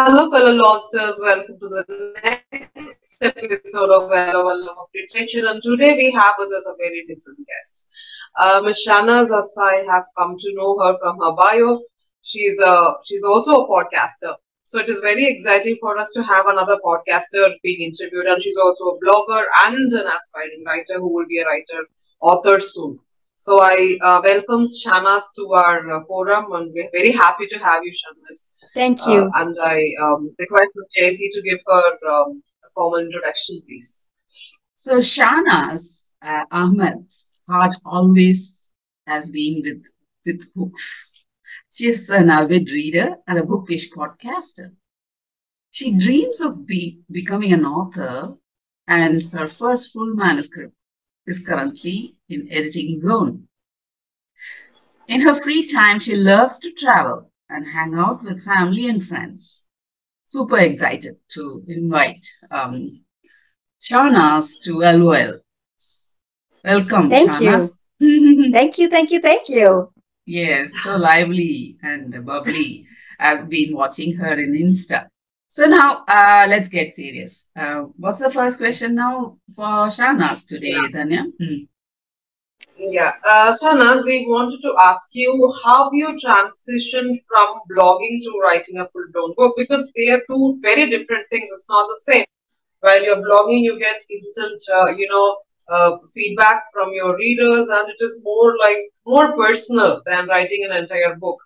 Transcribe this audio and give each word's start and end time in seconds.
Hello, 0.00 0.30
fellow 0.30 0.52
Lordsters. 0.52 1.18
Welcome 1.20 1.58
to 1.58 1.68
the 1.68 2.14
next 2.22 3.20
episode 3.20 3.90
of 3.90 4.08
Well 4.08 4.46
Love 4.46 4.78
of 4.78 4.88
Literature. 4.94 5.48
And 5.48 5.60
today 5.60 5.96
we 5.96 6.12
have 6.12 6.34
with 6.38 6.52
us 6.56 6.66
a 6.68 6.76
very 6.78 7.04
different 7.08 7.40
guest. 7.48 7.90
Uh, 8.38 8.60
Ms. 8.64 8.84
Shahnaz 8.86 9.36
Assai 9.36 9.84
have 9.90 10.04
come 10.16 10.36
to 10.38 10.54
know 10.54 10.78
her 10.78 10.96
from 11.00 11.18
her 11.18 11.32
bio. 11.32 11.80
She's 12.22 12.60
a 12.60 12.92
she's 13.06 13.24
also 13.24 13.64
a 13.64 13.68
podcaster. 13.68 14.36
So 14.62 14.78
it 14.78 14.88
is 14.88 15.00
very 15.00 15.26
exciting 15.26 15.76
for 15.80 15.98
us 15.98 16.12
to 16.12 16.22
have 16.22 16.46
another 16.46 16.78
podcaster 16.86 17.54
being 17.64 17.82
interviewed. 17.90 18.26
And 18.26 18.40
she's 18.40 18.56
also 18.56 18.90
a 18.90 19.00
blogger 19.00 19.46
and 19.66 19.92
an 19.92 20.06
aspiring 20.06 20.62
writer 20.64 21.00
who 21.00 21.12
will 21.12 21.26
be 21.26 21.40
a 21.40 21.44
writer 21.44 21.88
author 22.20 22.60
soon. 22.60 23.00
So 23.40 23.62
I 23.62 23.96
uh, 24.02 24.20
welcome 24.24 24.64
Shahnaz 24.64 25.32
to 25.36 25.52
our 25.52 25.92
uh, 25.92 26.04
forum 26.08 26.50
and 26.54 26.72
we're 26.74 26.90
very 26.92 27.12
happy 27.12 27.46
to 27.46 27.58
have 27.60 27.84
you, 27.84 27.92
Shahnaz. 27.92 28.48
Thank 28.74 29.06
you. 29.06 29.26
Uh, 29.26 29.30
and 29.36 29.56
I 29.62 29.92
um, 30.02 30.34
request 30.40 30.72
Jayanti 31.00 31.30
to 31.34 31.42
give 31.42 31.60
her 31.68 32.10
um, 32.10 32.42
a 32.64 32.70
formal 32.74 32.98
introduction, 32.98 33.60
please. 33.64 34.10
So 34.74 34.98
Shahnaz 34.98 36.14
uh, 36.20 36.46
Ahmed's 36.50 37.30
heart 37.48 37.76
always 37.84 38.72
has 39.06 39.30
been 39.30 39.62
with, 39.64 39.84
with 40.26 40.52
books. 40.54 41.12
She's 41.70 42.10
an 42.10 42.30
avid 42.30 42.68
reader 42.70 43.18
and 43.28 43.38
a 43.38 43.44
bookish 43.44 43.88
podcaster. 43.92 44.70
She 45.70 45.96
dreams 45.96 46.40
of 46.40 46.66
be, 46.66 47.02
becoming 47.08 47.52
an 47.52 47.64
author 47.64 48.34
and 48.88 49.30
her 49.30 49.46
first 49.46 49.92
full 49.92 50.16
manuscript 50.16 50.74
is 51.24 51.46
currently 51.46 52.17
in 52.28 52.48
editing 52.50 53.00
zone. 53.00 53.48
In 55.08 55.22
her 55.22 55.40
free 55.42 55.66
time, 55.66 55.98
she 55.98 56.14
loves 56.14 56.58
to 56.60 56.70
travel 56.72 57.30
and 57.48 57.66
hang 57.66 57.94
out 57.94 58.22
with 58.22 58.44
family 58.44 58.88
and 58.88 59.02
friends. 59.02 59.70
Super 60.24 60.58
excited 60.58 61.16
to 61.30 61.64
invite 61.66 62.26
um, 62.50 63.00
Shahnaz 63.80 64.62
to 64.64 64.82
LOL. 64.82 65.40
Welcome, 66.62 67.08
Thank 67.08 67.30
Shahnaz. 67.30 67.80
you. 67.98 68.52
thank 68.52 68.78
you, 68.78 68.88
thank 68.90 69.10
you, 69.10 69.20
thank 69.20 69.48
you. 69.48 69.90
Yes, 70.26 70.74
so 70.82 70.98
lively 70.98 71.78
and 71.82 72.26
bubbly. 72.26 72.86
I've 73.18 73.48
been 73.48 73.74
watching 73.74 74.14
her 74.16 74.34
in 74.34 74.52
Insta. 74.52 75.08
So 75.48 75.66
now 75.66 76.04
uh, 76.06 76.46
let's 76.48 76.68
get 76.68 76.94
serious. 76.94 77.50
Uh, 77.56 77.84
what's 77.96 78.20
the 78.20 78.30
first 78.30 78.58
question 78.58 78.94
now 78.94 79.38
for 79.56 79.88
Shahnaz 79.88 80.46
today. 80.46 80.74
Danya? 80.92 81.24
Hmm. 81.40 81.64
Yeah, 82.80 83.12
uh, 83.28 83.56
Shahnaz, 83.60 84.04
we 84.04 84.24
wanted 84.28 84.60
to 84.62 84.72
ask 84.78 85.10
you 85.12 85.52
how 85.64 85.90
you 85.92 86.16
transitioned 86.24 87.18
from 87.26 87.60
blogging 87.72 88.22
to 88.22 88.40
writing 88.40 88.78
a 88.78 88.86
full-blown 88.86 89.34
book 89.36 89.54
because 89.56 89.90
they 89.96 90.10
are 90.10 90.22
two 90.30 90.58
very 90.62 90.88
different 90.88 91.26
things. 91.28 91.48
It's 91.52 91.68
not 91.68 91.88
the 91.88 92.00
same. 92.02 92.24
While 92.78 93.02
you're 93.02 93.16
blogging, 93.16 93.62
you 93.62 93.80
get 93.80 94.00
instant, 94.08 94.62
uh, 94.72 94.90
you 94.96 95.08
know, 95.08 95.38
uh, 95.68 95.96
feedback 96.14 96.62
from 96.72 96.92
your 96.92 97.16
readers, 97.16 97.68
and 97.68 97.88
it 97.88 98.00
is 98.00 98.22
more 98.24 98.56
like 98.58 98.78
more 99.04 99.36
personal 99.36 100.00
than 100.06 100.28
writing 100.28 100.64
an 100.64 100.76
entire 100.76 101.16
book. 101.16 101.38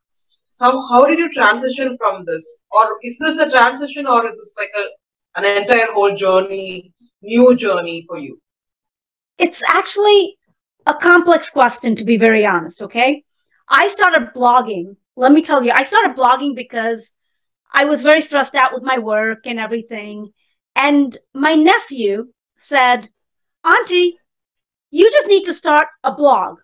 So, 0.51 0.87
how 0.91 1.07
did 1.07 1.19
you 1.19 1.33
transition 1.33 1.97
from 1.97 2.27
this, 2.27 2.61
or 2.71 2.99
is 3.03 3.19
this 3.19 3.39
a 3.39 3.51
transition, 3.51 4.07
or 4.07 4.27
is 4.27 4.37
this 4.37 4.55
like 4.59 4.71
a 4.77 5.41
an 5.41 5.63
entire 5.63 5.91
whole 5.93 6.15
journey, 6.15 6.93
new 7.23 7.57
journey 7.57 8.05
for 8.07 8.19
you? 8.19 8.39
It's 9.39 9.63
actually 9.63 10.37
a 10.87 10.95
complex 10.95 11.51
question, 11.51 11.97
to 11.97 12.05
be 12.05 12.17
very 12.17 12.45
honest. 12.45 12.83
Okay. 12.83 13.25
I 13.69 13.89
started 13.89 14.31
blogging. 14.35 14.97
Let 15.17 15.33
me 15.33 15.43
tell 15.43 15.63
you, 15.63 15.73
I 15.73 15.85
started 15.85 16.17
blogging 16.17 16.55
because 16.55 17.15
I 17.73 17.85
was 17.85 18.03
very 18.03 18.21
stressed 18.21 18.55
out 18.55 18.73
with 18.73 18.83
my 18.83 18.99
work 18.99 19.47
and 19.47 19.59
everything. 19.59 20.33
And 20.75 21.17
my 21.35 21.55
nephew 21.55 22.33
said, 22.59 23.09
Auntie, 23.65 24.19
you 24.91 25.11
just 25.11 25.29
need 25.29 25.45
to 25.45 25.55
start 25.55 25.89
a 26.05 26.13
blog. 26.13 26.59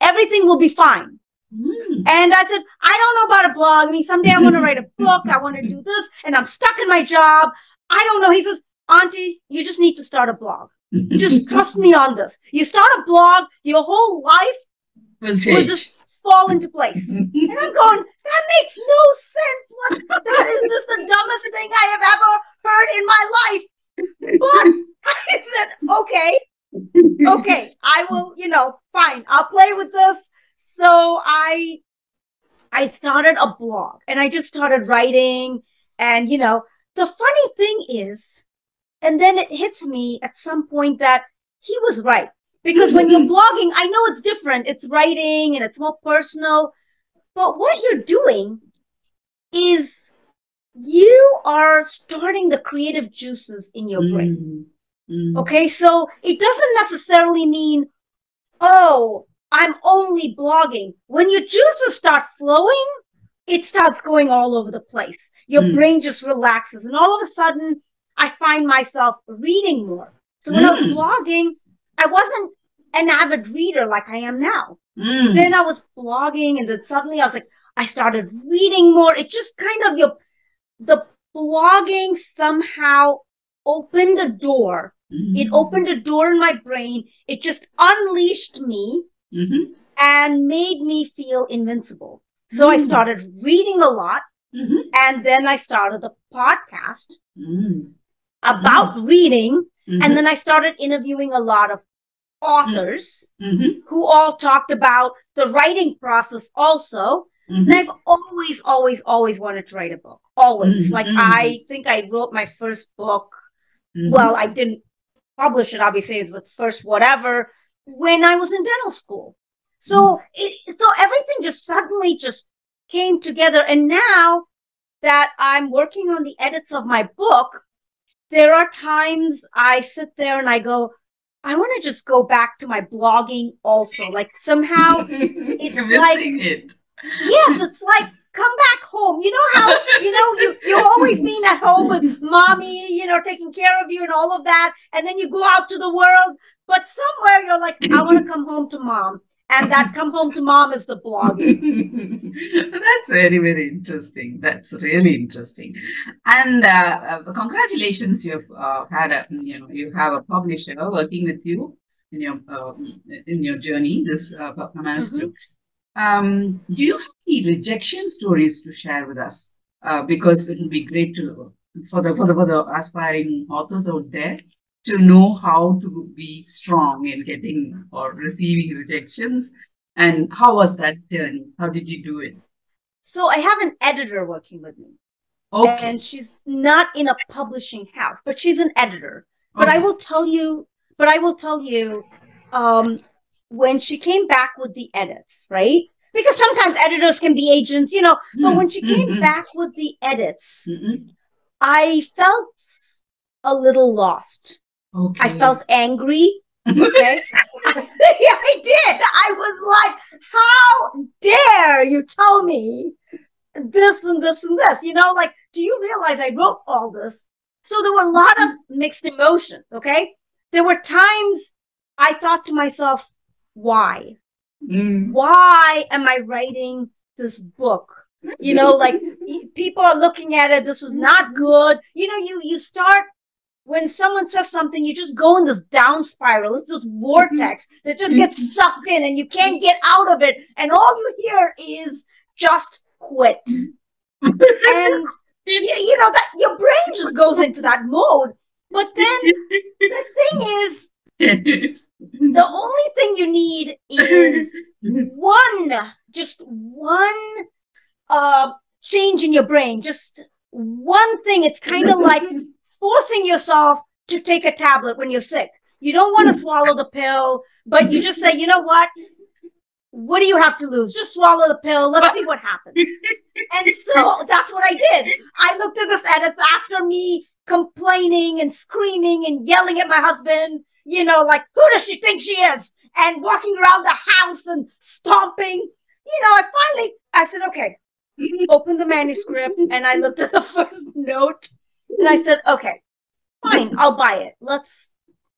Everything 0.00 0.46
will 0.46 0.58
be 0.58 0.68
fine. 0.68 1.18
Hmm. 1.54 2.02
And 2.06 2.34
I 2.34 2.44
said, 2.44 2.62
I 2.82 3.14
don't 3.16 3.30
know 3.30 3.34
about 3.34 3.50
a 3.50 3.54
blog. 3.54 3.88
I 3.88 3.90
mean, 3.90 4.02
someday 4.02 4.30
I 4.30 4.40
want 4.40 4.54
to 4.54 4.60
write 4.60 4.78
a 4.78 4.86
book. 4.98 5.28
I 5.28 5.38
want 5.38 5.56
to 5.56 5.62
do 5.62 5.82
this, 5.82 6.08
and 6.24 6.36
I'm 6.36 6.44
stuck 6.44 6.78
in 6.80 6.88
my 6.88 7.02
job. 7.02 7.50
I 7.90 8.04
don't 8.04 8.22
know. 8.22 8.30
He 8.30 8.42
says, 8.42 8.62
Auntie, 8.88 9.40
you 9.48 9.64
just 9.64 9.80
need 9.80 9.94
to 9.96 10.04
start 10.04 10.28
a 10.28 10.34
blog. 10.34 10.70
Just 10.92 11.48
trust 11.50 11.76
me 11.76 11.92
on 11.92 12.14
this. 12.14 12.38
You 12.50 12.64
start 12.64 12.86
a 12.98 13.02
blog, 13.04 13.44
your 13.62 13.82
whole 13.82 14.22
life 14.22 14.56
will 15.20 15.36
will 15.46 15.64
just 15.64 16.02
fall 16.22 16.50
into 16.50 16.68
place. 16.68 17.08
And 17.10 17.58
I'm 17.58 17.74
going, 17.74 18.04
that 18.24 18.42
makes 18.60 18.78
no 18.78 19.02
sense. 19.36 19.66
What? 19.78 20.24
That 20.24 20.46
is 20.46 20.70
just 20.70 20.86
the 20.88 20.96
dumbest 20.96 21.44
thing 21.52 21.70
I 21.72 21.86
have 21.92 22.04
ever 22.14 22.32
heard 22.64 22.88
in 22.98 23.06
my 23.06 23.22
life. 23.38 23.62
But 24.40 24.66
I 25.06 25.44
said, 25.54 25.68
okay, 26.00 26.40
okay, 27.26 27.70
I 27.82 28.06
will, 28.10 28.34
you 28.36 28.48
know, 28.48 28.78
fine, 28.92 29.24
I'll 29.28 29.44
play 29.46 29.72
with 29.72 29.92
this. 29.92 30.30
So 30.76 31.20
I 31.24 31.78
I 32.70 32.86
started 32.86 33.36
a 33.40 33.54
blog 33.58 34.00
and 34.06 34.20
I 34.20 34.28
just 34.28 34.48
started 34.48 34.88
writing. 34.88 35.62
And 35.98 36.28
you 36.28 36.38
know, 36.38 36.62
the 36.94 37.06
funny 37.06 37.54
thing 37.56 37.86
is, 37.88 38.44
and 39.02 39.20
then 39.20 39.38
it 39.38 39.50
hits 39.50 39.86
me 39.86 40.18
at 40.22 40.38
some 40.38 40.66
point 40.68 40.98
that 40.98 41.22
he 41.60 41.76
was 41.82 42.02
right. 42.02 42.30
Because 42.64 42.92
when 42.92 43.08
you're 43.10 43.20
blogging, 43.34 43.70
I 43.74 43.86
know 43.86 44.12
it's 44.12 44.20
different. 44.22 44.66
It's 44.66 44.88
writing 44.88 45.56
and 45.56 45.64
it's 45.64 45.78
more 45.80 45.96
personal. 46.02 46.72
But 47.34 47.58
what 47.58 47.78
you're 47.82 48.02
doing 48.02 48.60
is 49.52 50.12
you 50.74 51.40
are 51.44 51.82
starting 51.82 52.48
the 52.48 52.58
creative 52.58 53.10
juices 53.10 53.70
in 53.74 53.88
your 53.88 54.02
brain. 54.02 54.66
Hmm. 55.08 55.14
Hmm. 55.32 55.38
Okay, 55.38 55.68
so 55.68 56.08
it 56.22 56.38
doesn't 56.38 56.74
necessarily 56.74 57.46
mean, 57.46 57.86
oh, 58.60 59.26
I'm 59.50 59.76
only 59.84 60.34
blogging. 60.36 60.94
When 61.06 61.30
your 61.30 61.40
juices 61.40 61.96
start 61.96 62.24
flowing, 62.38 62.86
it 63.46 63.64
starts 63.64 64.02
going 64.02 64.30
all 64.30 64.54
over 64.56 64.70
the 64.70 64.80
place. 64.80 65.30
Your 65.46 65.62
Mm. 65.62 65.74
brain 65.74 66.00
just 66.02 66.22
relaxes, 66.22 66.84
and 66.84 66.94
all 66.94 67.16
of 67.16 67.22
a 67.22 67.26
sudden, 67.26 67.82
I 68.24 68.28
find 68.44 68.66
myself 68.66 69.16
reading 69.28 69.86
more. 69.86 70.12
So 70.40 70.52
when 70.52 70.64
I 70.64 70.70
was 70.72 70.80
Mm. 70.80 70.92
blogging, 70.94 71.48
I 71.96 72.06
wasn't 72.06 72.52
an 72.94 73.08
avid 73.08 73.48
reader 73.48 73.86
like 73.86 74.08
I 74.08 74.18
am 74.30 74.38
now. 74.40 74.78
Hmm. 74.96 75.32
Then 75.34 75.54
I 75.54 75.62
was 75.62 75.82
blogging, 75.96 76.58
and 76.58 76.68
then 76.68 76.82
suddenly 76.82 77.20
I 77.20 77.26
was 77.26 77.34
like, 77.34 77.48
I 77.76 77.84
started 77.86 78.26
reading 78.54 78.92
more. 78.94 79.14
It 79.14 79.28
just 79.30 79.56
kind 79.56 79.82
of 79.88 79.96
your 79.98 80.12
the 80.80 81.06
blogging 81.36 82.16
somehow 82.16 83.18
opened 83.66 84.18
a 84.20 84.28
door 84.28 84.94
it 85.10 85.48
Hmm. 85.48 85.54
opened 85.60 85.88
a 85.88 85.96
door 86.10 86.30
in 86.32 86.38
my 86.38 86.52
brain. 86.52 86.98
It 87.26 87.40
just 87.40 87.66
unleashed 87.78 88.60
me 88.60 89.04
Mhm. 89.32 89.74
and 89.96 90.46
made 90.46 90.80
me 90.82 90.98
feel 91.18 91.46
invincible. 91.46 92.20
So 92.50 92.68
I 92.68 92.76
Mm. 92.78 92.84
started 92.84 93.18
reading 93.48 93.80
a 93.80 93.88
lot 94.02 94.22
Mhm. 94.54 94.80
and 95.04 95.24
then 95.24 95.42
I 95.48 95.56
started 95.56 96.02
the 96.02 96.14
podcast 96.38 97.10
About 98.42 98.98
reading. 99.00 99.64
Mhm. 99.88 100.04
And 100.04 100.16
then 100.16 100.26
I 100.26 100.34
started 100.34 100.74
interviewing 100.78 101.32
a 101.32 101.40
lot 101.40 101.70
of 101.70 101.82
authors 102.40 103.30
Mhm. 103.40 103.80
who 103.88 104.06
all 104.06 104.34
talked 104.34 104.70
about 104.70 105.12
the 105.34 105.48
writing 105.48 105.96
process 105.98 106.48
also. 106.54 107.26
And 107.48 107.66
Mhm. 107.66 107.74
I've 107.74 107.90
always, 108.06 108.60
always, 108.64 109.00
always 109.02 109.40
wanted 109.40 109.66
to 109.68 109.76
write 109.76 109.92
a 109.92 109.96
book. 109.96 110.20
Always. 110.36 110.92
Like 110.92 111.06
I 111.08 111.64
think 111.68 111.86
I 111.86 112.06
wrote 112.10 112.32
my 112.32 112.46
first 112.46 112.96
book 112.96 113.34
well, 114.10 114.36
I 114.36 114.46
didn't 114.46 114.82
publish 115.36 115.74
it. 115.74 115.80
Obviously, 115.80 116.18
it's 116.18 116.32
the 116.32 116.44
first 116.56 116.84
whatever 116.84 117.50
when 117.86 118.22
I 118.22 118.36
was 118.36 118.52
in 118.52 118.62
dental 118.62 118.92
school. 118.92 119.34
So, 119.80 120.20
it, 120.34 120.78
so 120.78 120.86
everything 120.98 121.36
just 121.42 121.64
suddenly 121.64 122.16
just 122.16 122.46
came 122.90 123.20
together. 123.20 123.60
And 123.62 123.88
now 123.88 124.44
that 125.02 125.32
I'm 125.38 125.70
working 125.70 126.10
on 126.10 126.22
the 126.22 126.36
edits 126.38 126.72
of 126.72 126.86
my 126.86 127.08
book, 127.16 127.64
there 128.30 128.54
are 128.54 128.68
times 128.70 129.44
I 129.54 129.80
sit 129.80 130.10
there 130.16 130.38
and 130.38 130.48
I 130.48 130.58
go, 130.58 130.90
I 131.44 131.56
want 131.56 131.70
to 131.76 131.88
just 131.88 132.04
go 132.04 132.22
back 132.24 132.58
to 132.58 132.66
my 132.66 132.80
blogging 132.80 133.52
also. 133.62 134.06
Like 134.10 134.30
somehow, 134.36 135.06
it's 135.08 135.78
like- 135.90 136.18
it. 136.20 136.72
yes, 137.20 137.60
it's 137.62 137.82
like 137.82 138.10
come 138.32 138.56
back 138.56 138.82
home. 138.88 139.20
You 139.20 139.30
know 139.30 139.60
how 139.60 139.70
you 140.02 140.12
know 140.12 140.32
you 140.42 140.56
you 140.66 140.76
always 140.78 141.20
being 141.20 141.42
at 141.46 141.58
home 141.62 141.88
with 141.88 142.20
mommy, 142.20 142.92
you 142.92 143.06
know, 143.06 143.20
taking 143.22 143.52
care 143.52 143.82
of 143.84 143.90
you 143.90 144.02
and 144.02 144.12
all 144.12 144.32
of 144.36 144.44
that, 144.44 144.74
and 144.92 145.06
then 145.06 145.18
you 145.18 145.30
go 145.30 145.44
out 145.48 145.68
to 145.68 145.78
the 145.78 145.94
world. 145.94 146.36
But 146.66 146.86
somewhere 146.88 147.40
you're 147.46 147.60
like, 147.60 147.76
I 147.92 148.02
want 148.02 148.18
to 148.18 148.30
come 148.30 148.44
home 148.46 148.68
to 148.70 148.78
mom, 148.80 149.20
and 149.50 149.70
that 149.72 149.92
come 149.94 150.12
home 150.12 150.32
to 150.32 150.42
mom 150.42 150.72
is 150.72 150.86
the 150.86 150.98
blogging. 151.00 152.32
That's 152.72 153.10
very, 153.10 153.38
very 153.38 153.68
interesting. 153.68 154.40
That's 154.40 154.72
really 154.82 155.14
interesting. 155.14 155.74
And 156.26 156.64
uh, 156.64 157.22
uh, 157.26 157.32
congratulations, 157.32 158.24
you've 158.24 158.50
uh, 158.56 158.86
had 158.90 159.12
a, 159.12 159.26
you 159.30 159.60
know, 159.60 159.68
you 159.70 159.92
have 159.92 160.12
a 160.12 160.22
publisher 160.22 160.74
working 160.90 161.24
with 161.24 161.44
you 161.44 161.76
in 162.12 162.20
your 162.20 162.40
uh, 162.48 162.72
in 163.26 163.44
your 163.44 163.58
journey, 163.58 164.04
this 164.06 164.34
uh, 164.34 164.68
manuscript. 164.74 165.54
Um, 165.96 166.60
do 166.70 166.84
you 166.84 166.92
have 166.96 167.08
any 167.26 167.44
rejection 167.46 168.08
stories 168.08 168.62
to 168.62 168.72
share 168.72 169.06
with 169.06 169.18
us? 169.18 169.58
uh, 169.82 170.02
because 170.02 170.48
it'll 170.48 170.68
be 170.68 170.84
great 170.84 171.14
to 171.16 171.52
for 171.90 172.02
the 172.02 172.14
for 172.16 172.26
the 172.26 172.34
for 172.34 172.46
the 172.46 172.64
aspiring 172.74 173.46
authors 173.50 173.88
out 173.88 174.10
there 174.10 174.38
to 174.84 174.98
know 174.98 175.34
how 175.34 175.78
to 175.82 176.10
be 176.14 176.46
strong 176.48 177.06
in 177.06 177.24
getting 177.24 177.84
or 177.92 178.12
receiving 178.12 178.76
rejections. 178.76 179.52
And 179.96 180.32
how 180.32 180.54
was 180.54 180.76
that 180.76 180.96
journey? 181.10 181.46
How 181.58 181.68
did 181.68 181.88
you 181.88 182.02
do 182.02 182.20
it? 182.20 182.36
So 183.02 183.28
I 183.28 183.38
have 183.38 183.60
an 183.60 183.76
editor 183.80 184.24
working 184.24 184.62
with 184.62 184.78
me. 184.78 184.92
Okay. 185.52 185.78
And 185.80 186.00
she's 186.00 186.42
not 186.46 186.88
in 186.94 187.08
a 187.08 187.16
publishing 187.30 187.86
house, 187.94 188.20
but 188.24 188.38
she's 188.38 188.58
an 188.58 188.70
editor. 188.76 189.26
But 189.54 189.68
I 189.68 189.78
will 189.78 189.96
tell 189.96 190.24
you, 190.24 190.68
but 190.98 191.08
I 191.08 191.18
will 191.18 191.34
tell 191.34 191.62
you, 191.62 192.04
um, 192.52 193.00
when 193.48 193.80
she 193.80 193.98
came 193.98 194.26
back 194.26 194.52
with 194.56 194.74
the 194.74 194.90
edits, 194.94 195.46
right? 195.50 195.82
Because 196.14 196.36
sometimes 196.36 196.76
editors 196.76 197.18
can 197.18 197.34
be 197.34 197.50
agents, 197.50 197.92
you 197.92 198.02
know, 198.02 198.18
but 198.40 198.56
when 198.56 198.68
she 198.68 198.82
came 198.82 199.16
Mhm. 199.16 199.20
back 199.20 199.46
with 199.54 199.74
the 199.74 199.96
edits, 200.00 200.66
Mhm. 200.68 201.14
I 201.60 202.02
felt 202.14 202.54
a 203.42 203.54
little 203.54 203.94
lost. 203.94 204.60
Okay. 204.98 205.20
I 205.20 205.28
felt 205.28 205.64
angry. 205.68 206.40
Okay. 206.68 207.22
yeah, 207.64 208.36
I 208.36 208.60
did. 208.62 209.00
I 209.00 209.34
was 209.36 209.86
like, 209.86 210.20
how 210.32 211.04
dare 211.22 211.84
you 211.84 212.02
tell 212.02 212.42
me 212.42 212.92
this 213.54 214.02
and 214.02 214.22
this 214.22 214.42
and 214.44 214.58
this? 214.58 214.82
You 214.82 214.92
know, 214.92 215.12
like, 215.14 215.32
do 215.52 215.62
you 215.62 215.78
realize 215.80 216.20
I 216.20 216.34
wrote 216.34 216.60
all 216.66 216.90
this? 216.90 217.24
So 217.62 217.80
there 217.82 217.92
were 217.92 218.02
a 218.02 218.10
lot 218.10 218.40
of 218.42 218.48
mixed 218.68 219.04
emotions. 219.04 219.64
Okay. 219.72 220.14
There 220.52 220.64
were 220.64 220.80
times 220.80 221.54
I 221.96 222.14
thought 222.14 222.46
to 222.46 222.54
myself, 222.54 223.08
why? 223.54 224.16
Mm. 224.68 225.12
Why 225.12 225.84
am 225.90 226.08
I 226.08 226.18
writing 226.24 226.90
this 227.16 227.38
book? 227.38 227.92
You 228.40 228.54
know, 228.54 228.76
like 228.76 229.00
people 229.54 229.82
are 229.82 229.98
looking 229.98 230.34
at 230.34 230.50
it. 230.50 230.64
This 230.64 230.82
is 230.82 230.94
not 230.94 231.34
good. 231.34 231.78
You 231.94 232.08
know, 232.08 232.16
you, 232.16 232.40
you 232.42 232.58
start 232.58 233.04
when 233.68 233.86
someone 233.86 234.26
says 234.26 234.50
something, 234.50 234.82
you 234.82 234.94
just 234.94 235.14
go 235.14 235.36
in 235.36 235.44
this 235.44 235.60
down 235.60 236.02
spiral. 236.02 236.54
It's 236.54 236.68
this 236.68 236.88
vortex 236.90 237.66
mm-hmm. 237.66 237.88
that 237.88 237.98
just 237.98 238.16
gets 238.16 238.40
mm-hmm. 238.40 238.52
sucked 238.52 238.88
in 238.88 239.04
and 239.04 239.18
you 239.18 239.26
can't 239.26 239.60
get 239.60 239.78
out 239.84 240.10
of 240.10 240.22
it. 240.22 240.38
And 240.56 240.72
all 240.72 240.96
you 240.96 241.14
hear 241.18 241.54
is 241.58 242.06
just 242.34 242.80
quit. 242.98 243.36
Mm-hmm. 243.46 244.30
And 244.74 245.06
you, 245.44 245.60
you 245.60 245.98
know 245.98 246.10
that 246.10 246.28
your 246.36 246.58
brain 246.58 246.96
just 246.96 247.14
goes 247.14 247.38
into 247.38 247.60
that 247.62 247.84
mode. 247.84 248.32
But 248.70 248.88
then 248.96 249.18
the 249.80 250.04
thing 250.16 250.42
is, 250.64 250.88
the 251.18 252.46
only 252.46 252.90
thing 252.96 253.16
you 253.16 253.30
need 253.30 253.76
is 253.90 254.54
one, 254.82 255.92
just 256.10 256.42
one 256.46 257.34
uh 258.08 258.52
change 258.80 259.22
in 259.22 259.32
your 259.34 259.44
brain, 259.44 259.82
just 259.82 260.24
one 260.50 261.22
thing. 261.22 261.44
It's 261.44 261.60
kind 261.60 261.90
of 261.90 261.98
like 261.98 262.22
forcing 262.80 263.26
yourself 263.26 263.80
to 264.08 264.20
take 264.20 264.44
a 264.44 264.52
tablet 264.52 264.96
when 264.96 265.10
you're 265.10 265.20
sick. 265.20 265.50
You 265.80 265.92
don't 265.92 266.12
want 266.12 266.28
to 266.28 266.34
hmm. 266.34 266.40
swallow 266.40 266.76
the 266.76 266.86
pill, 266.86 267.42
but 267.66 267.90
you 267.90 268.02
just 268.02 268.20
say, 268.20 268.32
you 268.32 268.46
know 268.46 268.60
what? 268.60 268.88
What 269.90 270.20
do 270.20 270.26
you 270.26 270.38
have 270.38 270.58
to 270.58 270.66
lose? 270.66 270.92
Just 270.92 271.14
swallow 271.14 271.48
the 271.48 271.58
pill. 271.62 271.90
Let's 271.90 272.14
see 272.14 272.24
what 272.24 272.40
happens. 272.40 272.76
And 272.76 273.74
so 273.74 274.24
that's 274.28 274.52
what 274.52 274.64
I 274.64 274.74
did. 274.74 275.14
I 275.36 275.56
looked 275.58 275.78
at 275.78 275.86
this 275.86 276.04
edit 276.04 276.34
after 276.54 276.84
me 276.84 277.26
complaining 277.46 278.40
and 278.40 278.54
screaming 278.54 279.24
and 279.26 279.48
yelling 279.48 279.80
at 279.80 279.88
my 279.88 280.00
husband, 280.00 280.64
you 280.84 281.04
know, 281.04 281.22
like, 281.22 281.44
who 281.54 281.62
does 281.72 281.84
she 281.84 281.96
think 281.96 282.20
she 282.20 282.32
is? 282.32 282.74
And 282.96 283.22
walking 283.22 283.56
around 283.56 283.84
the 283.84 283.96
house 283.96 284.46
and 284.46 284.68
stomping. 284.78 285.70
You 286.06 286.20
know, 286.22 286.28
I 286.28 286.42
finally, 286.42 286.92
I 287.14 287.24
said, 287.26 287.40
okay, 287.48 287.78
open 288.50 288.76
the 288.76 288.86
manuscript. 288.86 289.58
And 289.70 289.86
I 289.86 289.96
looked 289.96 290.20
at 290.20 290.32
the 290.32 290.40
first 290.42 290.90
note 290.94 291.48
and 291.96 292.08
I 292.08 292.22
said, 292.22 292.40
okay, 292.46 292.82
fine, 293.42 293.74
I'll 293.78 293.96
buy 293.96 294.16
it. 294.18 294.34
Let's, 294.40 294.94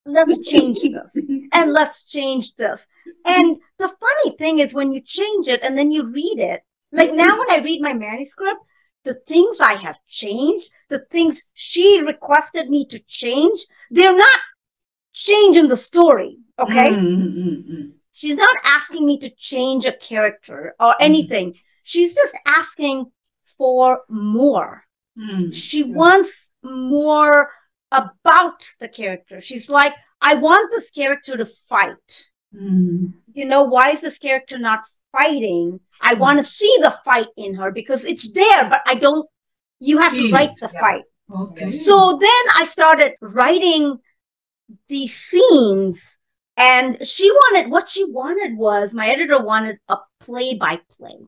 let's 0.07 0.39
change 0.41 0.81
this 0.83 1.29
and 1.53 1.73
let's 1.73 2.05
change 2.05 2.55
this. 2.57 2.87
And 3.25 3.59
the 3.79 3.89
funny 3.89 4.37
thing 4.37 4.59
is 4.59 4.75
when 4.75 4.93
you 4.93 5.01
change 5.01 5.49
it 5.49 5.63
and 5.63 5.77
then 5.77 5.91
you 5.91 6.07
read 6.07 6.39
it, 6.39 6.63
like 6.93 7.13
now 7.13 7.39
when 7.39 7.51
I 7.51 7.63
read 7.63 7.81
my 7.81 7.95
manuscript, 7.95 8.61
the 9.05 9.15
things 9.15 9.61
I 9.61 9.75
have 9.75 9.99
changed, 10.09 10.71
the 10.89 11.01
things 11.11 11.51
she 11.55 12.01
requested 12.01 12.69
me 12.69 12.87
to 12.87 12.99
change, 13.01 13.65
they're 13.91 14.17
not 14.17 14.41
changing 15.13 15.69
the 15.69 15.77
story. 15.77 16.39
Okay. 16.59 16.91
Mm, 16.91 17.35
mm, 17.35 17.71
mm, 17.71 17.91
She's 18.13 18.37
not 18.37 18.55
asking 18.65 19.07
me 19.07 19.19
to 19.19 19.31
change 19.31 19.87
a 19.87 19.93
character 19.93 20.75
or 20.79 20.95
anything. 21.01 21.55
She's 21.85 22.15
just 22.15 22.37
asking 22.47 23.11
for 23.57 24.03
more. 24.09 24.85
Mm. 25.19 25.55
She 25.55 25.83
wants 25.85 26.51
more 26.63 27.51
about 27.93 28.69
the 28.81 28.89
character. 28.89 29.41
She's 29.41 29.69
like, 29.69 29.95
I 30.21 30.35
want 30.35 30.71
this 30.71 30.91
character 30.91 31.37
to 31.37 31.47
fight. 31.47 32.29
Mm. 32.55 33.15
You 33.33 33.45
know, 33.45 33.63
why 33.63 33.91
is 33.91 34.03
this 34.03 34.19
character 34.19 34.59
not 34.59 34.81
fighting? 35.13 35.81
I 36.03 36.15
want 36.15 36.39
to 36.39 36.45
see 36.45 36.75
the 36.81 36.95
fight 37.05 37.29
in 37.37 37.55
her 37.55 37.71
because 37.71 38.05
it's 38.05 38.33
there, 38.33 38.69
but 38.69 38.81
I 38.87 38.95
don't, 38.95 39.29
you 39.79 39.99
have 39.99 40.13
to 40.13 40.31
write 40.31 40.57
the 40.61 40.71
yeah. 40.73 40.81
fight. 40.81 41.05
Okay. 41.33 41.69
So 41.69 42.19
then 42.21 42.45
I 42.57 42.67
started 42.69 43.13
writing 43.23 43.99
these 44.89 45.17
scenes 45.17 46.19
and 46.57 47.07
she 47.07 47.31
wanted, 47.31 47.71
what 47.71 47.89
she 47.89 48.05
wanted 48.05 48.59
was, 48.59 48.95
my 48.95 49.09
editor 49.09 49.41
wanted 49.41 49.79
a 49.89 49.99
play 50.21 50.55
by 50.55 50.81
play. 50.91 51.19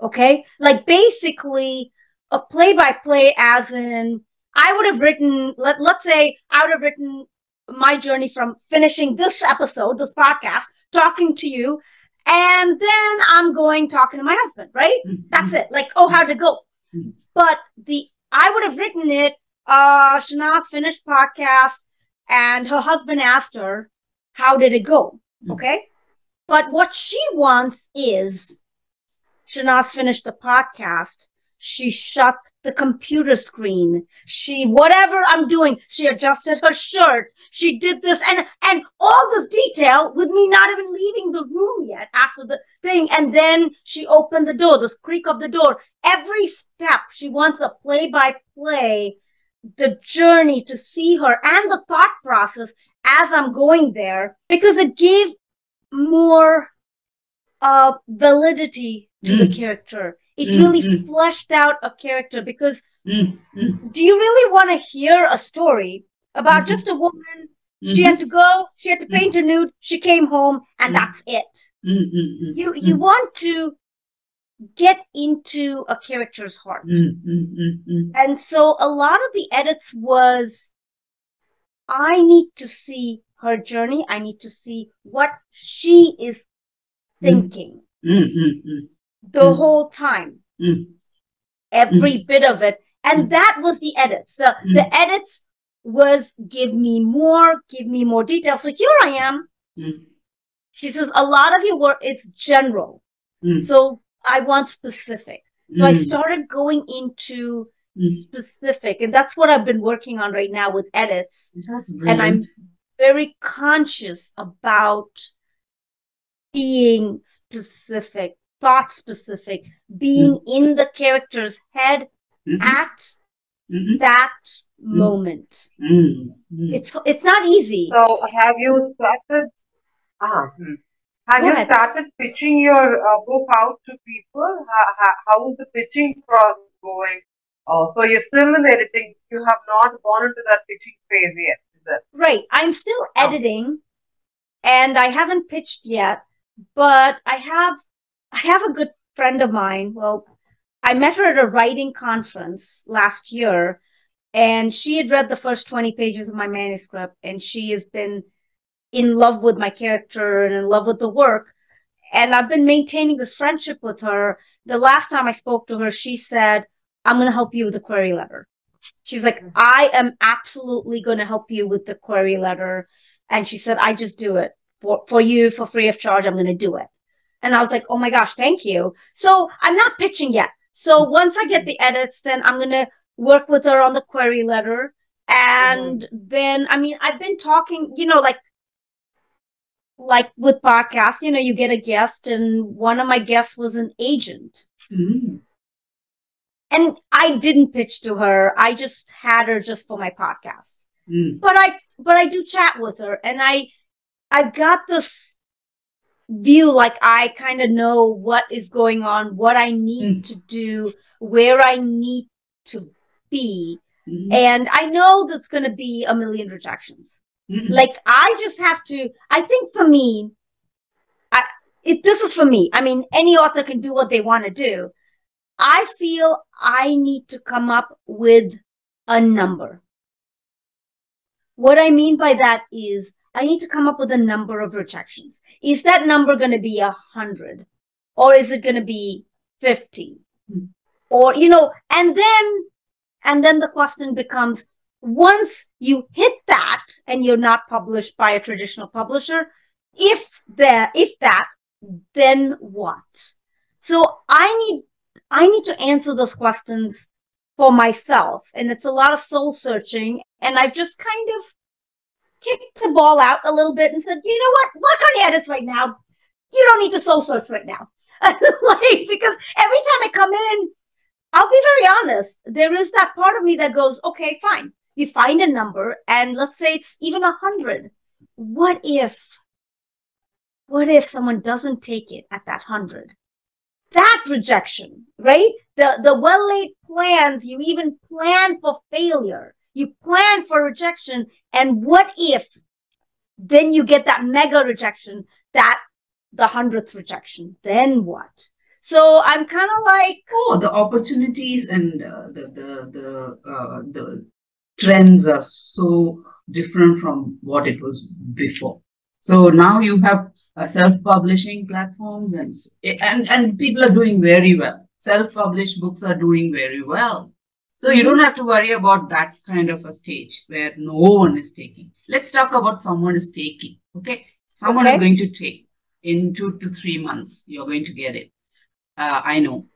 Okay. 0.00 0.44
Like 0.60 0.86
basically 0.86 1.92
a 2.34 2.40
play 2.40 2.72
by 2.74 2.92
play 2.92 3.34
as 3.38 3.72
in, 3.72 4.20
I 4.54 4.72
would 4.76 4.86
have 4.86 5.00
written, 5.00 5.54
let, 5.56 5.80
let's 5.80 6.04
say 6.04 6.36
I 6.50 6.64
would 6.64 6.72
have 6.72 6.82
written 6.82 7.26
my 7.68 7.96
journey 7.96 8.28
from 8.28 8.56
finishing 8.70 9.16
this 9.16 9.42
episode, 9.42 9.98
this 9.98 10.12
podcast, 10.14 10.64
talking 10.92 11.34
to 11.36 11.48
you. 11.48 11.80
And 12.26 12.80
then 12.80 13.12
I'm 13.28 13.54
going 13.54 13.88
talking 13.88 14.18
to 14.18 14.24
my 14.24 14.36
husband, 14.40 14.70
right? 14.74 15.00
Mm, 15.06 15.24
That's 15.30 15.52
it. 15.52 15.68
Like, 15.70 15.90
oh, 15.94 16.08
how'd 16.08 16.30
it 16.30 16.38
go? 16.38 16.60
Mm. 16.94 17.12
But 17.34 17.58
the 17.76 18.06
I 18.32 18.50
would 18.52 18.64
have 18.64 18.78
written 18.78 19.10
it. 19.10 19.34
Uh, 19.66 20.18
Shahnaz 20.18 20.64
finished 20.70 21.06
podcast, 21.06 21.84
and 22.28 22.68
her 22.68 22.80
husband 22.80 23.20
asked 23.20 23.56
her, 23.56 23.90
"How 24.32 24.56
did 24.56 24.72
it 24.72 24.84
go?" 24.84 25.20
Mm. 25.46 25.52
Okay, 25.52 25.88
but 26.48 26.72
what 26.72 26.94
she 26.94 27.20
wants 27.32 27.90
is 27.94 28.62
Shahnaz 29.48 29.86
finished 29.86 30.24
the 30.24 30.32
podcast. 30.32 31.28
She 31.58 31.90
shut 31.90 32.36
the 32.62 32.72
computer 32.72 33.36
screen. 33.36 34.06
She 34.26 34.64
whatever 34.64 35.22
I'm 35.26 35.48
doing. 35.48 35.78
She 35.88 36.06
adjusted 36.06 36.60
her 36.62 36.74
shirt. 36.74 37.32
She 37.50 37.78
did 37.78 38.02
this 38.02 38.22
and 38.28 38.46
and 38.66 38.84
all 39.00 39.30
this 39.34 39.46
detail 39.48 40.12
with 40.14 40.28
me 40.28 40.48
not 40.48 40.70
even 40.70 40.92
leaving 40.92 41.32
the 41.32 41.44
room 41.44 41.86
yet 41.88 42.08
after 42.12 42.44
the 42.46 42.60
thing. 42.82 43.08
And 43.16 43.34
then 43.34 43.70
she 43.84 44.06
opened 44.06 44.46
the 44.46 44.54
door. 44.54 44.78
This 44.78 44.94
creak 44.96 45.26
of 45.26 45.40
the 45.40 45.48
door. 45.48 45.80
Every 46.04 46.46
step 46.46 47.00
she 47.10 47.28
wants 47.28 47.60
a 47.60 47.70
play 47.82 48.08
by 48.10 48.36
play. 48.54 49.16
The 49.76 49.98
journey 50.02 50.62
to 50.64 50.76
see 50.76 51.16
her 51.16 51.38
and 51.42 51.70
the 51.70 51.82
thought 51.88 52.12
process 52.22 52.74
as 53.04 53.32
I'm 53.32 53.52
going 53.54 53.94
there 53.94 54.36
because 54.48 54.76
it 54.76 54.96
gave 54.96 55.28
more 55.92 56.68
uh 57.62 57.92
validity 58.08 59.08
to 59.24 59.36
the 59.36 59.44
Mm. 59.46 59.56
character. 59.56 60.18
It 60.36 60.48
Mm, 60.48 60.58
really 60.62 60.82
mm. 60.82 61.06
fleshed 61.06 61.52
out 61.52 61.76
a 61.82 61.90
character 61.90 62.42
because 62.42 62.82
Mm, 63.06 63.38
mm, 63.56 63.92
do 63.92 64.02
you 64.02 64.16
really 64.16 64.52
want 64.52 64.70
to 64.70 64.78
hear 64.78 65.28
a 65.30 65.38
story 65.38 66.04
about 66.34 66.62
Mhm. 66.64 66.68
just 66.68 66.88
a 66.88 66.94
woman? 66.94 67.48
She 67.84 68.02
mhm, 68.02 68.06
had 68.06 68.18
to 68.20 68.26
go, 68.26 68.66
she 68.76 68.88
had 68.88 69.00
to 69.00 69.06
paint 69.06 69.36
a 69.36 69.42
nude, 69.42 69.70
she 69.80 69.98
came 70.00 70.26
home, 70.26 70.62
and 70.78 70.94
Mhm. 70.94 70.98
that's 70.98 71.22
it. 71.26 71.44
mm, 71.84 72.04
mm, 72.14 72.28
mm, 72.40 72.54
You 72.56 72.74
you 72.74 72.96
mm, 72.96 73.00
want 73.00 73.34
to 73.36 73.76
get 74.76 75.04
into 75.14 75.84
a 75.88 75.96
character's 75.96 76.56
heart. 76.58 76.84
mm, 76.86 77.20
mm, 77.26 77.46
mm, 77.58 77.84
mm. 77.88 78.10
And 78.14 78.38
so 78.38 78.76
a 78.78 78.88
lot 78.88 79.16
of 79.16 79.32
the 79.34 79.48
edits 79.52 79.92
was 79.94 80.72
I 81.88 82.22
need 82.22 82.50
to 82.56 82.68
see 82.68 83.22
her 83.36 83.56
journey. 83.56 84.04
I 84.08 84.18
need 84.18 84.40
to 84.40 84.50
see 84.50 84.90
what 85.02 85.30
she 85.50 86.16
is 86.18 86.44
Mm. 87.22 87.48
thinking 87.50 87.82
Mm, 88.04 88.24
mm, 88.36 88.62
mm, 88.66 88.88
the 89.32 89.40
Mm. 89.40 89.56
whole 89.56 89.88
time. 89.88 90.40
mm. 90.60 90.86
every 91.72 92.18
bit 92.22 92.44
of 92.44 92.62
it. 92.62 92.78
And 93.02 93.24
Mm. 93.26 93.30
that 93.30 93.58
was 93.60 93.80
the 93.80 93.96
edits. 93.96 94.36
The, 94.36 94.54
the 94.72 94.86
edits 94.94 95.44
was 95.82 96.32
give 96.48 96.72
me 96.72 97.00
more, 97.00 97.62
give 97.68 97.86
me 97.88 98.04
more 98.04 98.22
detail. 98.22 98.56
So 98.58 98.72
here 98.72 98.96
I 99.02 99.08
am. 99.08 99.48
Mm. 99.76 100.06
She 100.70 100.92
says, 100.92 101.10
a 101.14 101.24
lot 101.24 101.56
of 101.56 101.64
your 101.64 101.76
work, 101.76 101.98
it's 102.00 102.26
general. 102.26 103.02
Mm. 103.42 103.60
So 103.60 104.00
I 104.24 104.40
want 104.40 104.68
specific. 104.68 105.42
So 105.74 105.84
I 105.84 105.92
Mm. 105.92 106.02
started 106.04 106.48
going 106.48 106.84
into 106.88 107.68
Mm. 107.96 108.12
specific. 108.22 109.00
And 109.00 109.12
that's 109.12 109.36
what 109.36 109.50
I've 109.50 109.64
been 109.64 109.80
working 109.80 110.20
on 110.20 110.32
right 110.32 110.50
now 110.50 110.70
with 110.70 110.86
edits. 110.94 111.52
That's 111.68 111.90
And 111.90 112.22
I'm 112.22 112.42
very 112.98 113.36
conscious 113.40 114.32
about 114.36 115.10
being 116.52 117.20
specific, 117.24 118.36
thought 118.64 118.90
specific, 119.02 119.60
being 120.06 120.32
in 120.56 120.64
the 120.80 120.88
character's 121.02 121.54
head 121.78 122.00
Mhm. 122.52 122.62
at 122.82 122.98
Mhm. 123.76 123.98
that 124.06 124.38
moment. 125.02 125.50
Mm. 125.80 126.34
Mm. 126.52 126.70
It's 126.76 126.90
it's 127.10 127.24
not 127.32 127.42
easy. 127.56 127.84
So, 127.96 128.02
have 128.38 128.56
you 128.64 128.72
started? 128.94 129.46
Hmm. 130.20 130.74
Have 131.28 131.40
Go 131.40 131.46
you 131.48 131.52
ahead. 131.54 131.68
started 131.72 132.04
pitching 132.20 132.58
your 132.68 132.84
uh, 133.08 133.18
book 133.28 133.46
out 133.60 133.76
to 133.86 133.92
people? 134.12 134.50
How, 134.72 134.84
how, 135.00 135.12
how 135.26 135.38
is 135.50 135.56
the 135.56 135.66
pitching 135.76 136.10
process 136.28 136.70
going? 136.82 137.20
Oh, 137.66 137.90
so 137.94 138.02
you're 138.10 138.26
still 138.30 138.50
in 138.58 138.64
editing. 138.74 139.14
You 139.30 139.38
have 139.50 139.62
not 139.74 139.90
gone 140.02 140.24
into 140.28 140.42
that 140.48 140.60
pitching 140.68 140.96
phase 141.10 141.34
yet, 141.48 141.58
is 141.76 141.82
it? 141.94 142.02
Right. 142.26 142.44
I'm 142.50 142.72
still 142.72 143.02
Oh. 143.16 143.26
editing 143.26 143.66
and 144.62 144.98
I 144.98 145.06
haven't 145.18 145.48
pitched 145.48 145.82
yet, 145.86 146.18
but 146.74 147.12
I 147.34 147.36
have 147.36 147.74
I 148.34 148.38
have 148.38 148.64
a 148.64 148.72
good 148.72 148.90
friend 149.14 149.40
of 149.42 149.52
mine. 149.52 149.94
Well, 149.94 150.26
I 150.82 150.94
met 150.94 151.16
her 151.16 151.24
at 151.24 151.42
a 151.42 151.46
writing 151.46 151.92
conference 151.92 152.84
last 152.88 153.30
year 153.30 153.80
and 154.32 154.74
she 154.74 154.96
had 154.96 155.10
read 155.10 155.28
the 155.28 155.36
first 155.36 155.68
20 155.68 155.92
pages 155.92 156.28
of 156.28 156.34
my 156.34 156.48
manuscript 156.48 157.16
and 157.22 157.40
she 157.40 157.70
has 157.70 157.86
been 157.86 158.24
in 158.90 159.14
love 159.16 159.42
with 159.44 159.56
my 159.56 159.70
character 159.70 160.44
and 160.44 160.52
in 160.52 160.68
love 160.68 160.88
with 160.88 160.98
the 160.98 161.08
work. 161.08 161.54
And 162.12 162.34
I've 162.34 162.48
been 162.48 162.64
maintaining 162.64 163.16
this 163.16 163.34
friendship 163.34 163.78
with 163.82 164.00
her. 164.00 164.38
The 164.66 164.78
last 164.78 165.10
time 165.10 165.28
I 165.28 165.32
spoke 165.32 165.68
to 165.68 165.78
her, 165.78 165.90
she 165.92 166.16
said, 166.16 166.64
I'm 167.04 167.16
going 167.16 167.28
to 167.28 167.32
help 167.32 167.54
you 167.54 167.66
with 167.66 167.74
the 167.74 167.80
query 167.80 168.12
letter. 168.12 168.48
She's 169.04 169.24
like, 169.24 169.38
mm-hmm. 169.38 169.48
I 169.54 169.90
am 169.92 170.14
absolutely 170.20 171.02
going 171.02 171.18
to 171.18 171.24
help 171.24 171.50
you 171.50 171.68
with 171.68 171.86
the 171.86 171.94
query 171.94 172.36
letter. 172.36 172.88
And 173.30 173.46
she 173.46 173.58
said, 173.58 173.78
I 173.78 173.94
just 173.94 174.18
do 174.18 174.36
it 174.36 174.52
for, 174.80 175.04
for 175.08 175.20
you 175.20 175.50
for 175.50 175.66
free 175.66 175.88
of 175.88 175.98
charge. 175.98 176.26
I'm 176.26 176.34
going 176.34 176.46
to 176.46 176.54
do 176.54 176.76
it. 176.76 176.86
And 177.44 177.54
I 177.54 177.60
was 177.60 177.70
like, 177.70 177.84
oh 177.88 177.98
my 177.98 178.10
gosh, 178.10 178.34
thank 178.34 178.64
you. 178.64 178.94
So 179.12 179.50
I'm 179.60 179.76
not 179.76 179.98
pitching 179.98 180.32
yet. 180.32 180.50
So 180.72 181.04
once 181.04 181.36
I 181.38 181.46
get 181.46 181.66
the 181.66 181.78
edits, 181.78 182.22
then 182.22 182.42
I'm 182.42 182.56
going 182.56 182.70
to 182.70 182.88
work 183.16 183.48
with 183.48 183.64
her 183.66 183.80
on 183.80 183.92
the 183.94 184.00
query 184.00 184.42
letter. 184.42 184.92
And 185.28 186.08
then, 186.10 186.66
I 186.68 186.76
mean, 186.78 186.98
I've 187.00 187.20
been 187.20 187.38
talking, 187.38 187.92
you 187.96 188.06
know, 188.06 188.20
like, 188.20 188.38
like 189.96 190.30
with 190.36 190.60
podcasts, 190.62 191.22
you 191.22 191.30
know, 191.30 191.38
you 191.38 191.54
get 191.54 191.70
a 191.70 191.76
guest 191.76 192.26
and 192.26 192.74
one 192.76 192.98
of 192.98 193.06
my 193.06 193.18
guests 193.20 193.56
was 193.56 193.76
an 193.76 193.92
agent 193.98 194.64
Mm. 194.92 195.40
and 196.70 196.96
I 197.10 197.38
didn't 197.38 197.72
pitch 197.72 198.02
to 198.02 198.16
her. 198.16 198.52
I 198.58 198.74
just 198.74 199.12
had 199.12 199.48
her 199.48 199.60
just 199.60 199.86
for 199.88 199.96
my 199.96 200.10
podcast. 200.10 200.86
Mm. 201.08 201.40
But 201.40 201.52
I 201.56 201.78
but 201.98 202.16
I 202.16 202.26
do 202.26 202.42
chat 202.44 202.78
with 202.78 202.98
her 202.98 203.18
and 203.24 203.38
I 203.40 203.68
I've 204.30 204.54
got 204.54 204.80
this 204.88 205.33
view 206.28 206.72
like 206.72 206.96
I 207.02 207.28
kind 207.28 207.60
of 207.60 207.70
know 207.70 208.06
what 208.06 208.44
is 208.50 208.68
going 208.68 209.02
on, 209.02 209.36
what 209.36 209.56
I 209.56 209.70
need 209.70 210.24
to 210.26 210.36
do, 210.36 210.92
where 211.18 211.60
I 211.62 211.76
need 211.76 212.28
to 212.66 212.90
be. 213.30 213.78
Mm. 214.08 214.32
And 214.32 214.68
I 214.72 214.86
know 214.86 215.26
that's 215.26 215.48
going 215.48 215.64
to 215.64 215.72
be 215.72 216.04
a 216.04 216.14
million 216.14 216.48
rejections. 216.48 217.22
Mm. 217.50 217.70
Like 217.70 217.98
I 218.06 218.36
just 218.40 218.58
have 218.58 218.82
to 218.84 219.10
I 219.30 219.42
think 219.42 219.74
for 219.74 219.86
me 219.86 220.30
I 221.30 221.44
it, 221.82 222.02
this 222.02 222.22
is 222.22 222.32
for 222.32 222.44
me. 222.44 222.70
I 222.72 222.80
mean 222.80 223.04
any 223.12 223.36
author 223.36 223.62
can 223.62 223.80
do 223.80 223.92
what 223.92 224.10
they 224.10 224.20
want 224.20 224.44
to 224.44 224.50
do. 224.50 224.90
I 225.58 225.86
feel 225.98 226.42
I 226.58 226.96
need 226.96 227.28
to 227.28 227.38
come 227.38 227.70
up 227.70 227.98
with 228.06 228.54
a 229.06 229.20
number. 229.20 229.82
What 231.56 231.78
I 231.78 231.90
mean 231.90 232.16
by 232.16 232.34
that 232.34 232.64
is 232.72 233.14
I 233.34 233.44
need 233.44 233.60
to 233.60 233.68
come 233.68 233.88
up 233.88 233.98
with 233.98 234.12
a 234.12 234.18
number 234.18 234.60
of 234.60 234.74
rejections. 234.74 235.42
Is 235.62 235.82
that 235.82 236.06
number 236.06 236.36
going 236.36 236.52
to 236.52 236.58
be 236.58 236.78
a 236.78 236.94
hundred 237.12 237.66
or 238.16 238.34
is 238.34 238.50
it 238.50 238.62
going 238.62 238.76
to 238.76 238.84
be 238.84 239.24
50 239.60 240.18
Hmm. 240.52 240.66
or, 241.10 241.34
you 241.34 241.48
know, 241.48 241.72
and 241.94 242.14
then, 242.14 242.64
and 243.24 243.42
then 243.42 243.60
the 243.60 243.68
question 243.68 244.14
becomes 244.14 244.66
once 245.00 245.70
you 245.78 246.06
hit 246.12 246.34
that 246.46 246.84
and 247.06 247.24
you're 247.24 247.36
not 247.36 247.68
published 247.68 248.16
by 248.16 248.32
a 248.32 248.40
traditional 248.40 248.88
publisher, 248.88 249.50
if 249.94 250.42
there, 250.48 250.90
if 250.94 251.18
that, 251.20 251.46
then 252.14 252.56
what? 252.60 253.34
So 253.80 254.18
I 254.28 254.54
need, 254.58 254.84
I 255.30 255.46
need 255.46 255.64
to 255.64 255.80
answer 255.80 256.14
those 256.14 256.34
questions 256.34 257.08
for 257.56 257.72
myself. 257.72 258.44
And 258.54 258.70
it's 258.70 258.86
a 258.86 258.92
lot 258.92 259.12
of 259.12 259.18
soul 259.18 259.52
searching. 259.52 260.22
And 260.40 260.58
I've 260.58 260.74
just 260.74 260.98
kind 260.98 261.28
of 261.38 261.52
kicked 262.44 262.82
the 262.82 262.92
ball 262.92 263.18
out 263.18 263.40
a 263.44 263.52
little 263.52 263.74
bit 263.74 263.92
and 263.92 264.02
said, 264.02 264.18
you 264.22 264.38
know 264.38 264.50
what? 264.50 264.82
Work 264.82 265.00
on 265.08 265.32
edits 265.32 265.48
right 265.48 265.64
now. 265.64 265.96
You 266.52 266.64
don't 266.68 266.80
need 266.80 266.92
to 266.92 267.00
soul 267.00 267.22
search 267.22 267.50
right 267.50 267.66
now. 267.66 267.88
like, 268.22 269.06
because 269.08 269.36
every 269.56 269.78
time 269.78 270.02
I 270.02 270.10
come 270.12 270.32
in, 270.32 270.70
I'll 271.32 271.50
be 271.50 271.62
very 271.62 271.96
honest. 272.00 272.40
There 272.44 272.74
is 272.74 272.92
that 272.92 273.14
part 273.16 273.36
of 273.36 273.42
me 273.42 273.56
that 273.56 273.74
goes, 273.74 274.00
okay, 274.04 274.38
fine. 274.42 274.72
You 274.94 275.06
find 275.06 275.40
a 275.40 275.50
number 275.50 275.96
and 276.06 276.36
let's 276.36 276.58
say 276.58 276.74
it's 276.74 276.96
even 277.00 277.24
a 277.24 277.32
hundred. 277.32 277.90
What 278.36 278.80
if, 278.84 279.40
what 280.66 280.88
if 280.88 281.04
someone 281.04 281.40
doesn't 281.40 281.82
take 281.82 282.12
it 282.12 282.26
at 282.30 282.46
that 282.46 282.62
hundred? 282.62 283.14
That 283.90 284.24
rejection, 284.28 285.06
right? 285.18 285.50
The, 285.76 285.98
the 286.02 286.18
well 286.18 286.48
laid 286.48 286.74
plans, 286.86 287.44
you 287.44 287.58
even 287.60 287.98
plan 288.08 288.60
for 288.60 288.80
failure. 288.92 289.54
You 289.74 289.92
plan 290.02 290.46
for 290.46 290.64
rejection. 290.64 291.26
And 291.52 291.84
what 291.84 292.12
if 292.16 292.56
then 293.36 293.72
you 293.72 293.84
get 293.84 294.06
that 294.06 294.24
mega 294.24 294.60
rejection, 294.64 295.24
that 295.52 295.80
the 296.32 296.48
hundredth 296.48 296.94
rejection? 296.94 297.56
Then 297.62 298.04
what? 298.04 298.48
So 298.80 299.22
I'm 299.24 299.46
kind 299.46 299.70
of 299.76 299.84
like, 299.84 300.18
Oh, 300.32 300.58
the 300.60 300.72
opportunities 300.72 301.68
and 301.68 302.02
uh, 302.02 302.26
the 302.28 302.42
the 302.58 302.90
the 302.92 303.50
uh, 303.50 303.82
the 303.90 304.26
trends 304.78 305.26
are 305.26 305.42
so 305.42 306.22
different 306.50 306.98
from 306.98 307.38
what 307.40 307.66
it 307.66 307.80
was 307.80 308.14
before. 308.34 308.80
So 309.20 309.48
now 309.48 309.80
you 309.80 310.02
have 310.02 310.32
self-publishing 310.34 311.66
platforms 311.66 312.34
and 312.34 312.52
and 313.00 313.28
and 313.30 313.58
people 313.58 313.82
are 313.82 313.90
doing 313.90 314.20
very 314.20 314.54
well. 314.54 314.86
Self-published 314.98 315.80
books 315.80 316.02
are 316.04 316.14
doing 316.14 316.52
very 316.52 316.82
well. 316.82 317.32
So 317.84 317.90
you 317.90 318.02
don't 318.02 318.20
have 318.20 318.34
to 318.36 318.44
worry 318.44 318.70
about 318.72 319.10
that 319.10 319.36
kind 319.46 319.68
of 319.68 319.84
a 319.84 319.92
stage 319.92 320.44
where 320.46 320.72
no 320.78 320.94
one 320.94 321.36
is 321.36 321.52
taking. 321.52 321.90
Let's 322.08 322.30
talk 322.32 322.54
about 322.54 322.80
someone 322.80 323.14
is 323.14 323.30
taking. 323.30 323.76
Okay, 323.94 324.24
someone 324.54 324.86
is 324.86 324.96
going 324.98 325.18
to 325.18 325.28
take 325.28 325.68
in 326.02 326.32
two 326.32 326.58
to 326.60 326.70
three 326.70 326.96
months. 326.96 327.44
You're 327.46 327.66
going 327.66 327.84
to 327.84 327.92
get 327.92 328.16
it. 328.16 328.30
Uh, 328.96 329.20
I 329.22 329.40
know. 329.40 329.66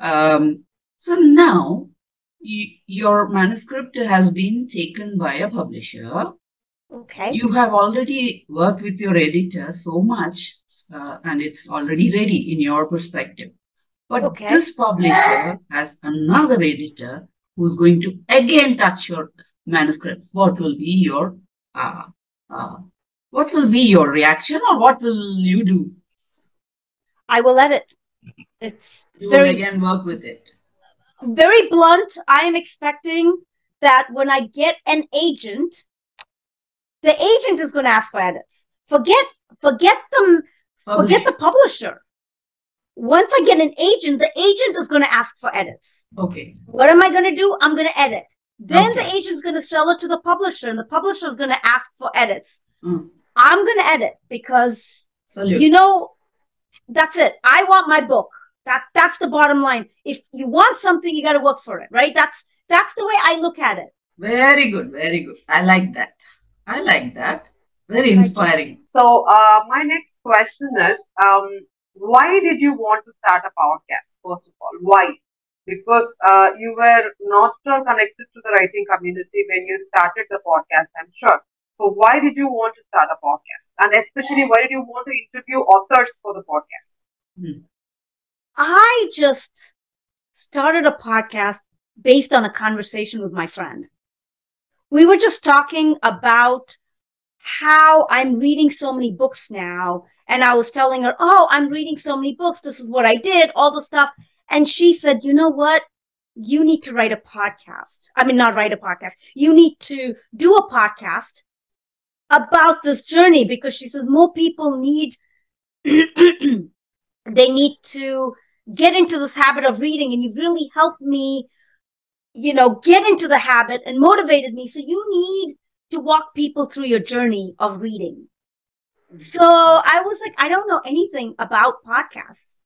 Um, 0.00 0.64
so 0.98 1.14
now 1.14 1.90
y- 2.44 2.72
your 2.86 3.28
manuscript 3.28 3.96
has 3.98 4.32
been 4.32 4.66
taken 4.66 5.16
by 5.16 5.34
a 5.34 5.48
publisher. 5.48 6.32
okay, 6.92 7.30
You 7.34 7.52
have 7.52 7.72
already 7.72 8.46
worked 8.48 8.82
with 8.82 9.00
your 9.00 9.16
editor 9.16 9.70
so 9.70 10.02
much, 10.02 10.56
uh, 10.92 11.18
and 11.22 11.40
it's 11.40 11.70
already 11.70 12.12
ready 12.18 12.52
in 12.52 12.60
your 12.60 12.90
perspective. 12.90 13.52
But 14.08 14.24
Okay. 14.24 14.48
this 14.48 14.72
publisher 14.72 15.60
has 15.70 16.00
another 16.02 16.60
editor 16.60 17.28
who's 17.56 17.76
going 17.76 18.00
to 18.02 18.18
again 18.28 18.76
touch 18.76 19.08
your 19.08 19.30
manuscript. 19.66 20.26
What 20.32 20.58
will 20.60 20.76
be 20.76 20.92
your 21.08 21.36
uh, 21.74 22.04
uh, 22.50 22.76
what 23.30 23.52
will 23.52 23.70
be 23.70 23.80
your 23.80 24.10
reaction, 24.10 24.60
or 24.70 24.78
what 24.78 25.00
will 25.02 25.34
you 25.38 25.64
do? 25.64 25.92
I 27.28 27.40
will 27.40 27.58
edit. 27.58 27.94
It's 28.60 29.08
You 29.18 29.28
will 29.28 29.36
very, 29.36 29.50
again 29.50 29.80
work 29.80 30.04
with 30.04 30.24
it. 30.24 30.52
very 31.22 31.68
blunt. 31.68 32.16
I 32.28 32.42
am 32.42 32.54
expecting 32.56 33.36
that 33.80 34.08
when 34.12 34.30
I 34.30 34.40
get 34.46 34.76
an 34.86 35.04
agent, 35.14 35.84
the 37.02 37.14
agent 37.14 37.60
is 37.60 37.72
going 37.72 37.84
to 37.86 37.90
ask 37.90 38.10
for 38.10 38.20
edits. 38.20 38.66
Forget, 38.88 39.24
forget 39.60 39.98
them, 40.12 40.42
forget 40.84 41.24
the 41.24 41.32
publisher. 41.32 42.02
Once 42.96 43.32
I 43.34 43.44
get 43.44 43.58
an 43.60 43.74
agent, 43.78 44.20
the 44.20 44.30
agent 44.38 44.76
is 44.78 44.88
going 44.88 45.02
to 45.02 45.12
ask 45.12 45.36
for 45.38 45.54
edits. 45.54 46.03
Okay. 46.18 46.56
What 46.66 46.90
am 46.90 47.02
I 47.02 47.10
going 47.10 47.24
to 47.24 47.34
do? 47.34 47.56
I'm 47.60 47.74
going 47.74 47.88
to 47.88 47.98
edit. 47.98 48.24
Then 48.58 48.94
the 48.94 49.04
agent's 49.14 49.42
going 49.42 49.56
to 49.56 49.62
sell 49.62 49.90
it 49.90 49.98
to 50.00 50.08
the 50.08 50.20
publisher 50.20 50.70
and 50.70 50.78
the 50.78 50.84
publisher 50.84 51.26
is 51.28 51.36
going 51.36 51.50
to 51.50 51.66
ask 51.66 51.90
for 51.98 52.10
edits. 52.14 52.60
Mm. 52.84 53.08
I'm 53.36 53.64
going 53.64 53.78
to 53.78 53.86
edit 53.86 54.14
because 54.28 55.06
Salute. 55.26 55.60
you 55.60 55.70
know 55.70 56.12
that's 56.88 57.16
it 57.16 57.34
i 57.42 57.64
want 57.64 57.88
my 57.88 58.00
book 58.00 58.28
that 58.66 58.84
that's 58.94 59.18
the 59.18 59.26
bottom 59.26 59.62
line 59.62 59.86
if 60.04 60.20
you 60.32 60.46
want 60.46 60.76
something 60.76 61.14
you 61.14 61.22
got 61.22 61.32
to 61.32 61.40
work 61.40 61.60
for 61.60 61.80
it 61.80 61.88
right 61.90 62.14
that's 62.14 62.44
that's 62.68 62.94
the 62.94 63.04
way 63.04 63.14
i 63.22 63.38
look 63.40 63.58
at 63.58 63.78
it 63.78 63.88
Very 64.18 64.70
good, 64.70 64.92
very 64.92 65.20
good. 65.20 65.36
I 65.48 65.64
like 65.64 65.94
that. 65.94 66.14
I 66.66 66.82
like 66.82 67.14
that. 67.14 67.48
Very 67.88 68.12
inspiring. 68.12 68.84
So, 68.88 69.26
uh, 69.26 69.60
my 69.68 69.82
next 69.82 70.18
question 70.22 70.70
is, 70.90 70.98
um, 71.22 71.48
why 71.94 72.40
did 72.40 72.60
you 72.60 72.74
want 72.74 73.04
to 73.06 73.12
start 73.12 73.42
a 73.44 73.52
podcast? 73.58 74.08
First 74.24 74.48
of 74.48 74.54
all, 74.60 74.70
why? 74.80 75.04
Because 75.66 76.14
uh, 76.28 76.50
you 76.58 76.74
were 76.76 77.04
not 77.20 77.52
all 77.66 77.84
connected 77.84 78.26
to 78.34 78.40
the 78.44 78.50
writing 78.50 78.84
community 78.90 79.44
when 79.48 79.66
you 79.66 79.78
started 79.88 80.26
the 80.30 80.38
podcast. 80.46 80.88
I'm 81.00 81.10
sure. 81.12 81.40
So, 81.78 81.90
why 81.90 82.20
did 82.20 82.36
you 82.36 82.48
want 82.48 82.74
to 82.76 82.82
start 82.88 83.08
a 83.10 83.24
podcast? 83.24 83.72
And 83.80 83.94
especially, 83.94 84.44
why 84.44 84.62
did 84.62 84.70
you 84.70 84.82
want 84.82 85.06
to 85.06 85.38
interview 85.38 85.58
authors 85.60 86.18
for 86.22 86.34
the 86.34 86.42
podcast? 86.42 86.96
I 88.56 89.10
just 89.12 89.74
started 90.34 90.86
a 90.86 90.92
podcast 90.92 91.60
based 92.00 92.32
on 92.32 92.44
a 92.44 92.52
conversation 92.52 93.22
with 93.22 93.32
my 93.32 93.46
friend. 93.46 93.86
We 94.90 95.06
were 95.06 95.16
just 95.16 95.42
talking 95.42 95.96
about 96.02 96.76
how 97.38 98.06
I'm 98.10 98.38
reading 98.38 98.70
so 98.70 98.92
many 98.92 99.12
books 99.12 99.50
now. 99.50 100.04
And 100.26 100.42
I 100.42 100.54
was 100.54 100.70
telling 100.70 101.02
her, 101.02 101.14
Oh, 101.18 101.48
I'm 101.50 101.68
reading 101.68 101.98
so 101.98 102.16
many 102.16 102.34
books. 102.34 102.60
This 102.60 102.80
is 102.80 102.90
what 102.90 103.04
I 103.04 103.16
did, 103.16 103.50
all 103.54 103.72
the 103.72 103.82
stuff. 103.82 104.10
And 104.54 104.68
she 104.68 104.94
said, 104.94 105.24
You 105.24 105.34
know 105.34 105.48
what? 105.48 105.82
You 106.36 106.64
need 106.64 106.82
to 106.82 106.92
write 106.92 107.10
a 107.10 107.16
podcast. 107.16 108.10
I 108.14 108.24
mean, 108.24 108.36
not 108.36 108.54
write 108.54 108.72
a 108.72 108.76
podcast. 108.76 109.14
You 109.34 109.52
need 109.52 109.80
to 109.80 110.14
do 110.34 110.54
a 110.54 110.70
podcast 110.70 111.42
about 112.30 112.84
this 112.84 113.02
journey 113.02 113.44
because 113.44 113.74
she 113.74 113.88
says 113.88 114.08
more 114.08 114.32
people 114.32 114.78
need, 114.78 115.16
they 115.84 116.68
need 117.26 117.78
to 117.82 118.34
get 118.72 118.94
into 118.94 119.18
this 119.18 119.34
habit 119.34 119.64
of 119.64 119.80
reading. 119.80 120.12
And 120.12 120.22
you've 120.22 120.36
really 120.36 120.70
helped 120.72 121.00
me, 121.00 121.48
you 122.32 122.54
know, 122.54 122.76
get 122.76 123.04
into 123.08 123.26
the 123.26 123.38
habit 123.38 123.80
and 123.84 123.98
motivated 123.98 124.54
me. 124.54 124.68
So 124.68 124.78
you 124.78 125.04
need 125.10 125.56
to 125.90 125.98
walk 125.98 126.32
people 126.36 126.66
through 126.66 126.84
your 126.84 127.00
journey 127.00 127.56
of 127.58 127.80
reading. 127.80 128.28
Mm-hmm. 129.08 129.18
So 129.18 129.42
I 129.42 130.02
was 130.04 130.20
like, 130.24 130.34
I 130.38 130.48
don't 130.48 130.68
know 130.68 130.80
anything 130.86 131.34
about 131.40 131.84
podcasts. 131.84 132.60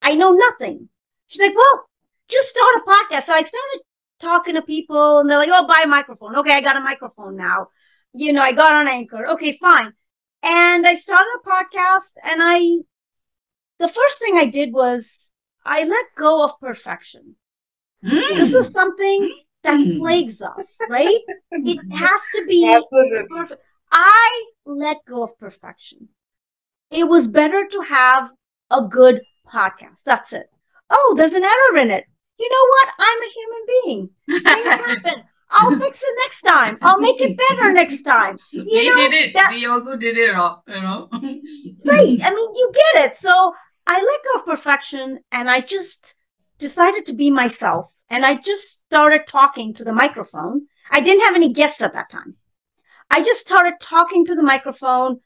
I 0.00 0.14
know 0.14 0.32
nothing. 0.32 0.88
She's 1.26 1.40
like, 1.40 1.54
well, 1.54 1.88
just 2.28 2.48
start 2.48 2.76
a 2.76 2.80
podcast. 2.80 3.24
So 3.24 3.32
I 3.34 3.42
started 3.42 3.80
talking 4.20 4.54
to 4.54 4.62
people 4.62 5.18
and 5.18 5.28
they're 5.28 5.38
like, 5.38 5.50
oh, 5.52 5.66
buy 5.66 5.82
a 5.84 5.88
microphone. 5.88 6.36
Okay, 6.36 6.52
I 6.52 6.60
got 6.60 6.76
a 6.76 6.80
microphone 6.80 7.36
now. 7.36 7.68
You 8.12 8.32
know, 8.32 8.42
I 8.42 8.52
got 8.52 8.72
on 8.72 8.88
Anchor. 8.88 9.26
Okay, 9.32 9.52
fine. 9.52 9.92
And 10.42 10.86
I 10.86 10.94
started 10.94 11.30
a 11.42 11.48
podcast 11.48 12.14
and 12.22 12.40
I, 12.42 12.82
the 13.78 13.88
first 13.88 14.18
thing 14.20 14.36
I 14.36 14.46
did 14.46 14.72
was 14.72 15.32
I 15.64 15.84
let 15.84 16.06
go 16.16 16.44
of 16.44 16.58
perfection. 16.60 17.36
Mm. 18.04 18.36
This 18.36 18.54
is 18.54 18.70
something 18.72 19.34
that 19.62 19.78
Mm. 19.80 19.98
plagues 19.98 20.42
us, 20.42 20.76
right? 20.90 21.20
It 21.50 21.78
has 21.96 22.20
to 22.34 22.44
be 22.46 22.70
Absolutely. 22.70 23.26
perfect. 23.28 23.62
I 23.90 24.46
let 24.66 24.98
go 25.06 25.22
of 25.24 25.38
perfection. 25.38 26.08
It 26.90 27.08
was 27.08 27.26
better 27.26 27.66
to 27.66 27.80
have 27.80 28.30
a 28.70 28.82
good 28.82 29.22
podcast. 29.46 30.02
That's 30.04 30.32
it. 30.34 30.50
Oh, 30.90 31.14
there's 31.16 31.34
an 31.34 31.44
error 31.44 31.78
in 31.78 31.90
it. 31.90 32.04
You 32.38 32.50
know 32.50 32.66
what? 32.68 32.88
I'm 32.98 33.22
a 33.22 33.32
human 33.34 33.66
being. 33.68 34.10
Things 34.42 34.86
happen. 35.04 35.22
I'll 35.50 35.78
fix 35.78 36.02
it 36.02 36.14
next 36.24 36.42
time. 36.42 36.78
I'll 36.82 36.98
make 37.00 37.20
it 37.20 37.38
better 37.48 37.72
next 37.72 38.02
time. 38.02 38.38
You 38.50 38.64
we 38.64 38.88
know, 38.88 38.96
did 38.96 39.12
it. 39.12 39.34
that- 39.34 39.52
we 39.52 39.66
also 39.66 39.96
did 39.96 40.18
it 40.18 40.32
wrong, 40.32 40.60
you 40.66 40.80
know. 40.80 41.08
Right. 41.12 42.18
I 42.22 42.30
mean, 42.34 42.54
you 42.56 42.72
get 42.74 43.04
it. 43.10 43.16
So 43.16 43.54
I 43.86 43.94
let 43.94 44.20
go 44.32 44.40
of 44.40 44.46
perfection 44.46 45.20
and 45.30 45.48
I 45.50 45.60
just 45.60 46.16
decided 46.58 47.06
to 47.06 47.12
be 47.14 47.30
myself. 47.30 47.86
And 48.10 48.24
I 48.26 48.34
just 48.36 48.70
started 48.86 49.22
talking 49.28 49.74
to 49.74 49.84
the 49.84 49.92
microphone. 49.92 50.66
I 50.90 51.00
didn't 51.00 51.24
have 51.24 51.34
any 51.36 51.52
guests 51.52 51.82
at 51.82 51.92
that 51.94 52.10
time. 52.10 52.36
I 53.10 53.22
just 53.22 53.40
started 53.40 53.74
talking 53.80 54.24
to 54.26 54.34
the 54.34 54.42
microphone 54.42 55.20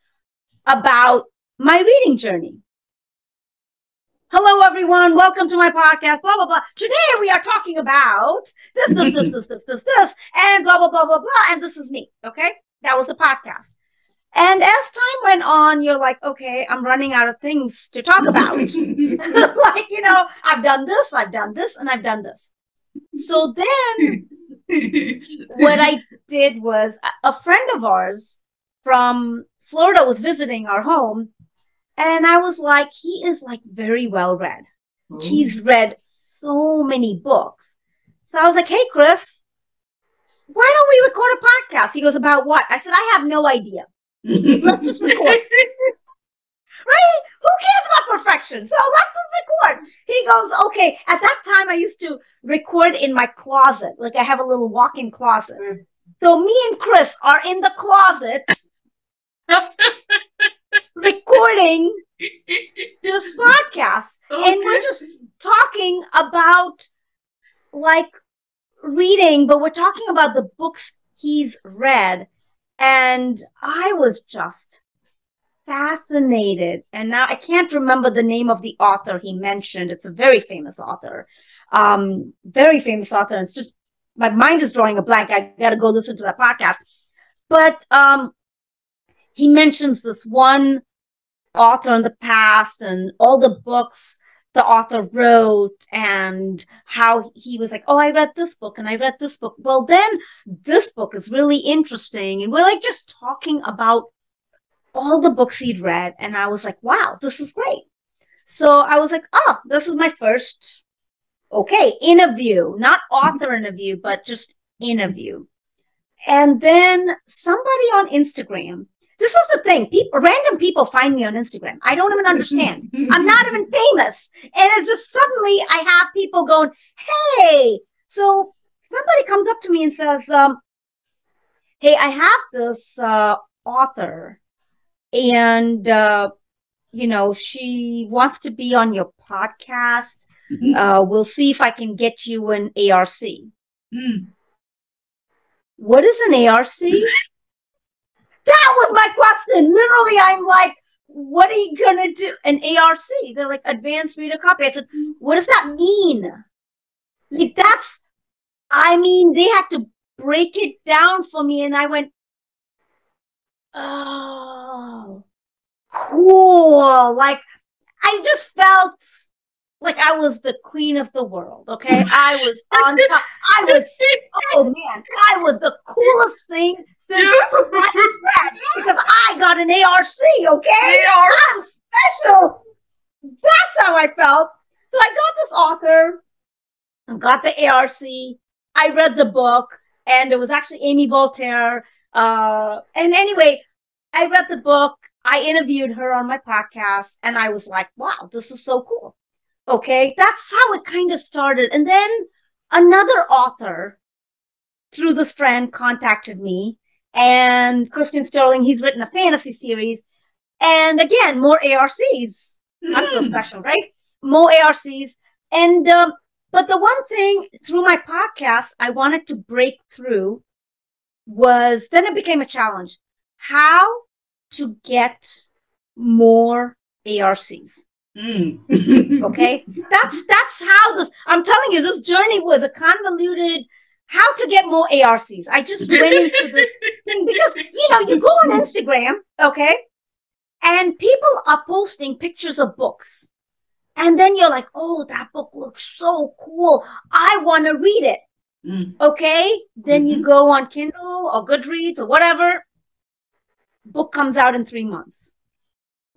about 0.66 1.24
my 1.58 1.80
reading 1.80 2.18
journey. 2.18 2.58
Hello, 4.30 4.60
everyone. 4.66 5.16
Welcome 5.16 5.48
to 5.48 5.56
my 5.56 5.70
podcast. 5.70 6.20
Blah, 6.20 6.36
blah, 6.36 6.46
blah. 6.46 6.60
Today 6.76 6.94
we 7.18 7.30
are 7.30 7.40
talking 7.40 7.78
about 7.78 8.42
this, 8.74 8.92
this, 8.94 9.14
this, 9.14 9.30
this, 9.30 9.46
this, 9.46 9.64
this, 9.64 9.84
this, 9.84 10.14
and 10.36 10.64
blah, 10.64 10.76
blah, 10.76 10.90
blah, 10.90 11.06
blah, 11.06 11.18
blah. 11.18 11.28
And 11.50 11.62
this 11.62 11.78
is 11.78 11.90
me. 11.90 12.10
Okay. 12.22 12.52
That 12.82 12.98
was 12.98 13.06
the 13.06 13.14
podcast. 13.14 13.74
And 14.34 14.62
as 14.62 14.90
time 14.92 15.20
went 15.24 15.42
on, 15.42 15.82
you're 15.82 15.98
like, 15.98 16.22
okay, 16.22 16.66
I'm 16.68 16.84
running 16.84 17.14
out 17.14 17.28
of 17.28 17.38
things 17.40 17.88
to 17.94 18.02
talk 18.02 18.26
about. 18.26 18.56
like, 18.58 19.86
you 19.88 20.02
know, 20.02 20.26
I've 20.44 20.62
done 20.62 20.84
this, 20.84 21.12
I've 21.14 21.32
done 21.32 21.54
this, 21.54 21.76
and 21.76 21.88
I've 21.88 22.02
done 22.02 22.22
this. 22.22 22.52
So 23.16 23.54
then 23.56 24.28
what 25.56 25.80
I 25.80 26.02
did 26.28 26.62
was 26.62 26.98
a- 27.02 27.28
a 27.28 27.32
friend 27.32 27.70
of 27.74 27.82
ours 27.82 28.40
from 28.84 29.46
Florida 29.62 30.04
was 30.04 30.18
visiting 30.20 30.66
our 30.66 30.82
home. 30.82 31.30
And 31.98 32.24
I 32.24 32.38
was 32.38 32.60
like, 32.60 32.90
he 32.92 33.24
is 33.26 33.42
like 33.42 33.60
very 33.64 34.06
well 34.06 34.36
read. 34.36 34.64
Oh. 35.10 35.18
He's 35.20 35.60
read 35.60 35.96
so 36.04 36.84
many 36.84 37.20
books. 37.22 37.76
So 38.26 38.38
I 38.38 38.46
was 38.46 38.54
like, 38.54 38.68
hey, 38.68 38.84
Chris, 38.92 39.44
why 40.46 40.72
don't 40.74 40.88
we 40.90 41.08
record 41.08 41.30
a 41.32 41.74
podcast? 41.76 41.92
He 41.92 42.00
goes, 42.00 42.14
about 42.14 42.46
what? 42.46 42.64
I 42.70 42.78
said, 42.78 42.92
I 42.92 43.14
have 43.16 43.26
no 43.26 43.48
idea. 43.48 43.86
Let's 44.22 44.84
just 44.84 45.02
record. 45.02 45.18
right? 45.26 47.20
Who 47.42 47.48
cares 47.60 47.86
about 47.86 48.18
perfection? 48.18 48.66
So 48.66 48.76
let's 48.76 49.12
just 49.12 49.74
record. 49.74 49.88
He 50.06 50.24
goes, 50.26 50.52
okay. 50.66 50.98
At 51.08 51.20
that 51.20 51.42
time, 51.44 51.68
I 51.68 51.74
used 51.74 52.00
to 52.02 52.18
record 52.44 52.94
in 52.94 53.12
my 53.12 53.26
closet. 53.26 53.94
Like 53.98 54.14
I 54.14 54.22
have 54.22 54.40
a 54.40 54.44
little 54.44 54.68
walk-in 54.68 55.10
closet. 55.10 55.58
Mm. 55.60 55.86
So 56.22 56.40
me 56.40 56.56
and 56.70 56.78
Chris 56.78 57.16
are 57.22 57.40
in 57.44 57.60
the 57.60 57.72
closet 57.76 58.44
recording 60.94 61.94
this 62.18 63.38
podcast. 63.38 64.18
And 64.30 64.60
we're 64.64 64.82
just 64.82 65.04
talking 65.40 66.02
about 66.14 66.88
like 67.72 68.10
reading, 68.82 69.46
but 69.46 69.60
we're 69.60 69.70
talking 69.70 70.06
about 70.10 70.34
the 70.34 70.48
books 70.58 70.92
he's 71.16 71.56
read. 71.64 72.28
And 72.78 73.42
I 73.62 73.94
was 73.94 74.20
just 74.20 74.82
fascinated. 75.66 76.82
And 76.92 77.10
now 77.10 77.26
I 77.28 77.34
can't 77.34 77.72
remember 77.72 78.10
the 78.10 78.22
name 78.22 78.50
of 78.50 78.62
the 78.62 78.76
author 78.80 79.18
he 79.18 79.32
mentioned. 79.32 79.90
It's 79.90 80.06
a 80.06 80.12
very 80.12 80.40
famous 80.40 80.78
author. 80.78 81.26
Um, 81.72 82.32
very 82.44 82.80
famous 82.80 83.12
author. 83.12 83.38
It's 83.38 83.54
just 83.54 83.74
my 84.16 84.30
mind 84.30 84.62
is 84.62 84.72
drawing 84.72 84.98
a 84.98 85.02
blank. 85.02 85.30
I 85.30 85.52
gotta 85.58 85.76
go 85.76 85.90
listen 85.90 86.16
to 86.16 86.24
that 86.24 86.38
podcast. 86.38 86.76
But 87.48 87.84
um 87.90 88.32
he 89.38 89.46
mentions 89.46 90.02
this 90.02 90.26
one 90.26 90.82
author 91.54 91.94
in 91.94 92.02
the 92.02 92.16
past 92.20 92.82
and 92.82 93.12
all 93.20 93.38
the 93.38 93.60
books 93.64 94.16
the 94.52 94.64
author 94.64 95.02
wrote 95.02 95.84
and 95.92 96.66
how 96.84 97.30
he 97.36 97.56
was 97.56 97.70
like, 97.70 97.84
Oh, 97.86 97.98
I 97.98 98.10
read 98.10 98.30
this 98.34 98.56
book 98.56 98.78
and 98.78 98.88
I 98.88 98.96
read 98.96 99.14
this 99.20 99.38
book. 99.38 99.54
Well, 99.58 99.84
then 99.84 100.10
this 100.44 100.90
book 100.90 101.14
is 101.14 101.30
really 101.30 101.58
interesting. 101.58 102.42
And 102.42 102.52
we're 102.52 102.62
like 102.62 102.82
just 102.82 103.16
talking 103.20 103.62
about 103.64 104.06
all 104.92 105.20
the 105.20 105.30
books 105.30 105.58
he'd 105.58 105.78
read. 105.78 106.14
And 106.18 106.36
I 106.36 106.48
was 106.48 106.64
like, 106.64 106.82
Wow, 106.82 107.16
this 107.22 107.38
is 107.38 107.52
great. 107.52 107.84
So 108.44 108.80
I 108.80 108.98
was 108.98 109.12
like, 109.12 109.26
Oh, 109.32 109.58
this 109.66 109.86
is 109.86 109.94
my 109.94 110.10
first, 110.10 110.82
okay, 111.52 111.92
interview, 112.00 112.74
not 112.76 113.02
author 113.12 113.52
interview, 113.52 113.96
but 114.02 114.26
just 114.26 114.56
interview. 114.80 115.46
And 116.26 116.60
then 116.60 117.10
somebody 117.28 117.88
on 117.94 118.08
Instagram, 118.08 118.86
this 119.18 119.32
is 119.32 119.48
the 119.52 119.62
thing, 119.62 119.88
people, 119.90 120.20
random 120.20 120.58
people 120.58 120.84
find 120.84 121.14
me 121.14 121.24
on 121.24 121.34
Instagram. 121.34 121.78
I 121.82 121.94
don't 121.94 122.12
even 122.12 122.26
understand. 122.26 122.90
I'm 123.10 123.26
not 123.26 123.46
even 123.48 123.70
famous. 123.70 124.30
And 124.42 124.52
it's 124.54 124.86
just 124.86 125.10
suddenly 125.10 125.60
I 125.68 125.84
have 125.86 126.08
people 126.14 126.46
going, 126.46 126.70
Hey, 127.40 127.80
so 128.06 128.54
somebody 128.90 129.24
comes 129.26 129.48
up 129.48 129.60
to 129.62 129.70
me 129.70 129.82
and 129.84 129.94
says, 129.94 130.28
um, 130.28 130.58
Hey, 131.80 131.96
I 131.96 132.08
have 132.08 132.40
this, 132.52 132.98
uh, 132.98 133.36
author 133.64 134.40
and, 135.12 135.88
uh, 135.88 136.30
you 136.92 137.06
know, 137.06 137.32
she 137.32 138.06
wants 138.08 138.38
to 138.40 138.50
be 138.50 138.74
on 138.74 138.94
your 138.94 139.12
podcast. 139.28 140.26
Uh, 140.74 141.04
we'll 141.06 141.26
see 141.26 141.50
if 141.50 141.60
I 141.60 141.70
can 141.70 141.94
get 141.94 142.24
you 142.24 142.50
an 142.50 142.70
ARC. 142.74 143.08
Mm. 143.94 144.28
What 145.76 146.04
is 146.04 146.18
an 146.20 146.48
ARC? 146.48 146.66
that 148.48 148.74
was 148.76 148.92
my 148.92 149.08
question. 149.14 149.72
Literally, 149.72 150.18
I'm 150.20 150.46
like, 150.46 150.74
what 151.06 151.50
are 151.50 151.54
you 151.54 151.76
gonna 151.76 152.12
do? 152.12 152.34
An 152.44 152.60
ARC? 152.78 152.98
They're 153.34 153.48
like 153.48 153.62
advanced 153.64 154.18
reader 154.18 154.38
copy. 154.38 154.64
I 154.64 154.70
said, 154.70 154.86
what 155.18 155.36
does 155.36 155.46
that 155.46 155.74
mean? 155.76 156.32
Like 157.30 157.54
that's, 157.54 158.00
I 158.70 158.96
mean, 158.96 159.32
they 159.34 159.44
had 159.44 159.66
to 159.72 159.86
break 160.18 160.56
it 160.56 160.76
down 160.84 161.22
for 161.24 161.42
me, 161.42 161.62
and 161.62 161.76
I 161.76 161.86
went, 161.86 162.12
oh, 163.74 165.24
cool. 165.92 167.14
Like 167.16 167.40
I 168.02 168.20
just 168.24 168.54
felt 168.54 169.04
like 169.80 169.98
I 169.98 170.12
was 170.12 170.40
the 170.40 170.56
queen 170.64 170.96
of 170.96 171.12
the 171.12 171.24
world. 171.24 171.68
Okay, 171.68 172.04
I 172.10 172.36
was 172.36 172.62
on 172.84 172.96
top. 172.96 173.22
I 173.56 173.64
was 173.72 174.00
oh 174.54 174.64
man, 174.64 175.04
I 175.28 175.38
was 175.38 175.60
the 175.60 175.76
coolest 175.86 176.48
thing 176.48 176.84
since 177.10 177.30
because 178.76 178.96
I 179.08 179.36
got 179.38 179.58
an 179.58 179.70
ARC, 179.70 180.06
okay? 180.54 181.04
I'm 181.12 181.62
special. 181.62 182.62
That's 183.22 183.86
how 183.86 183.96
I 183.96 184.08
felt. 184.08 184.50
So 184.92 185.00
I 185.00 185.14
got 185.14 185.34
this 185.36 185.52
author, 185.52 186.24
I 187.08 187.16
got 187.16 187.42
the 187.42 187.66
ARC, 187.66 188.38
I 188.74 188.94
read 188.94 189.16
the 189.16 189.26
book, 189.26 189.78
and 190.06 190.32
it 190.32 190.38
was 190.38 190.50
actually 190.50 190.82
Amy 190.82 191.06
Voltaire. 191.06 191.84
Uh, 192.12 192.80
and 192.94 193.14
anyway, 193.14 193.62
I 194.14 194.26
read 194.26 194.46
the 194.48 194.56
book, 194.56 194.96
I 195.24 195.42
interviewed 195.42 195.92
her 195.92 196.12
on 196.14 196.26
my 196.26 196.38
podcast, 196.38 197.18
and 197.22 197.36
I 197.36 197.50
was 197.50 197.66
like, 197.68 197.88
wow, 197.96 198.28
this 198.32 198.50
is 198.50 198.64
so 198.64 198.82
cool. 198.82 199.14
Okay. 199.68 200.14
That's 200.16 200.50
how 200.50 200.72
it 200.74 200.84
kind 200.84 201.12
of 201.12 201.20
started. 201.20 201.72
And 201.72 201.86
then 201.86 202.10
another 202.70 203.26
author 203.30 203.98
through 204.92 205.14
this 205.14 205.32
friend 205.32 205.72
contacted 205.72 206.40
me 206.40 206.78
and 207.14 207.90
Christian 207.90 208.24
Sterling, 208.24 208.62
he's 208.62 208.82
written 208.82 209.02
a 209.02 209.06
fantasy 209.06 209.52
series. 209.52 210.02
And 210.60 211.00
again, 211.00 211.40
more 211.40 211.60
ARCs. 211.64 212.60
I'm 212.94 213.06
so 213.06 213.20
Mm. 213.20 213.26
special, 213.26 213.60
right? 213.60 213.92
More 214.22 214.50
ARCs. 214.52 215.16
And, 215.50 215.88
um, 215.88 216.12
but 216.50 216.68
the 216.68 216.78
one 216.78 217.04
thing 217.06 217.48
through 217.66 217.82
my 217.82 217.96
podcast 217.96 218.74
I 218.78 218.90
wanted 218.90 219.26
to 219.28 219.36
break 219.36 219.80
through 219.92 220.42
was 221.26 221.88
then 221.90 222.06
it 222.06 222.14
became 222.14 222.40
a 222.40 222.46
challenge. 222.46 222.98
How 223.36 223.86
to 224.52 224.76
get 224.84 225.48
more 225.96 226.76
ARCs. 227.06 227.87
Mm. 228.18 229.22
Okay. 229.24 229.64
that's, 229.90 230.26
that's 230.26 230.62
how 230.62 230.96
this, 230.96 231.10
I'm 231.26 231.44
telling 231.44 231.72
you, 231.72 231.82
this 231.82 232.00
journey 232.00 232.40
was 232.40 232.62
a 232.62 232.68
convoluted, 232.68 233.64
how 234.06 234.34
to 234.36 234.46
get 234.48 234.66
more 234.66 234.88
ARCs. 234.92 235.46
I 235.50 235.62
just 235.62 235.90
went 235.90 236.14
into 236.14 236.52
this 236.52 236.70
thing 237.04 237.26
because, 237.26 237.56
you 237.56 237.86
know, 237.90 238.00
you 238.00 238.20
go 238.20 238.26
on 238.28 238.60
Instagram, 238.60 239.14
okay, 239.40 239.76
and 240.62 240.98
people 240.98 241.28
are 241.46 241.62
posting 241.66 242.16
pictures 242.16 242.58
of 242.58 242.76
books. 242.76 243.28
And 243.96 244.18
then 244.18 244.36
you're 244.36 244.50
like, 244.50 244.66
oh, 244.74 245.04
that 245.08 245.28
book 245.32 245.50
looks 245.54 245.82
so 245.82 246.34
cool. 246.40 246.84
I 247.10 247.40
want 247.42 247.66
to 247.66 247.76
read 247.76 248.04
it. 248.04 248.20
Mm. 248.64 248.94
Okay. 249.00 249.58
Then 249.76 250.06
you 250.06 250.22
go 250.22 250.50
on 250.50 250.68
Kindle 250.68 251.30
or 251.32 251.44
Goodreads 251.44 251.98
or 251.98 252.06
whatever. 252.06 252.64
Book 253.84 254.12
comes 254.12 254.36
out 254.36 254.54
in 254.54 254.64
three 254.64 254.84
months. 254.84 255.34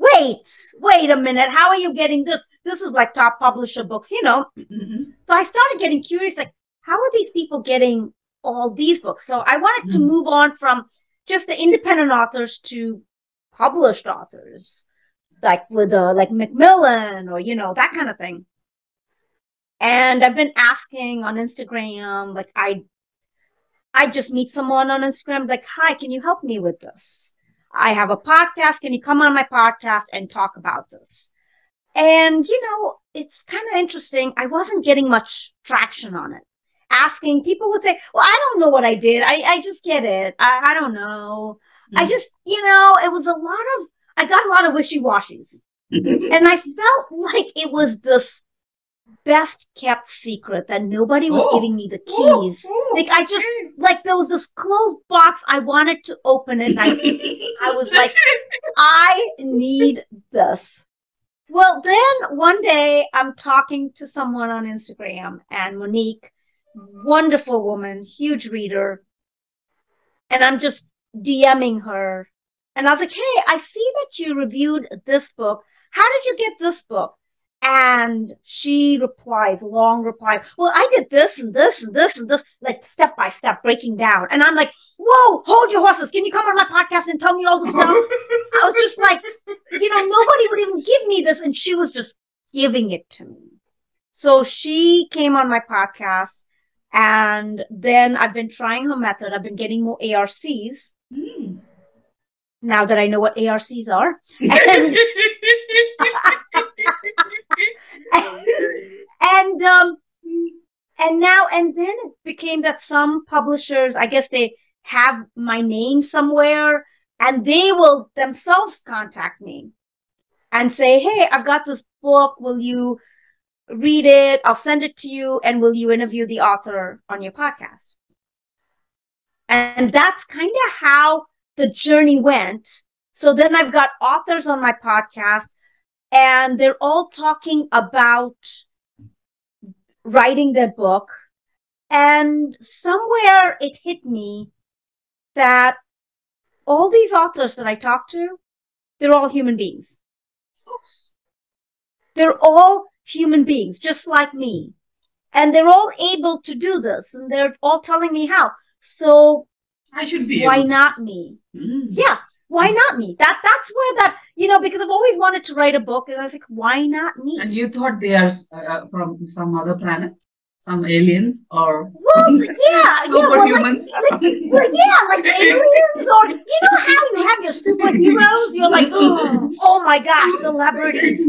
Wait, 0.01 0.47
wait 0.79 1.09
a 1.11 1.17
minute. 1.17 1.49
How 1.51 1.67
are 1.69 1.75
you 1.75 1.93
getting 1.93 2.23
this? 2.23 2.41
This 2.65 2.81
is 2.81 2.91
like 2.91 3.13
top 3.13 3.39
publisher 3.39 3.83
books, 3.83 4.09
you 4.11 4.23
know. 4.23 4.45
Mhm. 4.57 5.13
So 5.27 5.35
I 5.35 5.43
started 5.43 5.79
getting 5.79 6.01
curious, 6.01 6.37
like, 6.37 6.53
how 6.81 6.93
are 6.93 7.11
these 7.13 7.29
people 7.31 7.59
getting 7.59 8.13
all 8.43 8.71
these 8.71 8.99
books? 8.99 9.27
So 9.27 9.43
I 9.45 9.57
wanted 9.57 9.91
to 9.91 9.99
Mhm. 9.99 10.07
move 10.07 10.27
on 10.27 10.57
from 10.57 10.89
just 11.27 11.45
the 11.47 11.61
independent 11.61 12.11
authors 12.11 12.57
to 12.71 13.03
published 13.51 14.07
authors, 14.07 14.85
like 15.43 15.69
with 15.69 15.93
uh, 15.93 16.13
like 16.13 16.31
Macmillan 16.31 17.29
or 17.29 17.39
you 17.39 17.55
know 17.55 17.73
that 17.75 17.93
kind 17.93 18.09
of 18.09 18.17
thing. 18.17 18.45
And 19.79 20.23
I've 20.23 20.35
been 20.35 20.53
asking 20.55 21.23
on 21.23 21.35
Instagram, 21.35 22.35
like 22.35 22.51
I, 22.55 22.83
I 23.93 24.07
just 24.07 24.31
meet 24.31 24.49
someone 24.51 24.89
on 24.89 25.01
Instagram, 25.01 25.49
like, 25.49 25.65
hi, 25.65 25.93
can 25.95 26.11
you 26.11 26.21
help 26.21 26.43
me 26.43 26.59
with 26.59 26.79
this? 26.79 27.35
I 27.73 27.91
have 27.93 28.09
a 28.09 28.17
podcast. 28.17 28.81
Can 28.81 28.93
you 28.93 29.01
come 29.01 29.21
on 29.21 29.33
my 29.33 29.43
podcast 29.51 30.05
and 30.13 30.29
talk 30.29 30.57
about 30.57 30.89
this? 30.91 31.31
And, 31.95 32.47
you 32.47 32.61
know, 32.69 32.95
it's 33.13 33.43
kind 33.43 33.63
of 33.71 33.77
interesting. 33.79 34.33
I 34.37 34.45
wasn't 34.45 34.85
getting 34.85 35.09
much 35.09 35.53
traction 35.63 36.15
on 36.15 36.33
it. 36.33 36.41
Asking 36.89 37.43
people 37.43 37.69
would 37.69 37.83
say, 37.83 37.99
well, 38.13 38.23
I 38.23 38.37
don't 38.51 38.59
know 38.59 38.69
what 38.69 38.83
I 38.85 38.95
did. 38.95 39.23
I, 39.23 39.41
I 39.45 39.61
just 39.61 39.83
get 39.83 40.03
it. 40.03 40.35
I, 40.39 40.61
I 40.67 40.73
don't 40.73 40.93
know. 40.93 41.59
I 41.95 42.05
Mm. 42.05 42.09
just, 42.09 42.29
you 42.45 42.61
know, 42.63 42.97
it 43.03 43.11
was 43.11 43.27
a 43.27 43.33
lot 43.33 43.59
of, 43.79 43.87
I 44.15 44.25
got 44.25 44.45
a 44.45 44.49
lot 44.49 44.65
of 44.65 44.73
wishy 44.73 45.01
washies. 45.01 45.61
And 45.91 46.47
I 46.47 46.55
felt 46.55 47.05
like 47.11 47.47
it 47.57 47.71
was 47.71 47.99
this 47.99 48.45
best 49.23 49.67
kept 49.75 50.07
secret 50.09 50.67
that 50.67 50.83
nobody 50.83 51.29
was 51.29 51.43
Oh. 51.45 51.53
giving 51.55 51.75
me 51.75 51.87
the 51.87 51.99
keys. 51.99 52.65
Oh, 52.67 52.93
Like 52.95 53.09
I 53.09 53.25
just, 53.25 53.45
like 53.77 54.03
there 54.03 54.15
was 54.17 54.29
this 54.29 54.47
closed 54.47 54.99
box. 55.09 55.43
I 55.47 55.59
wanted 55.59 56.03
to 56.05 56.17
open 56.25 56.59
it. 56.61 56.75
I 56.77 56.89
I 57.63 57.71
was 57.75 57.91
like, 57.93 58.15
I 58.77 59.29
need 59.37 60.05
this. 60.31 60.85
Well, 61.49 61.81
then 61.81 62.37
one 62.37 62.61
day 62.61 63.07
I'm 63.13 63.35
talking 63.35 63.91
to 63.95 64.07
someone 64.07 64.49
on 64.49 64.65
Instagram 64.65 65.41
and 65.51 65.77
Monique, 65.77 66.31
wonderful 66.75 67.63
woman, 67.63 68.03
huge 68.03 68.47
reader. 68.47 69.03
And 70.29 70.43
I'm 70.43 70.59
just 70.59 70.89
DMing 71.15 71.83
her. 71.85 72.29
And 72.75 72.87
I 72.87 72.91
was 72.91 73.01
like, 73.01 73.11
Hey, 73.11 73.35
I 73.47 73.57
see 73.57 73.85
that 73.95 74.17
you 74.17 74.33
reviewed 74.35 74.87
this 75.05 75.31
book. 75.33 75.63
How 75.91 76.09
did 76.13 76.25
you 76.25 76.37
get 76.37 76.53
this 76.57 76.83
book? 76.83 77.15
And 77.63 78.33
she 78.43 78.97
replies, 78.99 79.61
long 79.61 80.01
reply, 80.03 80.41
well, 80.57 80.71
I 80.73 80.87
did 80.95 81.09
this 81.11 81.37
and 81.37 81.53
this 81.53 81.83
and 81.83 81.93
this 81.93 82.17
and 82.17 82.27
this, 82.27 82.43
like 82.59 82.83
step 82.83 83.15
by 83.15 83.29
step, 83.29 83.61
breaking 83.61 83.97
down. 83.97 84.27
And 84.31 84.41
I'm 84.41 84.55
like, 84.55 84.71
whoa, 84.97 85.43
hold 85.45 85.71
your 85.71 85.81
horses. 85.81 86.09
Can 86.09 86.25
you 86.25 86.31
come 86.31 86.47
on 86.47 86.55
my 86.55 86.65
podcast 86.65 87.07
and 87.07 87.19
tell 87.21 87.35
me 87.35 87.45
all 87.45 87.63
this 87.63 87.71
stuff? 87.73 87.87
I 87.87 88.59
was 88.63 88.73
just 88.73 88.99
like, 88.99 89.21
you 89.71 89.89
know, 89.89 90.01
nobody 90.05 90.47
would 90.49 90.59
even 90.59 90.79
give 90.79 91.07
me 91.07 91.21
this. 91.21 91.39
And 91.39 91.55
she 91.55 91.75
was 91.75 91.91
just 91.91 92.15
giving 92.51 92.89
it 92.89 93.07
to 93.11 93.25
me. 93.25 93.37
So 94.11 94.43
she 94.43 95.07
came 95.11 95.35
on 95.35 95.47
my 95.49 95.59
podcast. 95.59 96.43
And 96.93 97.63
then 97.69 98.17
I've 98.17 98.33
been 98.33 98.49
trying 98.49 98.89
her 98.89 98.97
method. 98.97 99.33
I've 99.33 99.43
been 99.43 99.55
getting 99.55 99.83
more 99.83 99.97
ARCs 100.01 100.95
Mm. 101.13 101.59
now 102.61 102.85
that 102.85 102.97
I 102.97 103.07
know 103.07 103.19
what 103.19 103.37
ARCs 103.37 103.87
are. 103.87 104.19
And, 104.39 104.95
and, 109.21 109.63
um, 109.63 109.97
and 110.99 111.19
now, 111.19 111.47
and 111.51 111.75
then 111.75 111.95
it 112.03 112.13
became 112.23 112.61
that 112.61 112.81
some 112.81 113.25
publishers, 113.25 113.95
I 113.95 114.05
guess 114.05 114.29
they 114.29 114.55
have 114.83 115.25
my 115.35 115.61
name 115.61 116.01
somewhere 116.01 116.85
and 117.19 117.45
they 117.45 117.71
will 117.71 118.11
themselves 118.15 118.81
contact 118.85 119.41
me 119.41 119.71
and 120.51 120.71
say, 120.71 120.99
Hey, 120.99 121.27
I've 121.31 121.45
got 121.45 121.65
this 121.65 121.83
book. 122.01 122.39
Will 122.39 122.59
you 122.59 122.99
read 123.69 124.05
it? 124.05 124.41
I'll 124.43 124.55
send 124.55 124.83
it 124.83 124.97
to 124.97 125.07
you. 125.07 125.39
And 125.43 125.61
will 125.61 125.73
you 125.73 125.91
interview 125.91 126.25
the 126.25 126.41
author 126.41 127.01
on 127.09 127.21
your 127.21 127.31
podcast? 127.31 127.95
And 129.47 129.91
that's 129.91 130.25
kind 130.25 130.51
of 130.67 130.71
how 130.73 131.25
the 131.57 131.69
journey 131.69 132.19
went. 132.19 132.67
So 133.11 133.33
then 133.33 133.55
I've 133.55 133.71
got 133.71 133.89
authors 134.01 134.47
on 134.47 134.61
my 134.61 134.73
podcast 134.73 135.49
and 136.11 136.59
they're 136.59 136.77
all 136.81 137.07
talking 137.07 137.67
about 137.71 138.35
writing 140.03 140.53
their 140.53 140.71
book. 140.71 141.09
And 141.89 142.57
somewhere 142.61 143.57
it 143.59 143.79
hit 143.83 144.05
me 144.05 144.49
that 145.35 145.77
all 146.65 146.89
these 146.89 147.11
authors 147.11 147.55
that 147.55 147.67
I 147.67 147.75
talk 147.75 148.09
to, 148.09 148.39
they're 148.99 149.13
all 149.13 149.29
human 149.29 149.57
beings. 149.57 149.99
They're 152.13 152.37
all 152.41 152.93
human 153.03 153.43
beings, 153.43 153.79
just 153.79 154.07
like 154.07 154.33
me. 154.33 154.73
And 155.33 155.55
they're 155.55 155.67
all 155.67 155.91
able 156.13 156.41
to 156.41 156.55
do 156.55 156.79
this 156.79 157.13
and 157.13 157.31
they're 157.31 157.55
all 157.61 157.79
telling 157.79 158.11
me 158.11 158.25
how. 158.25 158.51
So 158.81 159.47
I 159.93 160.05
should 160.05 160.27
be. 160.27 160.43
why 160.43 160.63
not 160.63 160.99
me? 160.99 161.37
Mm. 161.55 161.87
Yeah. 161.89 162.17
Why 162.55 162.67
not 162.81 162.97
me? 163.01 163.15
That 163.17 163.39
that's 163.47 163.69
where 163.77 163.93
that 163.99 164.17
you 164.35 164.47
know 164.49 164.59
because 164.59 164.81
I've 164.81 164.89
always 164.97 165.17
wanted 165.17 165.43
to 165.45 165.53
write 165.55 165.75
a 165.75 165.79
book 165.91 166.09
and 166.09 166.17
I 166.19 166.23
was 166.23 166.33
like, 166.33 166.43
why 166.49 166.85
not 166.85 167.17
me? 167.17 167.37
And 167.41 167.53
you 167.53 167.69
thought 167.69 168.01
they 168.01 168.13
are 168.15 168.29
uh, 168.51 168.87
from 168.91 169.25
some 169.25 169.55
other 169.57 169.75
planet, 169.83 170.13
some 170.59 170.83
aliens, 170.85 171.47
or 171.49 171.91
Well, 172.07 172.31
yeah, 172.35 172.97
yeah, 173.07 173.29
well, 173.29 173.39
like, 173.39 173.51
superhumans? 173.51 173.87
well, 174.51 174.69
yeah, 174.83 174.99
like 175.13 175.25
aliens 175.47 176.07
or 176.17 176.23
you 176.29 176.59
know 176.65 176.79
how 176.91 177.01
you 177.11 177.19
have 177.29 177.39
your 177.47 177.55
superheroes. 177.65 178.49
You're 178.59 178.69
like, 178.79 178.89
oh 178.91 179.81
my 179.85 179.99
gosh, 179.99 180.33
celebrities! 180.47 181.21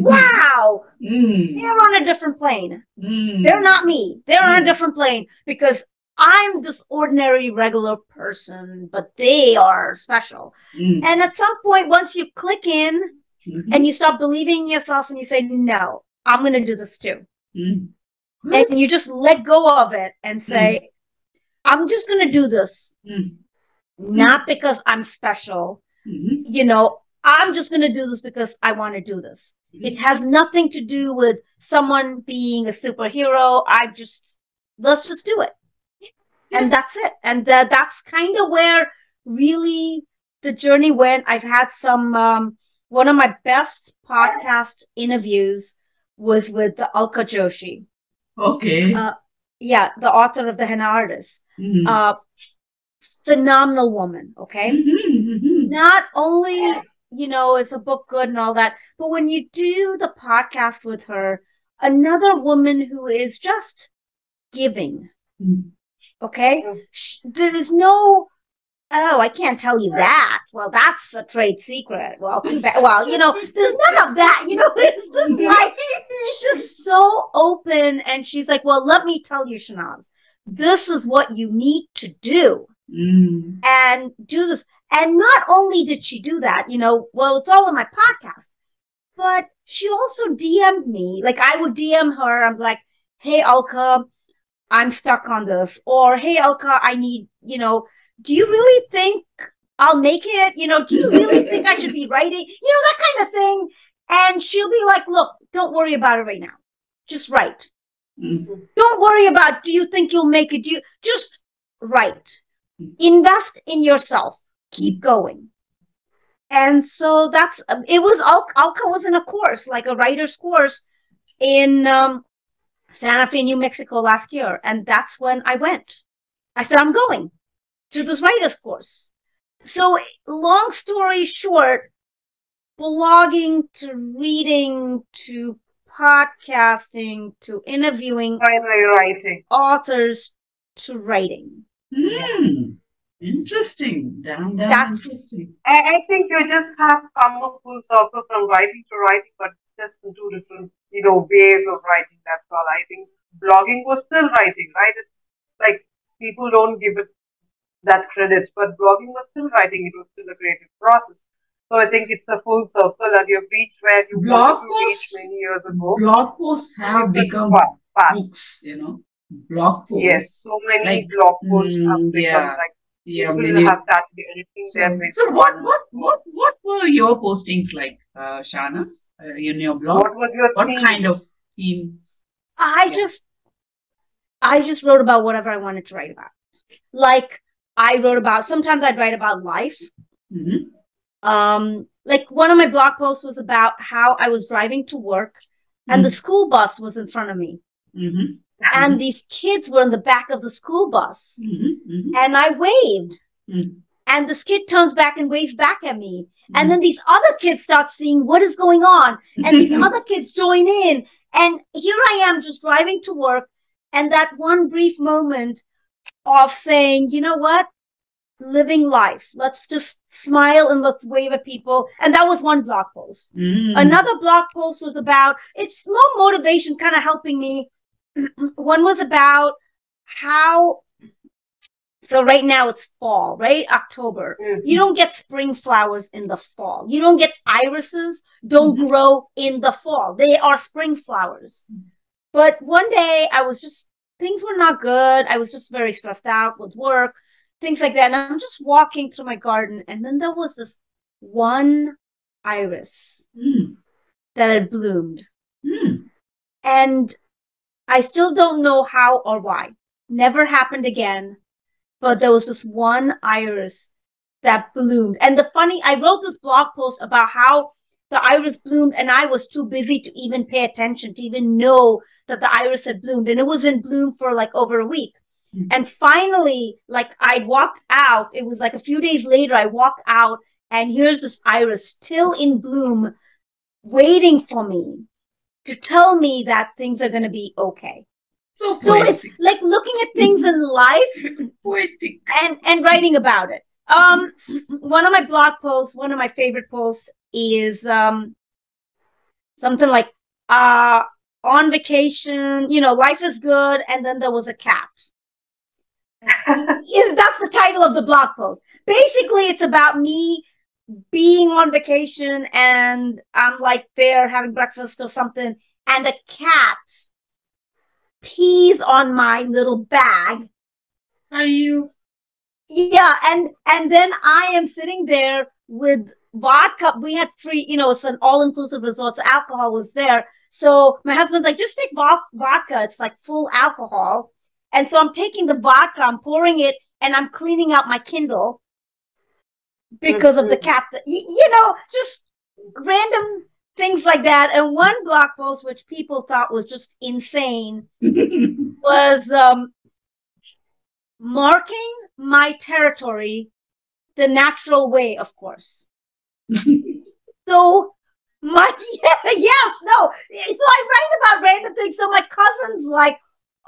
Wow, 0.00 0.84
Mm, 1.02 1.54
they're 1.56 1.80
on 1.86 2.02
a 2.02 2.04
different 2.04 2.38
plane. 2.38 2.82
mm. 2.98 3.42
They're 3.42 3.60
not 3.60 3.84
me. 3.84 4.22
They're 4.26 4.42
on 4.42 4.56
a 4.58 4.62
Mm. 4.62 4.70
different 4.70 4.94
plane 4.94 5.26
because 5.44 5.84
I'm 6.24 6.62
this 6.62 6.84
ordinary, 6.88 7.50
regular 7.50 7.96
person, 7.96 8.88
but 8.92 9.16
they 9.16 9.56
are 9.56 9.96
special. 9.96 10.54
Mm, 10.78 11.04
And 11.04 11.20
at 11.20 11.36
some 11.36 11.60
point, 11.62 11.88
once 11.88 12.14
you 12.14 12.26
click 12.36 12.64
in 12.64 12.94
mhm, 13.44 13.64
and 13.72 13.84
you 13.84 13.92
stop 13.92 14.20
believing 14.20 14.58
in 14.62 14.68
yourself 14.68 15.10
and 15.10 15.18
you 15.18 15.24
say, 15.24 15.42
no, 15.42 16.04
I'm 16.24 16.40
going 16.40 16.52
to 16.52 16.64
do 16.64 16.76
this 16.76 16.96
too. 16.96 17.26
mm. 17.56 17.88
And 18.44 18.78
you 18.78 18.86
just 18.88 19.08
let 19.08 19.42
go 19.44 19.60
of 19.82 19.92
it 19.94 20.12
and 20.22 20.40
say, 20.40 20.90
I'm 21.64 21.88
just 21.88 22.06
going 22.08 22.24
to 22.26 22.32
do 22.32 22.46
this, 22.46 22.94
Mm. 23.04 23.36
not 23.98 24.46
because 24.46 24.80
I'm 24.86 25.02
special. 25.04 25.82
Mhm. 26.06 26.42
You 26.44 26.64
know, 26.64 26.98
I'm 27.24 27.52
just 27.54 27.70
going 27.70 27.82
to 27.82 27.92
do 27.92 28.06
this 28.10 28.20
because 28.20 28.56
I 28.62 28.72
want 28.72 28.94
to 28.94 29.00
do 29.00 29.20
this. 29.20 29.54
It 29.72 29.98
has 30.00 30.20
nothing 30.22 30.68
to 30.70 30.84
do 30.84 31.14
with 31.14 31.38
someone 31.58 32.20
being 32.20 32.66
a 32.66 32.70
superhero. 32.70 33.64
I 33.66 33.86
just, 33.88 34.38
let's 34.78 35.08
just 35.08 35.24
do 35.26 35.40
it. 35.40 35.50
And 36.52 36.72
that's 36.72 36.96
it. 36.96 37.12
And 37.22 37.46
that 37.46 37.70
that's 37.70 38.02
kind 38.02 38.36
of 38.38 38.50
where 38.50 38.92
really 39.24 40.04
the 40.42 40.52
journey 40.52 40.90
went. 40.90 41.24
I've 41.26 41.42
had 41.42 41.70
some, 41.70 42.14
um, 42.14 42.56
one 42.88 43.08
of 43.08 43.16
my 43.16 43.36
best 43.44 43.94
podcast 44.08 44.84
interviews 44.96 45.76
was 46.16 46.50
with 46.50 46.76
the 46.76 46.90
Alka 46.94 47.24
Joshi. 47.24 47.84
Okay. 48.38 48.92
Uh, 48.94 49.12
Yeah, 49.60 49.90
the 50.00 50.10
author 50.10 50.48
of 50.48 50.56
the 50.56 50.66
Henna 50.66 50.84
Artist. 50.84 51.44
Mhm. 51.56 51.86
Uh, 51.86 52.14
phenomenal 53.24 53.92
woman. 53.92 54.34
Okay. 54.36 54.70
Mhm, 54.72 55.38
mhm. 55.38 55.68
not 55.68 56.04
only 56.14 56.82
you 57.10 57.28
know 57.28 57.56
is 57.56 57.72
a 57.72 57.78
book 57.78 58.06
good 58.08 58.28
and 58.28 58.38
all 58.38 58.54
that 58.54 58.74
but 58.98 59.10
when 59.10 59.28
you 59.28 59.48
do 59.52 59.96
the 60.00 60.12
podcast 60.18 60.84
with 60.84 61.04
her 61.04 61.42
another 61.80 62.38
woman 62.40 62.80
who 62.90 63.06
is 63.06 63.38
just 63.38 63.90
giving. 64.52 65.10
Okay. 66.22 66.62
Mm. 66.66 66.78
Sh- 66.90 67.18
There 67.24 67.54
is 67.54 67.70
no, 67.72 68.28
oh, 68.90 69.20
I 69.20 69.28
can't 69.28 69.58
tell 69.58 69.78
you 69.80 69.90
that. 69.96 70.40
Well, 70.52 70.70
that's 70.70 71.14
a 71.14 71.24
trade 71.24 71.58
secret. 71.60 72.16
Well, 72.20 72.40
too 72.42 72.60
bad. 72.60 72.82
Well, 72.82 73.08
you 73.08 73.18
know, 73.18 73.32
there's 73.32 73.74
none 73.74 74.08
of 74.10 74.16
that. 74.16 74.44
You 74.46 74.56
know, 74.56 74.70
it's 74.76 75.08
just 75.08 75.40
like, 75.40 75.74
she's 76.26 76.40
just 76.40 76.84
so 76.84 77.30
open. 77.34 78.00
And 78.00 78.26
she's 78.26 78.48
like, 78.48 78.64
well, 78.64 78.86
let 78.86 79.04
me 79.04 79.22
tell 79.24 79.46
you, 79.46 79.56
Shahnaz, 79.56 80.10
this 80.46 80.88
is 80.88 81.06
what 81.06 81.36
you 81.36 81.50
need 81.52 81.88
to 81.96 82.08
do 82.08 82.66
Mm. 82.92 83.64
and 83.64 84.10
do 84.26 84.46
this. 84.48 84.66
And 84.90 85.16
not 85.16 85.44
only 85.48 85.84
did 85.84 86.04
she 86.04 86.20
do 86.20 86.40
that, 86.40 86.66
you 86.68 86.76
know, 86.76 87.06
well, 87.14 87.38
it's 87.38 87.48
all 87.48 87.66
in 87.68 87.74
my 87.74 87.84
podcast, 87.86 88.50
but 89.16 89.48
she 89.64 89.88
also 89.88 90.34
DM'd 90.34 90.86
me. 90.88 91.22
Like 91.24 91.38
I 91.40 91.58
would 91.60 91.74
DM 91.74 92.14
her. 92.14 92.44
I'm 92.44 92.58
like, 92.58 92.80
hey, 93.18 93.40
Alka, 93.40 94.04
I'm 94.72 94.90
stuck 94.90 95.28
on 95.28 95.44
this. 95.46 95.80
Or, 95.86 96.16
hey, 96.16 96.38
Alka, 96.38 96.80
I 96.82 96.96
need, 96.96 97.28
you 97.42 97.58
know, 97.58 97.86
do 98.20 98.34
you 98.34 98.46
really 98.46 98.86
think 98.90 99.26
I'll 99.78 100.00
make 100.00 100.22
it? 100.24 100.54
You 100.56 100.66
know, 100.66 100.84
do 100.84 100.96
you 100.96 101.10
really 101.10 101.44
think 101.50 101.66
I 101.66 101.78
should 101.78 101.92
be 101.92 102.08
writing? 102.08 102.40
You 102.40 102.74
know, 102.74 102.82
that 102.88 103.04
kind 103.04 103.28
of 103.28 103.32
thing. 103.34 103.68
And 104.10 104.42
she'll 104.42 104.70
be 104.70 104.82
like, 104.86 105.06
look, 105.06 105.30
don't 105.52 105.74
worry 105.74 105.94
about 105.94 106.18
it 106.18 106.22
right 106.22 106.40
now. 106.40 106.56
Just 107.06 107.30
write. 107.30 107.70
Mm. 108.18 108.68
Don't 108.74 109.00
worry 109.00 109.26
about, 109.26 109.62
do 109.62 109.72
you 109.72 109.86
think 109.86 110.12
you'll 110.12 110.26
make 110.26 110.52
it? 110.52 110.64
Do 110.64 110.70
you 110.70 110.80
just 111.02 111.38
write? 111.80 112.40
Invest 112.98 113.60
in 113.66 113.84
yourself. 113.84 114.38
Keep 114.70 115.00
going. 115.00 115.48
And 116.50 116.84
so 116.84 117.28
that's, 117.28 117.62
it 117.88 118.00
was, 118.00 118.20
Al- 118.20 118.46
Alka 118.56 118.86
was 118.86 119.04
in 119.04 119.14
a 119.14 119.22
course, 119.22 119.66
like 119.66 119.86
a 119.86 119.94
writer's 119.94 120.36
course 120.36 120.82
in 121.38 121.86
um, 121.86 122.24
Santa 122.92 123.26
Fe, 123.26 123.42
New 123.42 123.56
Mexico 123.56 124.00
last 124.00 124.32
year. 124.32 124.60
And 124.62 124.86
that's 124.86 125.18
when 125.18 125.42
I 125.44 125.56
went. 125.56 126.02
I 126.56 126.62
said, 126.62 126.78
I'm 126.78 126.92
going 126.92 127.30
to 127.92 128.02
this 128.02 128.20
writer's 128.22 128.54
course. 128.56 129.10
So, 129.64 129.98
long 130.26 130.70
story 130.72 131.24
short, 131.24 131.92
blogging 132.78 133.62
to 133.74 133.94
reading 134.18 135.02
to 135.26 135.58
podcasting 135.88 137.32
to 137.40 137.62
interviewing 137.66 138.38
Finally 138.38 138.82
writing. 138.96 139.44
authors 139.50 140.34
to 140.76 140.98
writing. 140.98 141.64
Mm. 141.94 142.76
Interesting. 143.20 144.20
Damn, 144.22 144.56
damn 144.56 144.68
That's- 144.70 145.04
interesting. 145.04 145.54
I, 145.66 145.72
I 145.78 146.00
think 146.08 146.26
you 146.30 146.46
just 146.48 146.76
have 146.78 147.02
come 147.16 147.36
a 147.36 147.50
full 147.62 147.80
circle 147.84 148.22
from 148.26 148.48
writing 148.48 148.82
to 148.88 148.96
writing, 148.96 149.30
but 149.38 149.50
just 149.78 149.94
in 150.02 150.12
two 150.14 150.30
different, 150.38 150.72
you 150.92 151.02
know, 151.02 151.26
ways 151.30 151.66
of 151.66 151.80
writing. 151.88 152.18
That's 152.26 152.46
all. 152.50 152.66
I 152.70 152.82
think 152.88 153.08
blogging 153.42 153.82
was 153.84 154.04
still 154.04 154.28
writing, 154.28 154.70
right? 154.76 154.94
It's 154.96 155.10
like 155.60 155.86
people 156.20 156.50
don't 156.50 156.78
give 156.78 156.96
it 156.98 157.08
that 157.84 158.08
credit, 158.10 158.48
but 158.54 158.76
blogging 158.78 159.08
was 159.18 159.26
still 159.30 159.48
writing. 159.50 159.90
It 159.92 159.96
was 159.98 160.06
still 160.12 160.26
a 160.30 160.36
creative 160.36 160.68
process. 160.80 161.22
So 161.70 161.78
I 161.78 161.88
think 161.88 162.10
it's 162.10 162.28
a 162.28 162.40
full 162.42 162.68
circle, 162.68 163.10
and 163.18 163.26
you've 163.28 163.50
reached 163.50 163.78
where 163.80 164.04
you 164.10 164.20
Blog 164.20 164.62
posts- 164.68 165.24
many 165.24 165.38
years 165.40 165.62
ago. 165.68 165.96
Blog 165.98 166.36
posts 166.36 166.76
have 166.78 167.12
become 167.12 167.50
pa- 167.50 167.76
path. 167.98 168.14
books, 168.14 168.60
you 168.62 168.76
know. 168.76 169.00
Blog 169.48 169.88
posts. 169.88 170.04
Yes, 170.04 170.34
so 170.34 170.60
many 170.66 170.84
Like, 170.84 171.08
blog 171.08 171.34
posts 171.50 171.78
mm, 171.78 171.88
have 171.90 172.12
become 172.12 172.22
yeah. 172.22 172.56
like 172.62 172.74
Yeah, 173.04 173.32
people 173.32 173.42
many. 173.52 173.64
have 173.64 173.80
started 173.82 174.24
editing 174.32 174.66
So, 174.66 174.78
their 174.78 175.10
so 175.12 175.30
what, 175.30 175.60
what, 175.62 175.80
what, 175.90 176.20
what 176.26 176.54
were 176.64 176.86
your 176.86 177.20
postings 177.20 177.74
like, 177.74 177.98
uh, 178.14 178.40
Shahnaz, 178.40 179.10
uh, 179.22 179.34
in 179.34 179.58
your 179.60 179.74
blog? 179.78 180.02
What 180.02 180.14
was 180.14 180.30
your 180.34 180.50
What 180.54 180.68
theme? 180.68 180.80
kind 180.80 181.06
of 181.06 181.22
themes? 181.56 182.24
I 182.58 182.86
Yeah. 182.90 182.96
just 182.96 183.26
I 184.40 184.60
just 184.62 184.82
wrote 184.82 185.00
about 185.00 185.24
whatever 185.24 185.50
I 185.50 185.56
wanted 185.56 185.86
to 185.86 185.94
write 185.94 186.10
about. 186.10 186.30
Like 186.92 187.40
I 187.76 187.96
wrote 187.96 188.18
about 188.18 188.44
sometimes 188.44 188.84
I'd 188.84 188.98
write 188.98 189.14
about 189.14 189.42
life. 189.42 189.78
Mhm. 190.32 190.70
Um 191.22 191.88
like 192.04 192.30
one 192.30 192.50
of 192.50 192.58
my 192.58 192.66
blog 192.66 192.94
posts 192.98 193.24
was 193.24 193.38
about 193.38 193.74
how 193.78 194.16
I 194.18 194.28
was 194.28 194.48
driving 194.48 194.86
to 194.86 194.96
work 194.96 195.36
and 195.88 196.04
the 196.04 196.10
school 196.10 196.48
bus 196.48 196.78
was 196.78 196.96
in 196.96 197.08
front 197.08 197.30
of 197.30 197.36
me. 197.36 197.60
Mhm. 198.62 198.68
And 198.80 198.98
these 198.98 199.22
kids 199.28 199.68
were 199.70 199.82
on 199.82 199.90
the 199.90 199.98
back 200.12 200.30
of 200.30 200.40
the 200.42 200.50
school 200.50 200.90
bus. 200.90 201.38
Mhm. 201.42 201.76
Mhm. 201.90 202.10
And 202.16 202.36
I 202.36 202.50
waved. 202.50 203.14
Mm. 203.48 203.82
And 204.06 204.28
this 204.28 204.42
kid 204.44 204.62
turns 204.68 204.94
back 204.94 205.16
and 205.16 205.30
waves 205.30 205.54
back 205.54 205.78
at 205.84 205.96
me. 205.98 206.26
And 206.54 206.70
then 206.70 206.80
these 206.80 207.00
other 207.08 207.32
kids 207.40 207.62
start 207.62 207.90
seeing 207.90 208.26
what 208.26 208.42
is 208.42 208.56
going 208.56 208.82
on. 208.84 209.18
and 209.44 209.56
these 209.56 209.72
other 209.86 210.00
kids 210.06 210.30
join 210.32 210.66
in 210.68 211.06
and 211.34 211.60
here 211.72 212.00
i 212.10 212.14
am 212.28 212.42
just 212.42 212.60
driving 212.60 213.00
to 213.02 213.14
work 213.14 213.48
and 213.94 214.12
that 214.12 214.30
one 214.36 214.68
brief 214.68 214.98
moment 215.00 215.62
of 216.26 216.52
saying 216.52 217.08
you 217.10 217.22
know 217.22 217.36
what 217.36 217.66
living 218.40 218.84
life 218.90 219.30
let's 219.34 219.66
just 219.66 220.02
smile 220.10 220.68
and 220.68 220.82
let's 220.82 221.06
wave 221.06 221.32
at 221.32 221.42
people 221.44 221.86
and 222.00 222.12
that 222.12 222.24
was 222.32 222.42
one 222.42 222.60
blog 222.62 222.86
post 222.94 223.34
Mm. 223.34 223.72
another 223.84 224.18
blog 224.18 224.44
post 224.54 224.82
was 224.82 224.96
about 224.96 225.36
it's 225.54 225.84
low 225.86 226.08
motivation 226.24 226.76
kind 226.76 226.94
of 226.94 227.02
helping 227.02 227.38
me 227.38 227.70
one 228.56 228.82
was 228.84 229.00
about 229.00 229.54
how 230.04 230.80
so 232.02 232.22
right 232.22 232.44
now 232.44 232.68
it's 232.68 232.88
fall 232.98 233.36
right 233.36 233.64
october 233.70 234.36
Mhm. 234.40 234.60
you 234.64 234.76
don't 234.76 234.96
get 234.96 235.14
spring 235.14 235.54
flowers 235.54 236.10
in 236.10 236.26
the 236.28 236.36
fall. 236.36 236.86
You 236.88 237.00
don't 237.00 237.16
get 237.16 237.32
irises 237.46 238.22
don't 238.46 238.76
Mhm. 238.78 238.88
grow 238.88 239.28
in 239.36 239.60
the 239.60 239.72
fall. 239.72 240.14
They 240.14 240.36
are 240.36 240.56
spring 240.56 240.96
flowers. 240.96 241.66
But 242.32 242.60
one 242.60 242.88
day 242.90 243.28
I 243.32 243.42
was 243.42 243.60
just 243.60 243.90
things 244.18 244.42
were 244.42 244.56
not 244.56 244.80
good. 244.80 245.26
I 245.26 245.38
was 245.38 245.50
just 245.52 245.70
very 245.70 245.92
stressed 245.92 246.26
out 246.26 246.58
with 246.58 246.74
work, 246.76 247.14
things 247.60 247.80
like 247.80 247.94
that. 247.94 248.06
And 248.12 248.16
I'm 248.16 248.38
just 248.38 248.64
walking 248.64 249.10
through 249.10 249.26
my 249.26 249.36
garden 249.36 249.84
and 249.88 250.04
then 250.04 250.18
there 250.18 250.32
was 250.34 250.56
this 250.56 250.80
one 251.20 251.96
iris 252.44 253.24
Mm. 253.36 253.76
that 254.34 254.50
had 254.50 254.70
bloomed. 254.70 255.24
Mm. 255.64 256.10
And 256.64 257.14
I 257.92 258.00
still 258.00 258.32
don't 258.32 258.62
know 258.62 258.84
how 258.84 259.18
or 259.18 259.38
why. 259.38 259.72
Never 260.08 260.46
happened 260.46 260.86
again. 260.86 261.36
But 262.00 262.20
there 262.20 262.32
was 262.32 262.46
this 262.46 262.64
one 262.64 263.14
iris 263.22 263.90
that 264.42 264.72
bloomed. 264.74 265.18
And 265.20 265.38
the 265.38 265.44
funny, 265.44 265.80
I 265.84 266.00
wrote 266.00 266.22
this 266.22 266.38
blog 266.38 266.68
post 266.74 267.02
about 267.02 267.28
how 267.28 267.72
the 268.08 268.22
iris 268.24 268.56
bloomed 268.56 268.94
and 268.94 269.10
I 269.10 269.26
was 269.26 269.46
too 269.46 269.66
busy 269.66 270.00
to 270.00 270.18
even 270.18 270.46
pay 270.46 270.64
attention 270.64 271.14
to 271.14 271.22
even 271.22 271.58
know 271.58 272.00
that 272.28 272.40
the 272.40 272.52
iris 272.52 272.86
had 272.86 273.02
bloomed. 273.02 273.28
And 273.28 273.38
it 273.38 273.46
was 273.46 273.64
in 273.64 273.82
bloom 273.82 274.16
for 274.18 274.34
like 274.34 274.54
over 274.54 274.80
a 274.80 274.86
week. 274.86 275.14
Mhm. 275.54 275.68
And 275.70 275.88
finally, 275.88 276.78
like 276.88 277.14
I'd 277.20 277.46
walked 277.46 277.82
out, 277.90 278.30
it 278.32 278.46
was 278.46 278.58
like 278.58 278.74
a 278.74 278.86
few 278.88 279.02
days 279.02 279.26
later, 279.26 279.54
I 279.54 279.66
walked 279.66 280.02
out 280.06 280.38
and 280.70 280.90
here's 280.90 281.20
this 281.20 281.42
iris 281.44 281.90
still 281.90 282.32
in 282.32 282.58
bloom, 282.58 283.14
waiting 283.82 284.40
for 284.40 284.66
me 284.66 285.04
to 285.66 285.76
tell 285.76 286.16
me 286.16 286.44
that 286.46 286.70
things 286.76 287.02
are 287.02 287.08
going 287.08 287.22
to 287.22 287.28
be 287.30 287.54
okay. 287.56 288.04
So 288.56 288.78
So 288.82 288.94
it's 288.96 289.26
like 289.40 289.60
looking 289.62 289.94
at 290.02 290.08
things 290.16 290.44
in 290.44 290.62
life 290.62 291.12
poetic. 291.64 292.20
and 292.42 292.58
and 292.64 292.84
writing 292.84 293.16
about 293.16 293.50
it. 293.50 293.62
Um, 293.94 294.32
one 294.80 295.04
of 295.06 295.12
my 295.12 295.24
blog 295.24 295.54
posts, 295.60 295.96
one 295.96 296.12
of 296.12 296.18
my 296.18 296.28
favorite 296.28 296.70
posts 296.70 297.10
is 297.32 297.86
um 297.86 298.34
something 299.58 299.88
like 299.88 300.12
uh 300.48 301.02
on 301.44 301.70
vacation, 301.72 302.70
you 302.70 302.80
know, 302.80 302.92
life 302.94 303.20
is 303.22 303.38
good, 303.40 303.80
and 303.88 304.04
then 304.04 304.20
there 304.20 304.30
was 304.30 304.46
a 304.46 304.54
cat. 304.54 304.88
Is 306.22 307.16
that's 307.16 307.38
the 307.40 307.50
title 307.52 307.82
of 307.82 307.94
the 307.94 308.02
blog 308.02 308.28
post. 308.36 308.62
Basically, 308.86 309.48
it's 309.48 309.62
about 309.62 309.98
me 309.98 310.44
being 311.10 311.50
on 311.50 311.70
vacation 311.72 312.46
and 312.52 313.20
I'm 313.34 313.58
like 313.60 313.86
there 313.96 314.28
having 314.28 314.52
breakfast 314.52 315.00
or 315.00 315.08
something, 315.08 315.56
and 315.86 316.06
a 316.06 316.14
cat 316.28 316.78
pees 318.22 318.80
on 318.80 319.14
my 319.14 319.42
little 319.42 319.76
bag 319.76 320.48
Are 321.32 321.44
you? 321.44 321.90
yeah, 322.68 323.16
and 323.24 323.50
and 323.66 323.90
then 323.92 324.10
I 324.22 324.50
am 324.54 324.66
sitting 324.66 325.04
there 325.06 325.48
with 325.68 326.10
vodka. 326.34 326.94
We 327.00 327.14
had 327.14 327.28
free, 327.38 327.64
you 327.68 327.76
know, 327.76 327.90
it's 327.90 328.04
an 328.04 328.18
all-inclusive 328.22 328.82
resort, 328.82 329.16
so 329.16 329.22
alcohol 329.24 329.72
was 329.72 329.92
there. 329.94 330.26
So 330.50 330.98
my 331.04 331.14
husband's 331.14 331.44
like, 331.46 331.58
just 331.58 331.78
take 331.78 331.90
vodka. 331.94 332.82
It's 332.84 333.00
like 333.00 333.14
full 333.24 333.48
alcohol. 333.52 334.30
And 334.72 334.88
so 334.88 334.98
I'm 334.98 335.12
taking 335.12 335.46
the 335.46 335.58
vodka, 335.58 336.02
I'm 336.02 336.18
pouring 336.20 336.60
it, 336.60 336.76
and 337.00 337.14
I'm 337.14 337.28
cleaning 337.30 337.72
out 337.72 337.88
my 337.88 337.98
Kindle 337.98 338.60
because 340.00 340.36
of 340.36 340.48
the 340.48 340.56
cat. 340.56 340.84
That, 340.92 341.02
you 341.06 341.48
know, 341.50 341.76
just 341.92 342.26
random 342.76 343.46
things 343.76 344.04
like 344.04 344.24
that. 344.24 344.50
And 344.54 344.74
one 344.74 345.04
blog 345.04 345.28
post, 345.36 345.64
which 345.64 345.86
people 345.86 346.22
thought 346.22 346.52
was 346.52 346.66
just 346.66 346.96
insane, 347.00 347.88
was 348.00 349.30
um, 349.30 349.72
marking 351.18 351.92
my 352.16 352.56
territory 352.60 353.50
the 354.16 354.28
natural 354.28 354.90
way, 354.90 355.16
of 355.16 355.34
course. 355.36 355.88
So 357.48 357.94
My 358.40 358.72
yeah, 359.02 359.30
yes, 359.36 359.74
no. 359.84 360.10
So 360.30 360.64
I 360.68 360.88
write 360.90 361.18
about 361.20 361.42
random 361.42 361.74
things. 361.74 361.96
So 361.96 362.08
my 362.08 362.22
cousin's 362.22 362.86
like, 362.86 363.18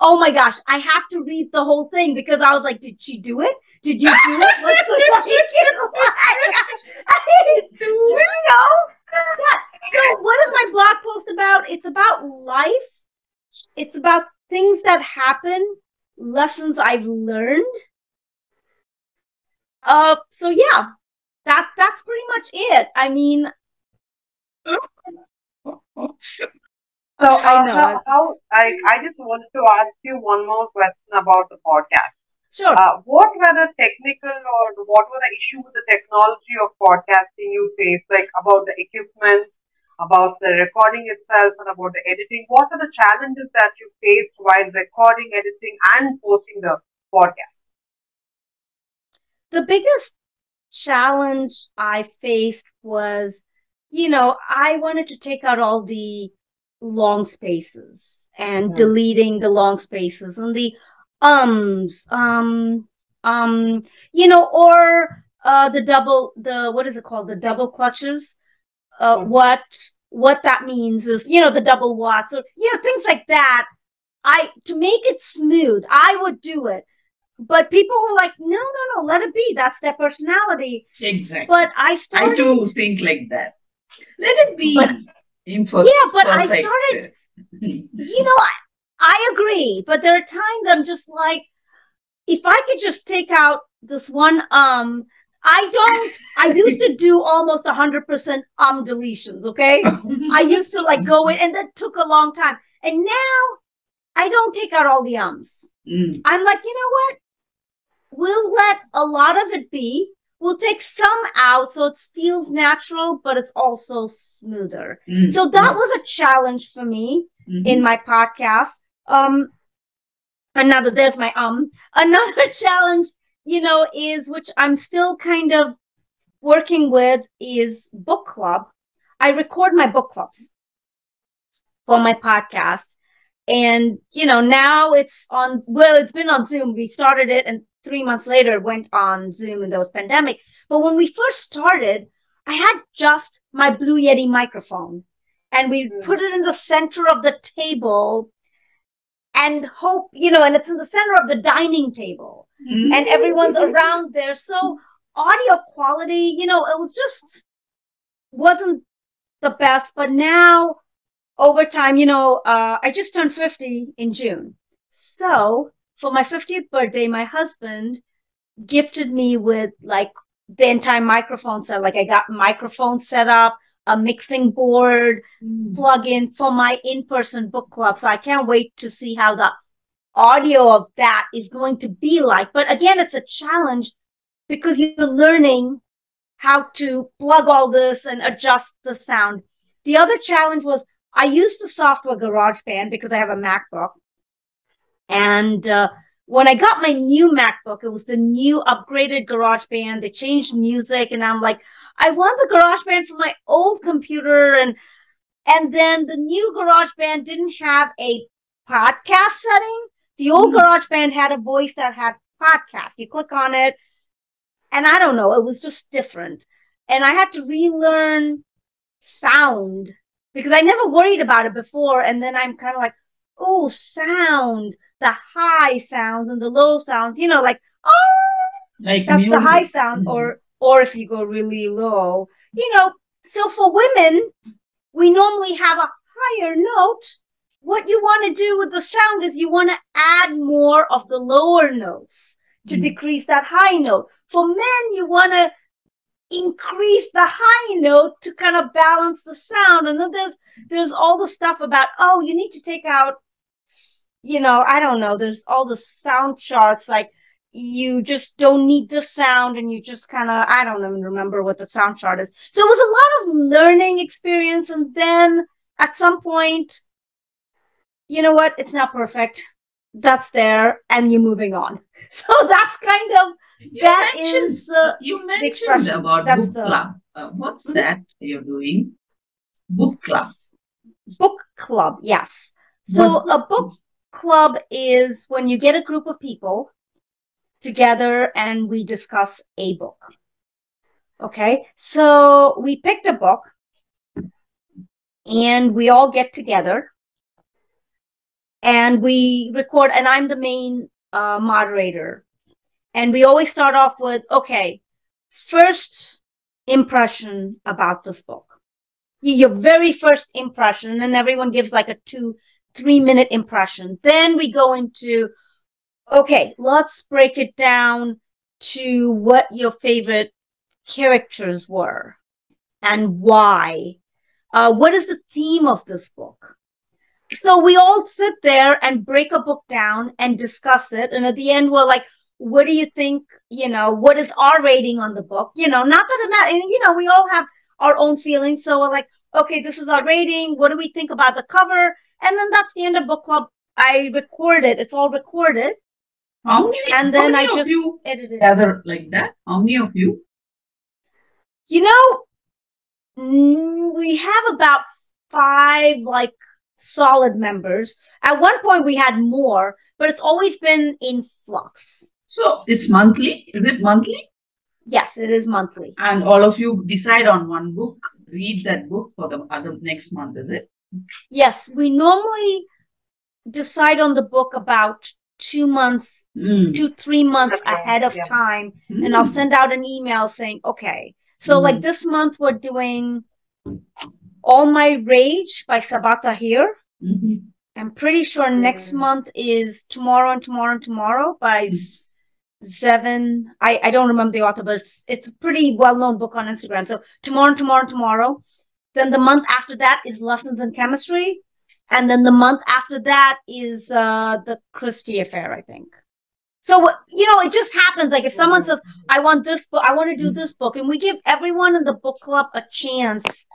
oh 0.00 0.18
my 0.18 0.30
gosh, 0.30 0.56
I 0.66 0.78
have 0.78 1.08
to 1.12 1.22
read 1.24 1.50
the 1.52 1.64
whole 1.64 1.88
thing 1.88 2.14
because 2.14 2.40
I 2.40 2.52
was 2.52 2.62
like, 2.62 2.80
did 2.80 3.02
she 3.02 3.18
do 3.18 3.40
it? 3.40 3.54
Did 3.82 4.00
you 4.02 4.08
do 4.08 4.32
it? 4.32 4.62
What's 4.62 4.82
the 4.86 4.92
like, 5.12 5.24
I 7.06 7.18
didn't 7.54 7.78
do 7.78 7.84
it. 7.84 7.88
you 7.88 8.26
know? 8.48 8.66
That, 9.38 9.62
so 9.90 10.00
what 10.22 10.46
is 10.46 10.52
my 10.52 10.68
blog 10.72 10.96
post 11.04 11.30
about? 11.30 11.68
It's 11.70 11.86
about 11.86 12.24
life. 12.24 12.72
It's 13.76 13.96
about 13.96 14.24
things 14.50 14.82
that 14.82 15.02
happen, 15.02 15.76
lessons 16.18 16.78
I've 16.78 17.06
learned. 17.06 17.64
Uh, 19.82 20.16
so 20.30 20.48
yeah, 20.48 20.92
that 21.44 21.70
that's 21.76 22.02
pretty 22.02 22.22
much 22.28 22.48
it. 22.52 22.88
I 22.96 23.10
mean, 23.10 23.50
So 27.24 27.32
I 27.40 27.54
uh, 27.56 27.64
know, 27.64 27.78
how, 27.80 28.02
how- 28.06 28.34
I, 28.52 28.76
I 28.92 28.94
just 29.00 29.18
wanted 29.18 29.48
to 29.56 29.62
ask 29.80 29.96
you 30.04 30.20
one 30.20 30.46
more 30.46 30.68
question 30.68 31.16
about 31.16 31.48
the 31.48 31.56
podcast. 31.64 32.12
sure. 32.52 32.76
Uh, 32.76 33.00
what 33.04 33.32
were 33.32 33.54
the 33.56 33.68
technical 33.80 34.28
or 34.28 34.66
what 34.84 35.08
were 35.08 35.22
the 35.24 35.32
issue 35.32 35.64
with 35.64 35.72
the 35.72 35.86
technology 35.88 36.56
of 36.60 36.76
podcasting 36.76 37.48
you 37.56 37.72
faced, 37.78 38.04
like 38.10 38.28
about 38.38 38.66
the 38.68 38.76
equipment, 38.76 39.48
about 39.98 40.36
the 40.40 40.52
recording 40.52 41.08
itself, 41.08 41.54
and 41.64 41.68
about 41.72 41.96
the 41.96 42.04
editing? 42.04 42.44
What 42.48 42.68
are 42.72 42.78
the 42.84 42.92
challenges 42.92 43.48
that 43.56 43.72
you 43.80 43.88
faced 44.04 44.36
while 44.36 44.68
recording, 44.68 45.30
editing, 45.32 45.76
and 45.96 46.20
posting 46.20 46.60
the 46.60 46.76
podcast? 47.08 47.54
the 49.50 49.62
biggest 49.62 50.16
challenge 50.72 51.68
I 51.78 52.02
faced 52.20 52.66
was, 52.82 53.44
you 53.90 54.08
know, 54.08 54.36
I 54.48 54.76
wanted 54.78 55.06
to 55.08 55.16
take 55.16 55.44
out 55.44 55.58
all 55.60 55.82
the 55.84 56.32
long 56.84 57.24
spaces 57.24 58.28
and 58.36 58.70
Mhm. 58.70 58.76
deleting 58.76 59.38
the 59.38 59.48
long 59.48 59.78
spaces 59.78 60.38
and 60.38 60.54
the 60.54 60.76
ums, 61.22 62.06
um, 62.10 62.88
um, 63.24 63.82
you 64.12 64.26
know, 64.28 64.48
or 64.52 65.24
uh, 65.44 65.68
the 65.68 65.80
double, 65.82 66.32
the 66.36 66.70
what 66.72 66.86
is 66.86 66.96
it 66.96 67.04
called, 67.04 67.28
the 67.28 67.36
double 67.36 67.68
clutches. 67.68 68.36
Uh, 69.00 69.18
Mhm. 69.18 69.26
what 69.28 69.62
what 70.10 70.42
that 70.44 70.64
means 70.64 71.08
is, 71.08 71.28
you 71.28 71.40
know, 71.40 71.50
the 71.50 71.60
double 71.60 71.96
watts 71.96 72.32
or 72.34 72.42
you 72.56 72.72
know 72.72 72.78
things 72.80 73.04
like 73.06 73.26
that. 73.26 73.66
I 74.24 74.48
to 74.66 74.76
make 74.76 75.04
it 75.06 75.20
smooth, 75.22 75.84
I 75.90 76.16
would 76.22 76.40
do 76.40 76.66
it. 76.68 76.84
But 77.38 77.70
people 77.70 77.96
were 78.02 78.14
like, 78.14 78.32
no, 78.38 78.56
no, 78.76 78.82
no, 78.94 79.02
let 79.02 79.20
it 79.22 79.34
be. 79.34 79.52
That's 79.56 79.80
their 79.80 79.94
personality. 79.94 80.86
Exactly. 81.00 81.46
But 81.48 81.70
I 81.76 81.96
still 81.96 82.20
I 82.20 82.24
started. 82.34 82.36
too 82.36 82.66
think 82.66 83.00
like 83.02 83.28
that. 83.30 83.54
Let 84.18 84.36
it 84.44 84.56
be 84.56 84.76
But- 84.76 84.96
info. 85.46 85.82
yeah, 85.82 86.10
but 86.12 86.26
I 86.26 86.46
started. 86.46 87.12
You 87.60 88.24
know, 88.24 88.36
I, 88.38 88.52
I 89.00 89.30
agree. 89.32 89.84
But 89.86 90.02
there 90.02 90.16
are 90.16 90.24
times 90.24 90.68
I'm 90.68 90.84
just 90.84 91.08
like, 91.08 91.42
if 92.26 92.40
I 92.44 92.60
could 92.66 92.80
just 92.80 93.06
take 93.06 93.30
out 93.30 93.60
this 93.82 94.08
one 94.08 94.42
um, 94.50 95.06
I 95.44 95.68
don't. 95.72 96.12
I 96.38 96.46
used 96.54 96.80
to 96.80 96.96
do 96.96 97.22
almost 97.22 97.66
hundred 97.66 98.06
percent 98.06 98.44
um 98.58 98.84
deletions. 98.84 99.44
Okay, 99.44 99.82
I 100.32 100.40
used 100.40 100.72
to 100.72 100.80
like 100.80 101.04
go 101.04 101.28
in, 101.28 101.36
and 101.38 101.54
that 101.54 101.74
took 101.76 101.96
a 101.96 102.08
long 102.08 102.32
time. 102.32 102.56
And 102.82 103.04
now 103.04 103.40
I 104.16 104.28
don't 104.28 104.54
take 104.54 104.72
out 104.72 104.86
all 104.86 105.04
the 105.04 105.18
ums. 105.18 105.70
Mm, 105.86 106.22
I'm 106.24 106.44
like, 106.44 106.58
you 106.64 106.74
know 106.74 106.90
what? 106.90 107.18
We'll 108.10 108.52
let 108.52 108.78
a 108.94 109.04
lot 109.04 109.36
of 109.36 109.52
it 109.52 109.70
be. 109.70 110.10
We'll 110.44 110.58
take 110.58 110.82
some 110.82 111.22
out 111.36 111.72
so 111.72 111.86
it 111.86 111.98
feels 112.14 112.50
natural, 112.50 113.18
but 113.24 113.38
it's 113.38 113.50
also 113.56 114.06
smoother. 114.08 115.00
mm, 115.08 115.32
So 115.32 115.48
that 115.48 115.74
was 115.74 115.90
a 115.96 116.04
challenge 116.04 116.70
for 116.70 116.84
me 116.84 117.28
mm, 117.48 117.66
in 117.66 117.82
my 117.82 117.96
podcast. 117.96 118.72
Um, 119.06 119.48
another, 120.54 120.90
there's 120.90 121.16
my 121.16 121.32
um, 121.32 121.70
another 121.94 122.48
challenge, 122.52 123.08
you 123.46 123.62
know, 123.62 123.86
is 123.94 124.28
which 124.28 124.50
I'm 124.58 124.76
still 124.76 125.16
kind 125.16 125.50
of 125.50 125.76
working 126.42 126.90
with 126.90 127.22
is 127.40 127.88
book 127.94 128.26
club. 128.26 128.66
I 129.18 129.30
record 129.30 129.72
my 129.72 129.86
book 129.86 130.10
clubs 130.10 130.50
for 131.86 131.98
my 132.00 132.12
podcast. 132.12 132.96
And, 133.48 133.96
you 134.12 134.26
know, 134.26 134.42
now 134.42 134.92
it's 134.92 135.26
on, 135.30 135.62
well, 135.66 135.96
it's 135.96 136.12
been 136.12 136.28
on 136.28 136.46
Zoom. 136.46 136.74
We 136.74 136.86
started 136.86 137.30
it 137.30 137.46
and 137.46 137.62
three 137.84 138.02
months 138.02 138.26
later 138.26 138.60
went 138.60 138.88
on 138.92 139.32
Zoom 139.32 139.62
and 139.62 139.72
there 139.72 139.78
was 139.78 139.90
pandemic. 139.90 140.40
But 140.68 140.80
when 140.80 140.96
we 140.96 141.06
first 141.06 141.40
started, 141.40 142.06
I 142.46 142.54
had 142.54 142.80
just 142.94 143.42
my 143.52 143.70
Blue 143.70 144.00
Yeti 144.00 144.28
microphone 144.28 145.04
and 145.52 145.70
we 145.70 145.88
Mm. 145.88 146.04
put 146.04 146.20
it 146.20 146.34
in 146.34 146.42
the 146.42 146.54
center 146.54 147.06
of 147.08 147.22
the 147.22 147.38
table 147.56 148.30
and 149.34 149.66
hope, 149.66 150.10
you 150.12 150.30
know, 150.30 150.42
and 150.44 150.54
it's 150.54 150.70
in 150.70 150.76
the 150.76 150.86
center 150.86 151.14
of 151.20 151.28
the 151.28 151.36
dining 151.36 151.92
table 151.92 152.48
mm. 152.70 152.92
and 152.92 153.06
everyone's 153.08 153.56
around 153.68 154.14
there. 154.14 154.34
So 154.34 154.78
audio 155.16 155.58
quality, 155.74 156.34
you 156.38 156.46
know, 156.46 156.64
it 156.66 156.78
was 156.78 156.94
just 156.94 157.44
wasn't 158.30 158.82
the 159.40 159.50
best. 159.50 159.92
But 159.94 160.10
now 160.10 160.76
over 161.38 161.64
time, 161.64 161.96
you 161.96 162.06
know, 162.06 162.36
uh, 162.44 162.78
I 162.82 162.90
just 162.90 163.14
turned 163.14 163.32
50 163.32 163.94
in 163.96 164.12
June. 164.12 164.56
So 164.90 165.70
for 166.00 166.12
my 166.12 166.22
50th 166.22 166.70
birthday, 166.70 167.08
my 167.08 167.24
husband 167.24 168.00
gifted 168.64 169.12
me 169.12 169.36
with 169.36 169.70
like 169.82 170.10
the 170.48 170.68
entire 170.68 171.00
microphone 171.00 171.64
set. 171.64 171.82
Like 171.82 171.96
I 171.96 172.04
got 172.04 172.28
microphone 172.28 173.00
set 173.00 173.28
up, 173.28 173.56
a 173.86 173.96
mixing 173.96 174.50
board, 174.50 175.22
Mm. 175.42 175.74
plug 175.74 176.06
in 176.06 176.30
for 176.30 176.50
my 176.50 176.78
in-person 176.84 177.50
book 177.50 177.70
club. 177.70 177.98
So 177.98 178.08
I 178.08 178.16
can't 178.16 178.46
wait 178.46 178.76
to 178.78 178.90
see 178.90 179.14
how 179.14 179.34
the 179.34 179.50
audio 180.14 180.70
of 180.70 180.88
that 180.96 181.26
is 181.34 181.48
going 181.48 181.78
to 181.78 181.88
be 181.88 182.20
like. 182.20 182.52
But 182.52 182.70
again, 182.70 182.98
it's 182.98 183.14
a 183.14 183.20
challenge 183.20 183.92
because 184.48 184.78
you're 184.78 185.06
learning 185.06 185.80
how 186.36 186.64
to 186.74 187.10
plug 187.18 187.48
all 187.48 187.70
this 187.70 188.04
and 188.04 188.22
adjust 188.22 188.78
the 188.84 188.94
sound. 188.94 189.42
The 189.84 189.96
other 189.96 190.16
challenge 190.18 190.64
was 190.64 190.84
I 191.12 191.24
used 191.24 191.62
the 191.62 191.68
software 191.68 192.16
GarageBand 192.16 192.90
because 192.90 193.12
I 193.12 193.18
have 193.18 193.30
a 193.30 193.36
MacBook. 193.36 193.90
And 195.08 195.68
uh, 195.68 195.90
when 196.26 196.48
I 196.48 196.54
got 196.54 196.82
my 196.82 196.92
new 196.92 197.32
MacBook, 197.32 197.84
it 197.84 197.90
was 197.90 198.04
the 198.06 198.16
new 198.16 198.62
upgraded 198.66 199.26
GarageBand. 199.26 200.00
They 200.00 200.10
changed 200.10 200.54
music, 200.54 201.10
and 201.12 201.22
I'm 201.22 201.40
like, 201.40 201.60
I 201.98 202.10
want 202.10 202.38
the 202.40 202.54
GarageBand 202.56 203.06
for 203.06 203.18
my 203.18 203.34
old 203.46 203.82
computer, 203.82 204.54
and 204.54 204.76
and 205.46 205.74
then 205.74 206.06
the 206.06 206.16
new 206.16 206.54
GarageBand 206.56 207.24
didn't 207.24 207.54
have 207.60 207.90
a 208.00 208.26
podcast 208.68 209.38
setting. 209.38 209.86
The 210.18 210.30
old 210.30 210.52
Hmm. 210.52 210.58
GarageBand 210.58 211.12
had 211.12 211.32
a 211.32 211.38
voice 211.38 211.74
that 211.76 211.94
had 211.94 212.14
podcast. 212.40 212.94
You 212.98 213.08
click 213.08 213.32
on 213.32 213.54
it, 213.54 213.76
and 214.72 214.86
I 214.86 214.98
don't 214.98 215.16
know, 215.16 215.32
it 215.34 215.44
was 215.44 215.60
just 215.60 215.90
different. 215.90 216.44
And 216.88 217.04
I 217.04 217.12
had 217.12 217.32
to 217.32 217.46
relearn 217.46 218.44
sound 219.00 219.90
because 220.34 220.52
I 220.52 220.60
never 220.62 220.88
worried 220.88 221.20
about 221.20 221.46
it 221.46 221.54
before. 221.54 222.02
And 222.02 222.22
then 222.22 222.36
I'm 222.36 222.56
kind 222.56 222.76
of 222.76 222.82
like, 222.82 222.94
oh, 223.38 223.68
sound, 223.68 224.76
the 225.00 225.12
high 225.34 225.78
sounds 225.78 226.30
and 226.30 226.40
the 226.40 226.48
low 226.48 226.78
sounds, 226.78 227.18
you 227.18 227.28
know, 227.28 227.42
like, 227.42 227.60
oh, 227.84 228.48
Like 228.80 229.06
that's 229.06 229.28
the 229.28 229.40
high 229.40 229.58
music. 229.60 229.72
sound 229.72 230.06
Mhm. 230.06 230.10
or 230.12 230.40
or 230.60 230.80
if 230.80 230.94
you 230.96 231.06
go 231.06 231.22
really 231.22 231.68
low 231.68 232.28
you 232.52 232.72
know 232.74 232.92
so 233.24 233.48
for 233.48 233.70
women 233.72 234.30
we 234.92 235.10
normally 235.10 235.54
have 235.54 235.78
a 235.78 235.90
higher 236.16 236.54
note 236.56 237.04
what 237.60 237.88
you 237.88 238.00
want 238.02 238.24
to 238.26 238.32
do 238.44 238.56
with 238.58 238.70
the 238.72 238.80
sound 238.80 239.24
is 239.24 239.36
you 239.36 239.50
want 239.50 239.68
to 239.70 239.78
add 239.94 240.30
more 240.36 240.90
of 240.92 241.06
the 241.08 241.18
lower 241.18 241.70
notes 241.70 242.38
to 242.68 242.76
Mhm. 242.76 242.82
decrease 242.82 243.26
that 243.26 243.44
high 243.44 243.76
note 243.76 244.06
for 244.28 244.46
men 244.46 244.82
you 244.94 245.04
want 245.06 245.32
to 245.32 245.52
increase 246.30 247.10
the 247.12 247.26
high 247.26 247.74
note 247.74 248.14
to 248.22 248.32
kind 248.34 248.56
of 248.56 248.72
balance 248.72 249.22
the 249.24 249.34
sound 249.36 249.86
and 249.88 250.00
then 250.00 250.10
there's 250.12 250.36
there's 250.70 250.92
all 250.92 251.18
the 251.18 251.28
stuff 251.28 251.60
about 251.60 251.88
oh 251.98 252.20
you 252.20 252.34
need 252.34 252.50
to 252.52 252.60
take 252.62 252.84
out 252.86 253.14
you 254.32 254.40
know 254.40 254.64
i 254.66 254.80
don't 254.80 255.00
know 255.00 255.16
there's 255.18 255.44
all 255.46 255.64
the 255.66 255.76
sound 255.76 256.38
charts 256.38 256.88
like 256.88 257.10
you 257.52 258.02
just 258.02 258.36
don't 258.38 258.66
need 258.66 258.88
the 258.90 259.02
sound 259.02 259.56
and 259.58 259.70
you 259.72 259.80
just 259.82 260.08
kind 260.08 260.30
of 260.30 260.46
i 260.48 260.64
don't 260.64 260.80
even 260.80 261.02
remember 261.02 261.42
what 261.42 261.58
the 261.58 261.66
sound 261.66 261.96
chart 261.98 262.18
is 262.18 262.32
so 262.52 262.60
it 262.64 262.70
was 262.74 262.82
a 262.88 262.92
lot 262.98 263.10
of 263.20 263.50
learning 263.56 263.98
experience 263.98 264.70
and 264.70 264.94
then 264.94 265.44
at 265.78 265.96
some 265.96 266.20
point 266.22 266.80
you 268.08 268.22
know 268.22 268.32
what 268.32 268.54
it's 268.58 268.72
not 268.74 268.92
perfect 268.92 269.42
that's 269.94 270.30
there 270.30 270.80
and 270.90 271.12
you're 271.12 271.20
moving 271.30 271.54
on 271.54 271.78
so 272.10 272.32
that's 272.48 272.76
kind 272.78 273.10
of 273.22 273.26
You 273.60 273.82
that 273.82 274.12
mentioned, 274.16 274.44
is 274.52 274.70
uh, 274.70 274.92
you 275.00 275.24
mentioned 275.26 275.88
about 275.88 276.24
That's 276.24 276.48
book 276.48 276.54
the- 276.56 276.66
club. 276.70 276.88
Uh, 277.14 277.30
what's 277.42 277.66
Mhm. 277.70 277.74
that 277.74 277.98
you're 278.18 278.42
doing? 278.54 278.78
Book 279.70 280.02
club. 280.02 280.26
book 281.22 281.38
club 281.56 281.94
yes 282.02 282.52
so 282.96 283.02
What 283.12 283.34
a 283.36 283.38
book 283.52 283.68
club 284.14 284.58
is 284.70 285.26
when 285.28 285.48
you 285.48 285.58
get 285.58 285.74
a 285.74 285.82
group 285.82 286.06
of 286.06 286.20
people 286.20 286.70
together 287.60 288.30
and 288.36 288.68
we 288.68 288.84
discuss 288.84 289.42
a 289.58 289.76
book. 289.76 290.00
Okay? 291.20 291.66
So 291.76 292.58
we 292.60 292.76
picked 292.76 293.06
a 293.06 293.12
book 293.12 293.42
and 295.26 295.74
we 295.74 295.88
all 295.88 296.10
get 296.10 296.32
together 296.32 296.90
and 298.62 299.02
we 299.02 299.52
record 299.54 299.90
and 299.94 300.06
i'm 300.08 300.28
the 300.28 300.36
main 300.36 300.88
uh, 301.12 301.38
moderator. 301.40 302.24
And 302.92 303.12
we 303.12 303.24
always 303.24 303.50
start 303.50 303.74
off 303.74 303.94
with 303.98 304.22
okay 304.30 304.80
first 305.30 306.20
impression 306.66 307.60
about 307.64 308.04
this 308.04 308.22
book. 308.22 308.60
Your 309.20 309.48
very 309.48 309.92
first 309.92 310.30
impression 310.34 311.02
and 311.02 311.14
everyone 311.14 311.50
gives 311.50 311.72
like 311.72 311.88
a 311.88 311.96
two 312.04 312.36
three 312.74 313.00
minute 313.00 313.28
impression. 313.30 313.98
Then 314.02 314.36
we 314.36 314.52
go 314.52 314.74
into 314.74 315.30
okay 316.12 316.54
let's 316.58 317.02
break 317.02 317.38
it 317.38 317.56
down 317.56 318.20
to 318.60 319.10
what 319.10 319.46
your 319.50 319.70
favorite 319.70 320.32
characters 320.86 321.68
were 321.68 322.16
and 322.82 323.20
why. 323.20 323.96
Uh, 324.52 324.72
what 324.72 324.94
is 324.94 325.06
the 325.06 325.18
theme 325.32 325.66
of 325.66 325.84
this 325.84 326.08
book? 326.10 326.56
So 327.32 327.60
we 327.60 327.76
all 327.76 328.06
sit 328.06 328.34
there 328.42 328.82
and 328.84 329.04
break 329.04 329.32
a 329.32 329.40
book 329.40 329.64
down 329.68 330.12
and 330.18 330.38
discuss 330.38 330.92
it. 330.92 331.12
And 331.12 331.26
at 331.26 331.34
the 331.36 331.50
end 331.50 331.70
we're 331.70 331.86
like 331.86 332.04
what 332.38 332.66
do 332.66 332.74
you 332.74 332.86
think 332.86 333.24
you 333.48 333.68
know 333.68 333.92
what 333.92 334.18
is 334.18 334.32
our 334.36 334.62
rating 334.62 334.98
on 334.98 335.14
the 335.14 335.22
book? 335.22 335.52
You 335.54 335.68
know 335.68 335.82
not 335.82 336.06
that 336.08 336.20
it 336.24 336.30
matters 336.30 336.64
you 336.68 336.80
know 336.84 336.92
we 336.92 337.08
all 337.08 337.28
have 337.30 337.46
our 337.80 337.96
own 337.96 338.16
feelings. 338.16 338.64
So 338.64 338.80
we're 338.80 338.90
like 338.90 339.08
okay 339.34 339.62
this 339.62 339.78
is 339.78 339.88
our 339.88 340.04
rating. 340.06 340.54
What 340.56 340.70
do 340.70 340.76
we 340.76 340.92
think 340.92 341.10
about 341.10 341.34
the 341.34 341.42
cover 341.42 341.96
and 342.24 342.38
then 342.38 342.50
that's 342.50 342.72
the 342.74 342.84
end 342.84 342.96
of 342.96 343.06
book 343.06 343.22
club 343.24 343.44
i 343.76 344.10
record 344.14 344.64
it 344.64 344.78
it's 344.78 344.94
all 344.94 345.10
recorded 345.10 345.74
How 346.44 346.64
many? 346.66 346.92
and 346.92 347.12
then 347.14 347.32
many 347.32 347.48
i 347.48 347.54
just 347.54 347.68
you 347.70 348.00
edit 348.04 348.32
it 348.32 348.40
gather 348.40 348.82
like 348.84 349.10
that. 349.10 349.32
How 349.46 349.58
many 349.60 349.76
of 349.76 349.90
you? 349.94 350.22
you 351.68 351.82
know 351.82 352.04
we 353.96 354.16
have 354.16 354.44
about 354.54 354.82
five 355.30 355.98
like 356.00 356.32
solid 356.76 357.36
members 357.36 357.96
at 358.22 358.40
one 358.40 358.60
point 358.62 358.84
we 358.84 358.94
had 358.96 359.18
more 359.18 359.76
but 359.98 360.10
it's 360.10 360.20
always 360.20 360.58
been 360.58 360.96
in 361.00 361.24
flux 361.46 362.04
So 362.26 362.64
it's 362.66 362.90
monthly. 362.90 363.32
Is 363.54 363.64
it 363.72 363.80
monthly? 363.80 364.20
yes 364.96 365.16
it 365.26 365.30
is 365.30 365.46
monthly 365.56 365.90
And 365.98 366.24
all 366.24 366.42
of 366.44 366.58
you 366.62 366.70
decide 366.86 367.26
on 367.34 367.48
one 367.48 367.68
book, 367.74 367.96
read 368.38 368.64
that 368.64 368.88
book 368.88 369.12
for 369.16 369.28
the 369.32 369.38
other 369.56 369.72
next 369.80 370.12
month. 370.12 370.36
Is 370.42 370.50
it? 370.50 370.64
Yes 371.30 371.70
we 371.74 371.90
normally 371.90 372.66
decide 373.50 374.00
on 374.00 374.14
the 374.14 374.22
book 374.22 374.54
about 374.54 375.12
two 375.38 375.66
months 375.66 376.26
Mm. 376.36 376.74
two 376.76 376.88
three 376.90 377.24
months 377.24 377.60
Okay, 377.60 377.72
ahead 377.74 378.02
of 378.04 378.14
yeah. 378.16 378.22
time 378.24 378.72
and 378.88 379.16
i'll 379.16 379.24
Mm. 379.30 379.38
send 379.38 379.52
out 379.52 379.72
an 379.72 379.84
email 379.84 380.28
saying 380.28 380.60
okay 380.64 381.14
so 381.40 381.60
like 381.60 381.76
Mhm. 381.76 381.82
this 381.82 382.06
month 382.06 382.38
we're 382.40 382.52
doing 382.70 383.24
all 384.42 384.66
my 384.66 384.88
rage 385.14 385.64
by 385.66 385.78
Sabaa 385.80 386.20
Tahir 386.22 386.64
Mhm. 387.02 387.34
i'm 387.76 387.90
pretty 388.02 388.24
sure 388.32 388.48
next 388.50 388.92
Mm. 388.92 388.98
month 389.06 389.26
is 389.34 389.82
tomorrow 389.94 390.30
and 390.32 390.42
tomorrow 390.42 390.72
and 390.76 390.82
tomorrow 390.82 391.36
by 391.40 391.68
Mm. 391.68 392.00
Zevin. 392.64 393.44
I, 393.60 393.72
I 393.82 393.90
don't 393.90 394.08
remember 394.08 394.32
the 394.32 394.42
author, 394.42 394.62
but 394.62 394.76
it's, 394.80 395.04
it's 395.06 395.28
a 395.28 395.36
pretty 395.36 395.76
well 395.76 395.96
known 395.96 396.16
book 396.16 396.34
on 396.34 396.46
Instagram. 396.46 396.86
So 396.86 397.00
tomorrow 397.22 397.48
and 397.48 397.58
tomorrow 397.58 397.80
and 397.82 397.90
tomorrow. 397.90 398.30
Then 398.94 399.10
the 399.10 399.18
month 399.18 399.46
after 399.50 399.76
that 399.76 400.02
is 400.06 400.20
lessons 400.20 400.60
in 400.60 400.72
chemistry. 400.72 401.40
And 401.90 402.08
then 402.08 402.22
the 402.22 402.32
month 402.32 402.62
after 402.68 402.98
that 403.00 403.38
is 403.46 403.90
uh, 403.90 404.38
the 404.46 404.58
Christie 404.72 405.20
affair, 405.20 405.52
I 405.52 405.60
think. 405.62 405.94
So, 406.62 406.88
you 407.08 407.26
know, 407.26 407.40
it 407.40 407.52
just 407.52 407.74
happens. 407.74 408.10
Like 408.10 408.24
if 408.24 408.32
someone 408.32 408.64
says, 408.64 408.80
I 409.08 409.20
want 409.20 409.44
this 409.44 409.66
book, 409.66 409.82
I 409.86 409.94
want 409.94 410.10
to 410.10 410.24
do 410.24 410.30
this 410.30 410.54
book, 410.54 410.76
and 410.76 410.88
we 410.88 410.98
give 410.98 411.16
everyone 411.26 411.76
in 411.76 411.84
the 411.84 411.92
book 411.92 412.20
club 412.20 412.46
a 412.54 412.62
chance 412.70 413.46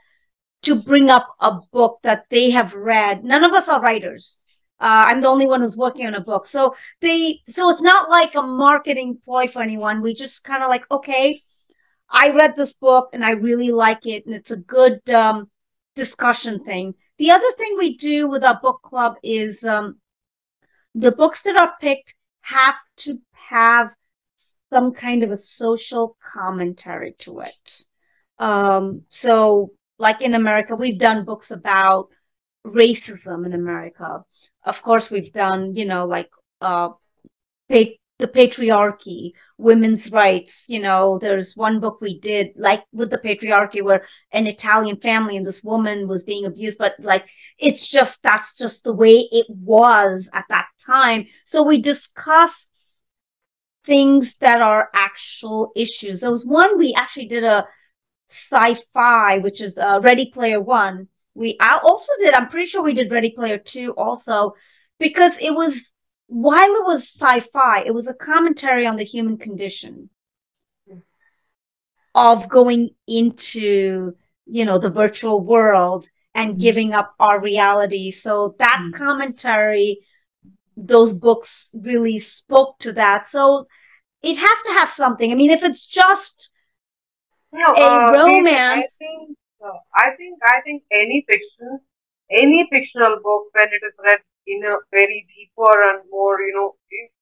to 0.62 0.76
bring 0.76 1.10
up 1.10 1.28
a 1.40 1.60
book 1.72 2.00
that 2.04 2.26
they 2.30 2.52
have 2.52 2.76
read. 2.76 3.24
None 3.24 3.44
of 3.44 3.54
us 3.54 3.68
are 3.68 3.82
writers. 3.82 4.38
Uh, 4.80 5.08
I'm 5.08 5.22
the 5.22 5.28
only 5.28 5.48
one 5.48 5.62
who's 5.62 5.76
working 5.76 6.06
on 6.06 6.14
a 6.14 6.22
book. 6.22 6.46
So 6.46 6.76
they, 7.02 7.40
so 7.48 7.70
it's 7.70 7.82
not 7.82 8.10
like 8.10 8.36
a 8.36 8.42
marketing 8.42 9.18
ploy 9.26 9.48
for 9.48 9.62
anyone. 9.62 10.02
We 10.02 10.14
just 10.14 10.44
kind 10.44 10.64
of 10.64 10.70
like, 10.70 10.90
okay, 10.92 11.42
I 12.12 12.32
read 12.32 12.56
this 12.56 12.74
book 12.74 13.10
and 13.14 13.24
I 13.24 13.32
really 13.32 13.72
like 13.72 14.06
it. 14.06 14.26
And 14.26 14.36
it's 14.36 14.52
a 14.52 14.58
good, 14.58 15.10
um, 15.12 15.50
discussion 15.96 16.64
thing. 16.64 16.96
The 17.18 17.32
other 17.32 17.52
thing 17.58 17.76
we 17.78 17.98
do 17.98 18.28
with 18.28 18.44
our 18.44 18.60
book 18.62 18.82
club 18.82 19.16
is, 19.24 19.64
um, 19.64 20.00
the 20.96 21.12
books 21.12 21.42
that 21.44 21.56
are 21.56 21.74
picked 21.80 22.16
have 22.42 22.76
to 22.98 23.20
have 23.34 23.94
some 24.72 24.94
kind 24.94 25.24
of 25.24 25.32
a 25.32 25.38
social 25.38 26.18
commentary 26.24 27.14
to 27.20 27.40
it. 27.40 27.86
Um, 28.38 29.04
so 29.10 29.72
like 29.98 30.22
in 30.22 30.34
America, 30.34 30.76
we've 30.76 30.98
done 30.98 31.26
books 31.26 31.52
about 31.52 32.10
racism 32.66 33.46
in 33.46 33.54
America. 33.54 34.24
Of 34.64 34.82
course, 34.82 35.12
we've 35.12 35.32
done, 35.32 35.76
you 35.76 35.86
know, 35.86 36.06
like 36.06 36.30
uh, 36.62 36.90
the 38.20 38.28
patriarchy, 38.28 39.32
women's 39.58 40.12
rights. 40.12 40.66
You 40.70 40.80
know, 40.82 41.18
there's 41.20 41.58
one 41.58 41.80
book 41.80 42.00
we 42.02 42.20
did, 42.20 42.52
like 42.56 42.84
with 42.92 43.10
the 43.10 43.18
patriarchy, 43.18 43.82
where 43.82 44.06
an 44.32 44.46
Italian 44.46 44.98
family 44.98 45.38
and 45.38 45.48
this 45.48 45.64
woman 45.64 46.08
was 46.08 46.24
being 46.24 46.46
abused, 46.46 46.78
but 46.78 46.94
like 47.00 47.28
it's 47.58 47.90
just 47.90 48.22
that's 48.22 48.54
just 48.56 48.84
the 48.84 48.94
way 48.94 49.28
it 49.32 49.48
was 49.50 50.30
at 50.34 50.46
that 50.50 50.68
time. 50.86 51.26
So 51.46 51.64
we 51.64 51.82
discuss 51.82 52.70
things 53.86 54.36
that 54.36 54.62
are 54.62 54.90
actual 54.94 55.72
issues. 55.76 56.20
There 56.20 56.32
was 56.32 56.46
one 56.46 56.78
we 56.78 56.94
actually 56.96 57.28
did 57.28 57.46
a 57.46 57.66
sci-fi, 58.30 59.40
which 59.40 59.62
is 59.62 59.78
uh, 59.78 60.02
Ready 60.04 60.30
Player 60.30 60.62
One. 60.62 61.08
We 61.36 61.56
I 61.62 61.80
also 61.82 62.12
did. 62.20 62.34
I'm 62.34 62.50
pretty 62.50 62.66
sure 62.68 62.84
we 62.84 62.94
did 62.94 63.12
Ready 63.12 63.32
Player 63.32 63.58
Two 63.58 63.94
also, 63.94 64.56
because 65.00 65.38
it 65.40 65.56
was 65.56 65.94
while 66.30 66.72
it 66.76 66.86
was 66.86 67.12
sci-fi, 67.20 67.82
it 67.86 67.94
was 67.94 68.08
a 68.08 68.14
commentary 68.14 68.86
on 68.86 68.96
the 68.98 69.04
human 69.04 69.38
condition 69.38 70.10
of 72.16 72.48
going 72.50 72.90
into 73.08 74.14
you 74.46 74.66
know 74.66 74.78
the 74.78 74.90
virtual 74.90 75.42
world 75.44 76.08
and 76.36 76.56
Mhm. 76.56 76.62
giving 76.62 76.94
up 76.94 77.14
our 77.20 77.42
reality. 77.42 78.12
So 78.12 78.56
that 78.60 78.80
Mhm. 78.82 78.94
commentary, 78.94 80.00
those 80.78 81.14
books 81.14 81.76
really 81.82 82.20
spoke 82.20 82.78
to 82.80 82.94
that. 82.94 83.28
So 83.28 83.68
it 84.22 84.38
has 84.38 84.64
to 84.68 84.74
have 84.74 84.90
something. 84.90 85.32
I 85.32 85.36
mean, 85.36 85.52
if 85.52 85.64
it's 85.64 85.86
just 85.86 86.52
No, 87.52 87.74
A 87.76 87.98
uh, 87.98 88.12
romance. 88.12 88.98
I 89.02 89.06
think, 89.06 89.38
I 89.96 90.16
think, 90.16 90.40
I 90.44 90.62
think 90.62 90.84
any 90.92 91.26
fiction, 91.28 91.80
any 92.30 92.68
fictional 92.72 93.20
book, 93.24 93.48
when 93.54 93.68
it 93.70 93.82
is 93.86 93.96
read 94.04 94.20
in 94.50 94.66
a 94.66 94.76
very 94.92 95.26
deeper 95.30 95.74
and 95.90 96.02
more, 96.10 96.42
you 96.42 96.54
know, 96.54 96.76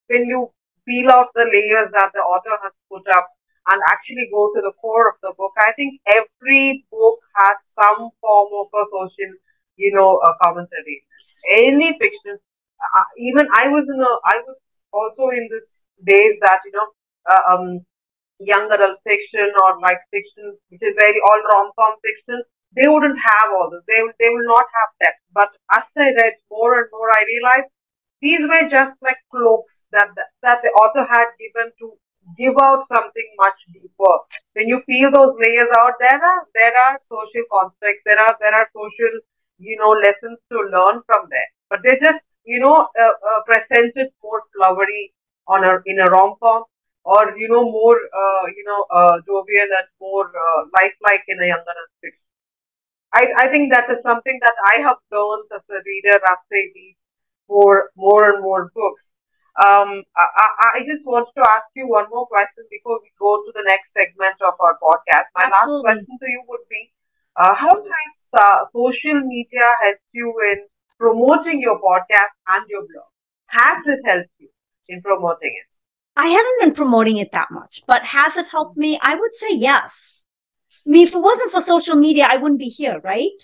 when 0.08 0.26
you 0.26 0.52
peel 0.88 1.12
off 1.12 1.28
the 1.36 1.44
layers 1.44 1.92
that 1.92 2.12
the 2.14 2.20
author 2.20 2.58
has 2.64 2.78
put 2.90 3.04
up 3.16 3.28
and 3.70 3.82
actually 3.92 4.28
go 4.32 4.52
to 4.56 4.62
the 4.62 4.72
core 4.80 5.10
of 5.10 5.16
the 5.22 5.34
book, 5.38 5.52
I 5.60 5.74
think 5.74 6.00
every 6.08 6.86
book 6.90 7.20
has 7.36 7.58
some 7.76 8.10
form 8.22 8.50
of 8.62 8.68
a 8.74 8.84
social, 8.90 9.32
you 9.76 9.94
know, 9.94 10.18
a 10.24 10.34
commentary. 10.42 11.04
Any 11.52 11.98
fiction, 12.00 12.38
uh, 12.96 13.04
even 13.18 13.48
I 13.54 13.68
was 13.68 13.86
in 13.90 14.00
a, 14.00 14.14
I 14.26 14.42
was 14.48 14.58
also 14.94 15.30
in 15.30 15.50
this 15.52 15.84
days 16.06 16.36
that 16.42 16.60
you 16.66 16.72
know, 16.72 16.88
uh, 17.30 17.54
um 17.54 17.86
young 18.40 18.72
adult 18.72 18.98
fiction 19.04 19.50
or 19.64 19.80
like 19.82 19.98
fiction 20.12 20.56
which 20.70 20.82
is 20.84 20.94
very 20.98 21.20
all 21.28 21.42
rom-com 21.52 21.96
fiction 22.06 22.42
they 22.78 22.88
wouldn't 22.88 23.20
have 23.32 23.50
all 23.58 23.70
this 23.72 23.84
they, 23.88 24.02
will- 24.02 24.18
they 24.20 24.30
will 24.30 24.48
not 24.56 24.68
have 24.80 24.92
that. 25.02 25.16
but 25.34 25.52
as 25.80 25.88
i 25.98 26.10
read 26.22 26.36
more 26.52 26.74
and 26.80 26.90
more 26.92 27.10
i 27.20 27.24
realized 27.34 27.72
these 28.22 28.42
were 28.52 28.66
just 28.70 28.96
like 29.02 29.18
cloaks 29.32 29.86
that 29.92 30.10
that, 30.44 30.60
the 30.64 30.70
author 30.82 31.06
had 31.16 31.28
given 31.44 31.72
to 31.80 31.94
give 32.38 32.56
out 32.62 32.88
something 32.88 33.28
much 33.44 33.60
deeper 33.74 34.16
when 34.54 34.68
you 34.68 34.80
peel 34.90 35.12
those 35.12 35.34
layers 35.44 35.70
out 35.80 35.94
there 36.00 36.22
are 36.32 36.42
there 36.60 36.76
are 36.86 36.98
social 37.02 37.46
constructs 37.56 38.04
there 38.06 38.20
are 38.26 38.36
there 38.42 38.54
are 38.62 38.68
social 38.76 39.14
you 39.60 39.76
know 39.82 39.94
lessons 40.06 40.38
to 40.52 40.58
learn 40.76 41.02
from 41.06 41.28
there 41.30 41.50
but 41.70 41.80
they 41.84 41.96
just 42.08 42.24
you 42.46 42.60
know 42.60 42.78
uh, 43.04 43.16
uh, 43.30 43.40
presented 43.46 44.10
more 44.24 44.42
flowery 44.56 45.14
on 45.48 45.64
a 45.64 45.74
in 45.86 46.00
a 46.00 46.06
rom-com 46.16 46.64
or 47.04 47.24
you 47.38 47.48
know 47.48 47.64
more 47.64 47.98
uh, 48.24 48.46
you 48.58 48.64
know 48.70 48.82
uh, 49.00 49.16
jovial 49.26 49.70
and 49.80 49.88
more 50.02 50.28
uh, 50.46 50.62
lifelike 50.80 51.24
in 51.28 51.42
a 51.42 51.48
young 51.54 51.66
adult 51.74 51.92
fiction. 52.02 52.27
I, 53.18 53.22
I 53.44 53.48
think 53.52 53.74
that 53.74 53.90
is 53.94 54.02
something 54.10 54.38
that 54.46 54.58
I 54.74 54.76
have 54.88 54.98
learned 55.12 55.48
as 55.58 55.64
a 55.78 55.80
reader 55.92 56.16
as 56.34 56.40
I 56.60 56.62
read 56.78 56.96
more 57.50 57.90
more 57.96 58.24
and 58.32 58.42
more 58.48 58.64
books. 58.76 59.12
Um, 59.66 60.04
I, 60.16 60.48
I- 60.76 60.84
just 60.92 61.08
wanted 61.08 61.34
to 61.38 61.44
ask 61.56 61.68
you 61.76 61.88
one 61.88 62.06
more 62.16 62.28
question 62.28 62.64
before 62.70 63.00
we 63.02 63.10
go 63.20 63.32
to 63.46 63.52
the 63.56 63.64
next 63.72 63.94
segment 63.94 64.38
of 64.50 64.54
our 64.66 64.76
podcast. 64.88 65.28
My 65.36 65.48
last 65.56 65.72
question 65.82 66.16
to 66.22 66.28
you 66.34 66.44
would 66.48 66.66
be, 66.70 66.82
uh, 67.36 67.56
how 67.56 67.74
has 67.76 68.14
uh, 68.44 68.60
social 68.72 69.20
media 69.34 69.68
helped 69.84 70.10
you 70.12 70.28
in 70.52 70.60
promoting 71.00 71.60
your 71.62 71.80
podcast 71.80 72.36
and 72.54 72.66
your 72.70 72.82
blog? 72.82 73.10
Has 73.48 73.88
it 73.88 74.02
helped 74.06 74.30
you 74.38 74.50
in 74.90 75.02
promoting 75.02 75.54
it? 75.64 75.78
I 76.16 76.30
haven't 76.30 76.60
been 76.62 76.74
promoting 76.74 77.18
it 77.18 77.32
that 77.32 77.50
much, 77.52 77.82
but 77.88 78.04
has 78.06 78.38
it 78.38 78.50
helped 78.50 78.78
me? 78.78 79.00
I 79.02 79.16
would 79.16 79.36
say 79.36 79.56
yes. 79.56 80.17
I 80.88 80.90
mean, 80.90 81.06
if 81.06 81.14
it 81.14 81.20
wasn't 81.20 81.52
for 81.52 81.62
social 81.62 81.96
media, 81.96 82.28
I 82.30 82.38
wouldn't 82.38 82.60
be 82.60 82.70
here, 82.70 83.02
right? 83.04 83.44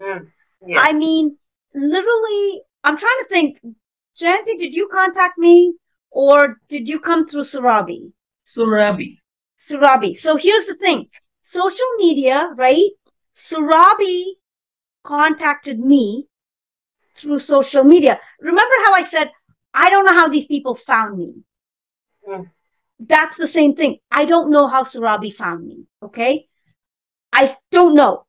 Mm. 0.00 0.28
I 0.76 0.92
mean, 0.92 1.36
literally, 1.74 2.62
I'm 2.84 2.96
trying 2.96 3.18
to 3.18 3.26
think. 3.28 3.60
Jayanti, 4.16 4.58
did 4.58 4.74
you 4.74 4.88
contact 4.92 5.36
me 5.38 5.74
or 6.12 6.58
did 6.68 6.88
you 6.88 7.00
come 7.00 7.26
through 7.26 7.42
Surabi? 7.42 8.12
Surabi. 8.46 9.18
Surabi. 9.68 10.16
So 10.16 10.36
here's 10.36 10.66
the 10.66 10.76
thing 10.76 11.08
social 11.42 11.86
media, 11.98 12.50
right? 12.54 12.90
Surabi 13.34 14.24
contacted 15.02 15.80
me 15.80 16.28
through 17.16 17.40
social 17.40 17.82
media. 17.82 18.20
Remember 18.40 18.74
how 18.84 18.92
I 18.94 19.02
said, 19.02 19.32
I 19.72 19.90
don't 19.90 20.04
know 20.04 20.14
how 20.14 20.28
these 20.28 20.46
people 20.46 20.76
found 20.76 21.18
me. 21.18 21.34
Hmm. 22.24 22.42
That's 23.00 23.36
the 23.36 23.48
same 23.48 23.74
thing. 23.74 23.98
I 24.12 24.24
don't 24.24 24.50
know 24.50 24.68
how 24.68 24.82
Surabi 24.82 25.34
found 25.34 25.66
me. 25.66 25.86
Okay. 26.00 26.46
I 27.34 27.54
don't 27.70 27.94
know. 27.94 28.24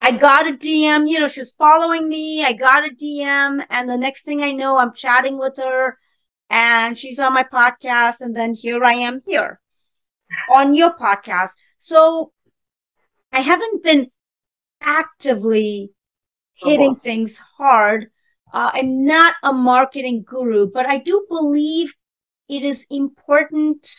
I 0.00 0.12
got 0.12 0.46
a 0.46 0.52
DM, 0.52 1.08
you 1.08 1.18
know, 1.18 1.28
she 1.28 1.40
was 1.40 1.54
following 1.54 2.08
me. 2.08 2.44
I 2.44 2.52
got 2.52 2.84
a 2.84 2.90
DM, 2.94 3.64
and 3.70 3.88
the 3.88 3.96
next 3.96 4.24
thing 4.24 4.42
I 4.42 4.52
know, 4.52 4.78
I'm 4.78 4.92
chatting 4.92 5.38
with 5.38 5.56
her 5.56 5.98
and 6.50 6.96
she's 6.98 7.18
on 7.18 7.34
my 7.34 7.42
podcast. 7.42 8.20
And 8.20 8.36
then 8.36 8.54
here 8.54 8.84
I 8.84 8.94
am 8.94 9.22
here 9.26 9.60
on 10.50 10.74
your 10.74 10.94
podcast. 10.96 11.52
So 11.78 12.32
I 13.32 13.40
haven't 13.40 13.82
been 13.82 14.10
actively 14.80 15.90
hitting 16.54 16.96
things 16.96 17.40
hard. 17.56 18.10
Uh, 18.52 18.70
I'm 18.72 19.04
not 19.04 19.34
a 19.42 19.52
marketing 19.52 20.24
guru, 20.26 20.70
but 20.70 20.86
I 20.86 20.98
do 20.98 21.26
believe 21.28 21.94
it 22.48 22.62
is 22.62 22.86
important 22.90 23.90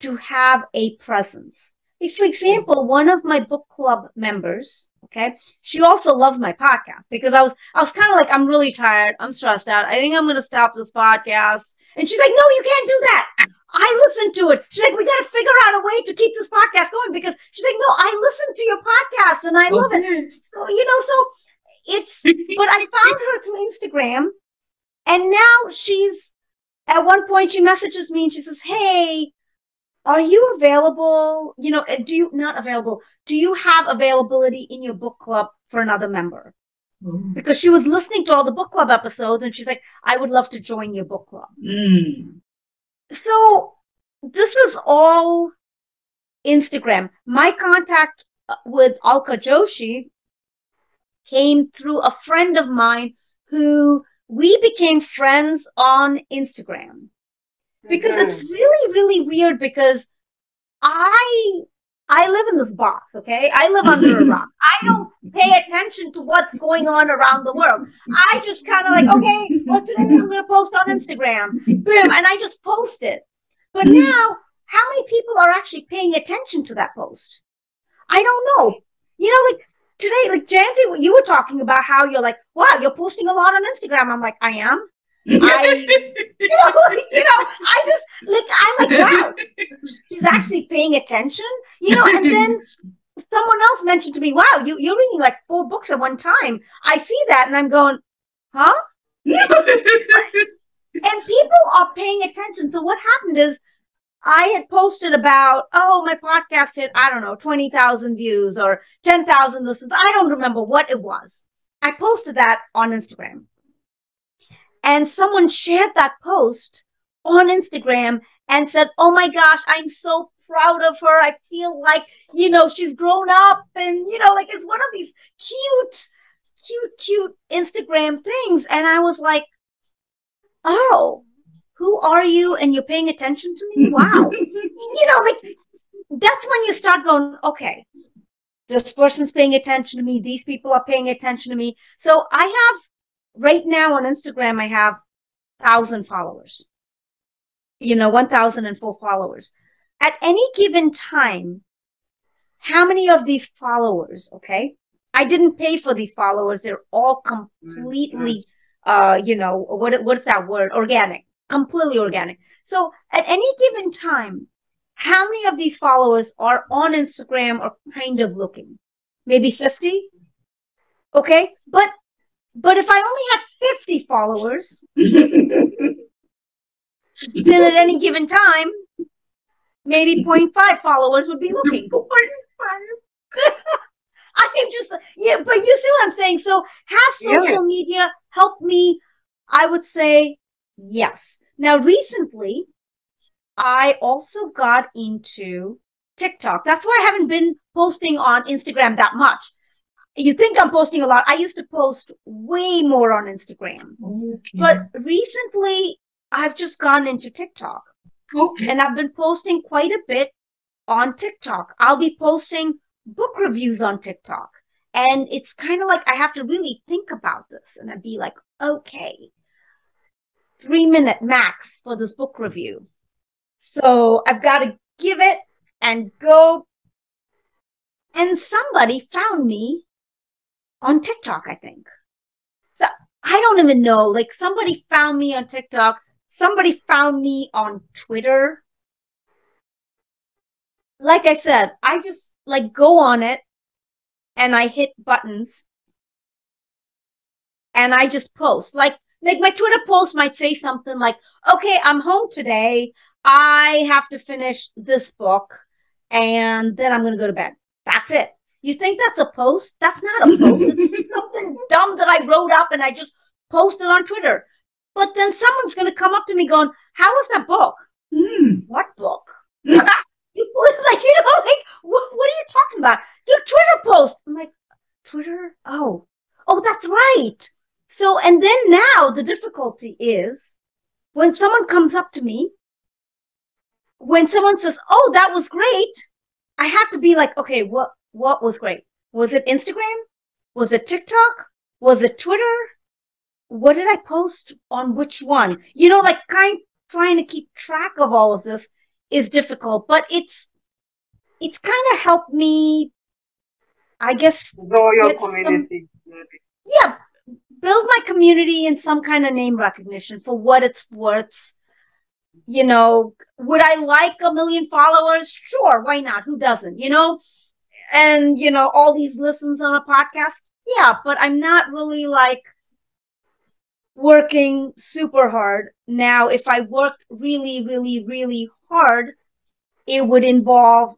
to 0.00 0.16
have 0.16 0.64
a 0.72 0.96
presence. 0.96 1.74
If, 2.06 2.16
for 2.16 2.24
example, 2.24 2.86
one 2.86 3.08
of 3.08 3.24
my 3.24 3.40
book 3.40 3.66
club 3.68 4.10
members, 4.14 4.90
okay, 5.06 5.36
she 5.62 5.82
also 5.82 6.14
loves 6.14 6.38
my 6.38 6.52
podcast 6.52 7.02
because 7.10 7.34
I 7.34 7.42
was, 7.42 7.52
I 7.74 7.80
was 7.80 7.90
kind 7.90 8.12
of 8.12 8.16
like, 8.16 8.32
I'm 8.32 8.46
really 8.46 8.72
tired. 8.72 9.16
I'm 9.18 9.32
stressed 9.32 9.66
out. 9.66 9.86
I 9.86 9.96
think 9.96 10.14
I'm 10.14 10.22
going 10.22 10.36
to 10.36 10.42
stop 10.42 10.72
this 10.72 10.92
podcast. 10.92 11.74
And 11.96 12.08
she's 12.08 12.20
like, 12.20 12.30
no, 12.30 12.44
you 12.56 12.62
can't 12.62 12.88
do 12.88 12.98
that. 13.10 13.26
I 13.72 14.04
listened 14.06 14.34
to 14.36 14.50
it. 14.50 14.64
She's 14.68 14.84
like, 14.84 14.96
we 14.96 15.04
got 15.04 15.18
to 15.18 15.28
figure 15.30 15.50
out 15.66 15.80
a 15.80 15.84
way 15.84 16.00
to 16.06 16.14
keep 16.14 16.32
this 16.34 16.48
podcast 16.48 16.92
going 16.92 17.12
because 17.12 17.34
she's 17.50 17.64
like, 17.64 17.74
no, 17.76 17.94
I 17.98 18.18
listen 18.20 18.54
to 18.54 18.64
your 18.64 18.78
podcast 18.78 19.48
and 19.48 19.58
I 19.58 19.68
love 19.70 19.92
it. 19.92 20.32
So, 20.32 20.68
you 20.68 20.84
know, 20.84 21.00
so 21.00 21.24
it's, 21.98 22.22
but 22.22 22.68
I 22.68 22.86
found 22.86 23.18
her 23.18 23.42
through 23.42 23.68
Instagram 23.68 24.28
and 25.06 25.28
now 25.28 25.70
she's, 25.70 26.34
at 26.86 27.00
one 27.00 27.26
point 27.26 27.50
she 27.50 27.60
messages 27.60 28.12
me 28.12 28.24
and 28.24 28.32
she 28.32 28.42
says, 28.42 28.62
hey, 28.62 29.32
are 30.06 30.20
you 30.20 30.54
available? 30.56 31.54
You 31.58 31.72
know, 31.72 31.84
do 32.04 32.14
you 32.14 32.30
not 32.32 32.56
available? 32.56 33.02
Do 33.26 33.36
you 33.36 33.54
have 33.54 33.88
availability 33.88 34.62
in 34.70 34.82
your 34.82 34.94
book 34.94 35.18
club 35.18 35.48
for 35.68 35.80
another 35.80 36.08
member? 36.08 36.54
Mm. 37.02 37.34
Because 37.34 37.58
she 37.58 37.68
was 37.68 37.86
listening 37.86 38.24
to 38.26 38.34
all 38.34 38.44
the 38.44 38.52
book 38.52 38.70
club 38.70 38.88
episodes 38.88 39.42
and 39.42 39.54
she's 39.54 39.66
like, 39.66 39.82
I 40.04 40.16
would 40.16 40.30
love 40.30 40.48
to 40.50 40.60
join 40.60 40.94
your 40.94 41.04
book 41.04 41.26
club. 41.28 41.48
Mm. 41.62 42.40
So 43.10 43.74
this 44.22 44.54
is 44.54 44.76
all 44.86 45.50
Instagram. 46.46 47.10
My 47.26 47.50
contact 47.50 48.24
uh, 48.48 48.54
with 48.64 48.98
Alka 49.04 49.36
Joshi 49.36 50.10
came 51.28 51.66
through 51.66 52.00
a 52.00 52.12
friend 52.12 52.56
of 52.56 52.68
mine 52.68 53.14
who 53.48 54.04
we 54.28 54.56
became 54.60 55.00
friends 55.00 55.68
on 55.76 56.20
Instagram 56.32 57.08
because 57.88 58.12
Okay. 58.12 58.22
it's 58.22 58.50
really 58.50 58.92
really 58.92 59.26
weird 59.26 59.58
because 59.58 60.06
I 60.82 61.62
I 62.08 62.28
live 62.30 62.46
in 62.52 62.58
this 62.58 62.70
box, 62.70 63.16
okay? 63.16 63.50
I 63.52 63.68
live 63.68 63.86
under 63.86 64.20
a 64.20 64.24
rock. 64.32 64.48
I 64.62 64.86
don't 64.86 65.10
pay 65.32 65.50
attention 65.60 66.12
to 66.12 66.22
what's 66.22 66.56
going 66.56 66.86
on 66.86 67.10
around 67.10 67.44
the 67.44 67.52
world. 67.52 67.88
I 68.08 68.40
just 68.44 68.64
kind 68.64 68.86
of 68.86 68.92
like, 68.92 69.16
okay, 69.16 69.62
well 69.66 69.80
today 69.84 70.02
I'm 70.02 70.28
going 70.28 70.42
to 70.42 70.48
post 70.48 70.76
on 70.76 70.86
Instagram. 70.86 71.64
Boom, 71.64 72.10
and 72.12 72.26
I 72.26 72.36
just 72.38 72.62
post 72.62 73.02
it. 73.02 73.22
But 73.72 73.88
hmm. 73.88 73.94
now, 73.94 74.36
how 74.66 74.88
many 74.90 75.04
people 75.08 75.34
are 75.38 75.50
actually 75.50 75.86
paying 75.90 76.14
attention 76.14 76.62
to 76.64 76.74
that 76.76 76.94
post? 76.94 77.42
I 78.08 78.22
don't 78.22 78.48
know. 78.56 78.80
You 79.18 79.30
know, 79.30 79.56
like 79.56 79.66
today, 79.98 80.28
like 80.28 80.46
Jayanti, 80.46 81.02
you 81.02 81.12
were 81.12 81.22
talking 81.22 81.60
about 81.60 81.82
how 81.82 82.04
you're 82.04 82.22
like, 82.22 82.36
wow, 82.54 82.78
you're 82.80 82.94
posting 82.94 83.28
a 83.28 83.32
lot 83.32 83.54
on 83.54 83.64
Instagram. 83.64 84.12
I'm 84.12 84.20
like, 84.20 84.36
I 84.40 84.50
am. 84.52 84.88
I, 85.28 85.32
you 86.40 86.48
know, 86.48 86.96
you 87.12 87.24
know, 87.24 87.46
I 87.66 87.82
just 87.86 88.06
like 88.26 88.44
I'm 88.60 88.90
like, 88.90 89.12
wow, 89.12 89.34
she's 90.08 90.24
actually 90.24 90.66
paying 90.66 90.94
attention, 90.94 91.46
you 91.80 91.94
know. 91.96 92.06
And 92.06 92.24
then 92.26 92.62
someone 93.32 93.60
else 93.62 93.84
mentioned 93.84 94.14
to 94.14 94.20
me, 94.20 94.32
wow, 94.32 94.62
you 94.64 94.76
you're 94.78 94.96
reading 94.96 95.20
like 95.20 95.36
four 95.48 95.68
books 95.68 95.90
at 95.90 95.98
one 95.98 96.16
time. 96.16 96.60
I 96.84 96.98
see 96.98 97.20
that, 97.28 97.46
and 97.46 97.56
I'm 97.56 97.68
going, 97.68 97.98
huh? 98.54 98.74
And 100.94 101.26
people 101.26 101.50
are 101.78 101.92
paying 101.94 102.22
attention. 102.22 102.72
So 102.72 102.80
what 102.80 102.98
happened 102.98 103.36
is, 103.36 103.60
I 104.24 104.44
had 104.54 104.66
posted 104.70 105.12
about, 105.12 105.64
oh, 105.74 106.02
my 106.06 106.14
podcast 106.14 106.74
hit, 106.74 106.90
I 106.94 107.10
don't 107.10 107.20
know, 107.20 107.34
twenty 107.34 107.68
thousand 107.68 108.16
views 108.16 108.58
or 108.58 108.80
ten 109.02 109.26
thousand 109.26 109.66
listens. 109.66 109.92
I 109.94 110.12
don't 110.14 110.30
remember 110.30 110.62
what 110.62 110.90
it 110.90 111.02
was. 111.02 111.44
I 111.82 111.92
posted 111.92 112.36
that 112.36 112.62
on 112.74 112.92
Instagram 112.92 113.44
and 114.86 115.06
someone 115.06 115.48
shared 115.48 115.90
that 115.96 116.14
post 116.22 116.84
on 117.24 117.50
Instagram 117.50 118.20
and 118.48 118.68
said, 118.70 118.88
"Oh 118.96 119.10
my 119.10 119.28
gosh, 119.28 119.58
I'm 119.66 119.88
so 119.88 120.30
proud 120.46 120.82
of 120.82 120.96
her. 121.00 121.20
I 121.20 121.34
feel 121.50 121.82
like, 121.82 122.04
you 122.32 122.48
know, 122.48 122.68
she's 122.68 122.94
grown 122.94 123.28
up 123.28 123.64
and, 123.74 124.06
you 124.08 124.18
know, 124.18 124.32
like 124.32 124.46
it's 124.48 124.64
one 124.64 124.80
of 124.80 124.86
these 124.92 125.12
cute 125.38 126.08
cute 126.64 126.92
cute 126.98 127.36
Instagram 127.50 128.22
things." 128.22 128.64
And 128.70 128.86
I 128.86 129.00
was 129.00 129.18
like, 129.20 129.44
"Oh, 130.64 131.24
who 131.74 132.00
are 132.00 132.24
you 132.24 132.54
and 132.54 132.72
you're 132.72 132.84
paying 132.84 133.08
attention 133.08 133.54
to 133.56 133.72
me? 133.74 133.90
Wow." 133.90 134.30
you 134.40 135.06
know, 135.08 135.20
like 135.24 135.56
that's 136.10 136.46
when 136.46 136.64
you 136.66 136.72
start 136.72 137.04
going, 137.04 137.36
"Okay, 137.42 137.84
this 138.68 138.92
person's 138.92 139.32
paying 139.32 139.54
attention 139.56 139.98
to 139.98 140.04
me. 140.04 140.20
These 140.20 140.44
people 140.44 140.72
are 140.72 140.84
paying 140.84 141.08
attention 141.08 141.50
to 141.50 141.56
me." 141.56 141.76
So 141.98 142.26
I 142.30 142.44
have 142.44 142.85
right 143.38 143.62
now 143.64 143.94
on 143.94 144.04
Instagram, 144.04 144.60
I 144.60 144.66
have 144.66 144.96
thousand 145.60 146.04
followers. 146.04 146.64
You 147.78 147.96
know, 147.96 148.08
one 148.08 148.28
thousand 148.28 148.66
and 148.66 148.78
four 148.78 148.96
followers. 149.00 149.52
At 150.00 150.14
any 150.22 150.42
given 150.56 150.92
time, 150.92 151.62
how 152.58 152.86
many 152.86 153.08
of 153.08 153.24
these 153.24 153.46
followers? 153.46 154.30
Okay, 154.32 154.74
I 155.14 155.24
didn't 155.24 155.56
pay 155.56 155.76
for 155.76 155.94
these 155.94 156.12
followers. 156.12 156.62
They're 156.62 156.82
all 156.90 157.16
completely, 157.16 158.44
uh, 158.84 159.20
you 159.22 159.36
know, 159.36 159.58
what 159.58 160.02
what's 160.04 160.24
that 160.24 160.46
word? 160.46 160.72
Organic, 160.72 161.26
completely 161.48 161.98
organic. 161.98 162.38
So 162.64 162.92
at 163.10 163.24
any 163.26 163.46
given 163.58 163.92
time, 163.92 164.48
how 164.94 165.24
many 165.24 165.46
of 165.46 165.56
these 165.56 165.76
followers 165.76 166.32
are 166.38 166.64
on 166.70 166.94
Instagram 166.94 167.60
or 167.60 167.72
kind 167.94 168.20
of 168.20 168.36
looking? 168.36 168.78
Maybe 169.26 169.50
fifty. 169.50 170.08
Okay, 171.14 171.52
but 171.66 171.88
but 172.56 172.76
if 172.76 172.86
I 172.88 172.96
only 172.96 173.22
had 173.32 173.40
50 173.78 174.06
followers, 174.06 174.84
then 174.96 176.06
at 177.62 177.74
any 177.74 177.98
given 177.98 178.26
time, 178.26 178.70
maybe 179.84 180.24
0.5 180.24 180.78
followers 180.80 181.28
would 181.28 181.40
be 181.40 181.52
looking. 181.52 181.88
I'm 184.36 184.50
just, 184.72 184.94
yeah, 185.16 185.36
but 185.44 185.56
you 185.56 185.76
see 185.76 185.90
what 185.98 186.10
I'm 186.10 186.16
saying? 186.16 186.38
So 186.38 186.64
has 186.86 187.14
Yeah. 187.20 187.40
social 187.40 187.64
media 187.64 188.12
helped 188.30 188.62
me? 188.62 189.00
I 189.48 189.66
would 189.66 189.84
say 189.84 190.38
yes. 190.76 191.38
Now, 191.58 191.78
recently, 191.78 192.66
I 193.56 193.96
also 194.02 194.48
got 194.48 194.86
into 194.94 195.80
TikTok. 196.16 196.64
That's 196.64 196.84
why 196.84 196.98
I 197.00 197.04
haven't 197.06 197.28
been 197.28 197.56
posting 197.74 198.18
on 198.18 198.42
Instagram 198.44 198.96
that 198.96 199.14
much. 199.14 199.52
You 200.16 200.32
think 200.32 200.58
I'm 200.58 200.70
posting 200.70 201.02
a 201.02 201.06
lot. 201.06 201.24
I 201.26 201.34
used 201.34 201.56
to 201.56 201.64
post 201.64 202.12
way 202.24 202.82
more 202.82 203.12
on 203.12 203.24
Instagram. 203.24 203.96
But 204.54 204.88
recently, 204.94 205.98
I've 206.32 206.56
just 206.56 206.78
gone 206.78 207.06
into 207.06 207.30
TikTok 207.30 207.82
okay. 208.34 208.68
and 208.68 208.80
I've 208.80 208.96
been 208.96 209.10
posting 209.10 209.62
quite 209.62 209.92
a 209.92 210.00
bit 210.08 210.30
on 210.88 211.14
TikTok. 211.16 211.74
I'll 211.78 211.96
be 211.96 212.16
posting 212.18 212.80
book 213.04 213.32
reviews 213.38 213.82
on 213.82 214.00
TikTok. 214.00 214.50
And 214.94 215.28
it's 215.30 215.52
kind 215.52 215.82
of 215.82 215.88
like 215.88 216.02
I 216.06 216.14
have 216.14 216.32
to 216.34 216.44
really 216.44 216.82
think 216.88 217.10
about 217.10 217.50
this. 217.50 217.76
And 217.78 217.90
I'd 217.90 218.02
be 218.02 218.16
like, 218.18 218.34
okay, 218.62 219.30
three 220.60 220.86
minute 220.86 221.20
max 221.20 221.80
for 221.84 221.96
this 221.96 222.14
book 222.14 222.38
review. 222.38 222.86
So 223.58 224.22
I've 224.26 224.42
got 224.42 224.60
to 224.60 224.78
give 224.98 225.20
it 225.20 225.38
and 225.82 226.10
go. 226.18 226.66
And 228.14 228.38
somebody 228.38 229.06
found 229.12 229.46
me 229.46 229.84
on 230.86 231.00
TikTok, 231.00 231.44
I 231.48 231.56
think. 231.56 231.88
So 232.76 232.86
I 233.22 233.40
don't 233.40 233.58
even 233.58 233.82
know. 233.82 234.06
Like 234.06 234.32
somebody 234.32 234.86
found 234.88 235.18
me 235.18 235.34
on 235.34 235.48
TikTok. 235.48 236.00
Somebody 236.30 236.80
found 236.86 237.20
me 237.20 237.50
on 237.52 237.82
Twitter. 237.92 238.62
Like 241.00 241.26
I 241.26 241.34
said, 241.34 241.72
I 241.82 242.00
just 242.00 242.34
like 242.46 242.72
go 242.72 243.00
on 243.00 243.22
it 243.22 243.40
and 244.36 244.54
I 244.54 244.68
hit 244.68 244.92
buttons 245.02 245.66
and 247.74 247.92
I 247.92 248.06
just 248.06 248.34
post. 248.34 248.74
Like, 248.74 248.96
like 249.20 249.40
my 249.40 249.50
Twitter 249.50 249.80
post 249.86 250.14
might 250.14 250.36
say 250.36 250.54
something 250.54 250.98
like, 250.98 251.16
okay, 251.52 251.78
I'm 251.82 252.00
home 252.00 252.28
today. 252.30 252.92
I 253.24 253.84
have 253.88 254.08
to 254.10 254.18
finish 254.20 254.70
this 254.76 255.10
book 255.10 255.52
and 256.10 256.76
then 256.76 256.92
I'm 256.92 257.00
going 257.00 257.14
to 257.14 257.18
go 257.18 257.26
to 257.26 257.32
bed. 257.32 257.54
That's 257.84 258.12
it. 258.12 258.35
You 258.66 258.74
think 258.74 258.98
that's 258.98 259.20
a 259.20 259.30
post? 259.32 259.76
That's 259.80 260.02
not 260.02 260.22
a 260.22 260.38
post. 260.38 260.64
it's 260.76 261.08
something 261.14 261.56
dumb 261.70 261.96
that 261.98 262.08
I 262.08 262.26
wrote 262.26 262.50
up 262.50 262.72
and 262.72 262.82
I 262.82 262.90
just 262.90 263.14
posted 263.48 263.86
on 263.86 264.04
Twitter. 264.04 264.44
But 264.92 265.14
then 265.14 265.32
someone's 265.32 265.76
going 265.76 265.86
to 265.86 265.94
come 265.94 266.14
up 266.14 266.26
to 266.26 266.34
me 266.34 266.48
going, 266.48 266.70
how 266.94 267.08
was 267.08 267.28
that 267.28 267.46
book? 267.46 267.76
Mm. 268.12 268.64
What 268.66 268.86
book? 268.96 269.30
like, 269.64 269.78
you 270.34 271.14
know, 271.14 271.44
like, 271.44 271.64
what, 271.82 272.02
what 272.12 272.28
are 272.28 272.38
you 272.38 272.44
talking 272.50 272.78
about? 272.80 272.98
Your 273.28 273.38
Twitter 273.38 273.82
post. 273.84 274.16
I'm 274.26 274.34
like, 274.34 274.50
Twitter? 275.04 275.54
Oh, 275.64 276.08
oh, 276.48 276.60
that's 276.64 276.88
right. 276.88 277.48
So, 277.86 278.18
and 278.18 278.42
then 278.42 278.56
now 278.66 279.10
the 279.10 279.22
difficulty 279.22 279.96
is 280.00 280.56
when 281.12 281.36
someone 281.36 281.68
comes 281.68 281.94
up 281.94 282.10
to 282.14 282.22
me, 282.22 282.50
when 283.98 284.26
someone 284.26 284.58
says, 284.58 284.76
"Oh, 284.90 285.10
that 285.14 285.32
was 285.32 285.48
great," 285.48 285.94
I 286.58 286.66
have 286.66 286.90
to 286.90 286.98
be 286.98 287.14
like, 287.14 287.36
"Okay, 287.38 287.62
what 287.62 287.92
what 288.16 288.42
was 288.42 288.58
great? 288.58 288.82
Was 289.12 289.34
it 289.34 289.46
Instagram? 289.46 289.98
Was 290.54 290.72
it 290.72 290.86
TikTok? 290.86 291.34
Was 291.80 292.02
it 292.02 292.18
Twitter? 292.18 292.54
What 293.48 293.74
did 293.74 293.86
I 293.88 293.96
post 293.96 294.54
on 294.70 294.94
which 294.94 295.20
one? 295.20 295.58
You 295.74 295.88
know, 295.90 296.00
like 296.00 296.26
kind 296.28 296.58
trying 296.90 297.16
to 297.18 297.24
keep 297.24 297.52
track 297.54 297.92
of 297.98 298.12
all 298.12 298.32
of 298.32 298.42
this 298.42 298.68
is 299.10 299.28
difficult, 299.28 299.86
but 299.86 300.04
it's 300.10 300.48
it's 301.40 301.58
kind 301.58 301.86
of 301.92 301.98
helped 302.00 302.32
me, 302.32 302.90
I 304.00 304.14
guess, 304.14 304.52
Grow 304.52 304.92
your 304.92 305.10
Get 305.10 305.20
some- 305.20 305.30
community. 305.30 305.88
yeah, 306.80 306.96
build 307.60 307.84
my 307.86 307.98
community 308.06 308.66
and 308.66 308.78
some 308.78 309.02
kind 309.02 309.26
of 309.26 309.34
name 309.34 309.56
recognition 309.56 310.20
for 310.20 310.36
what 310.38 310.62
it's 310.62 310.90
worth. 310.90 311.52
You 312.46 312.64
know, 312.64 313.14
would 313.38 313.60
I 313.62 313.74
like 313.76 314.16
a 314.22 314.32
million 314.32 314.66
followers? 314.66 315.28
Sure, 315.30 315.82
why 315.82 316.00
not? 316.00 316.24
Who 316.24 316.38
doesn't? 316.38 316.78
You 316.78 316.90
know, 316.90 317.20
and 317.92 318.38
you 318.38 318.50
know, 318.50 318.70
all 318.72 318.94
these 318.94 319.18
listens 319.18 319.60
on 319.60 319.74
a 319.74 319.84
podcast. 319.84 320.42
Yeah, 320.66 320.94
but 321.04 321.16
I'm 321.20 321.38
not 321.38 321.70
really 321.70 322.06
like 322.06 322.42
working 323.94 324.72
super 324.76 325.30
hard. 325.30 325.70
Now, 325.86 326.28
if 326.28 326.48
I 326.48 326.62
worked 326.62 327.04
really, 327.08 327.64
really, 327.64 328.04
really 328.04 328.50
hard, 328.68 329.12
it 329.86 330.06
would 330.06 330.24
involve 330.24 330.94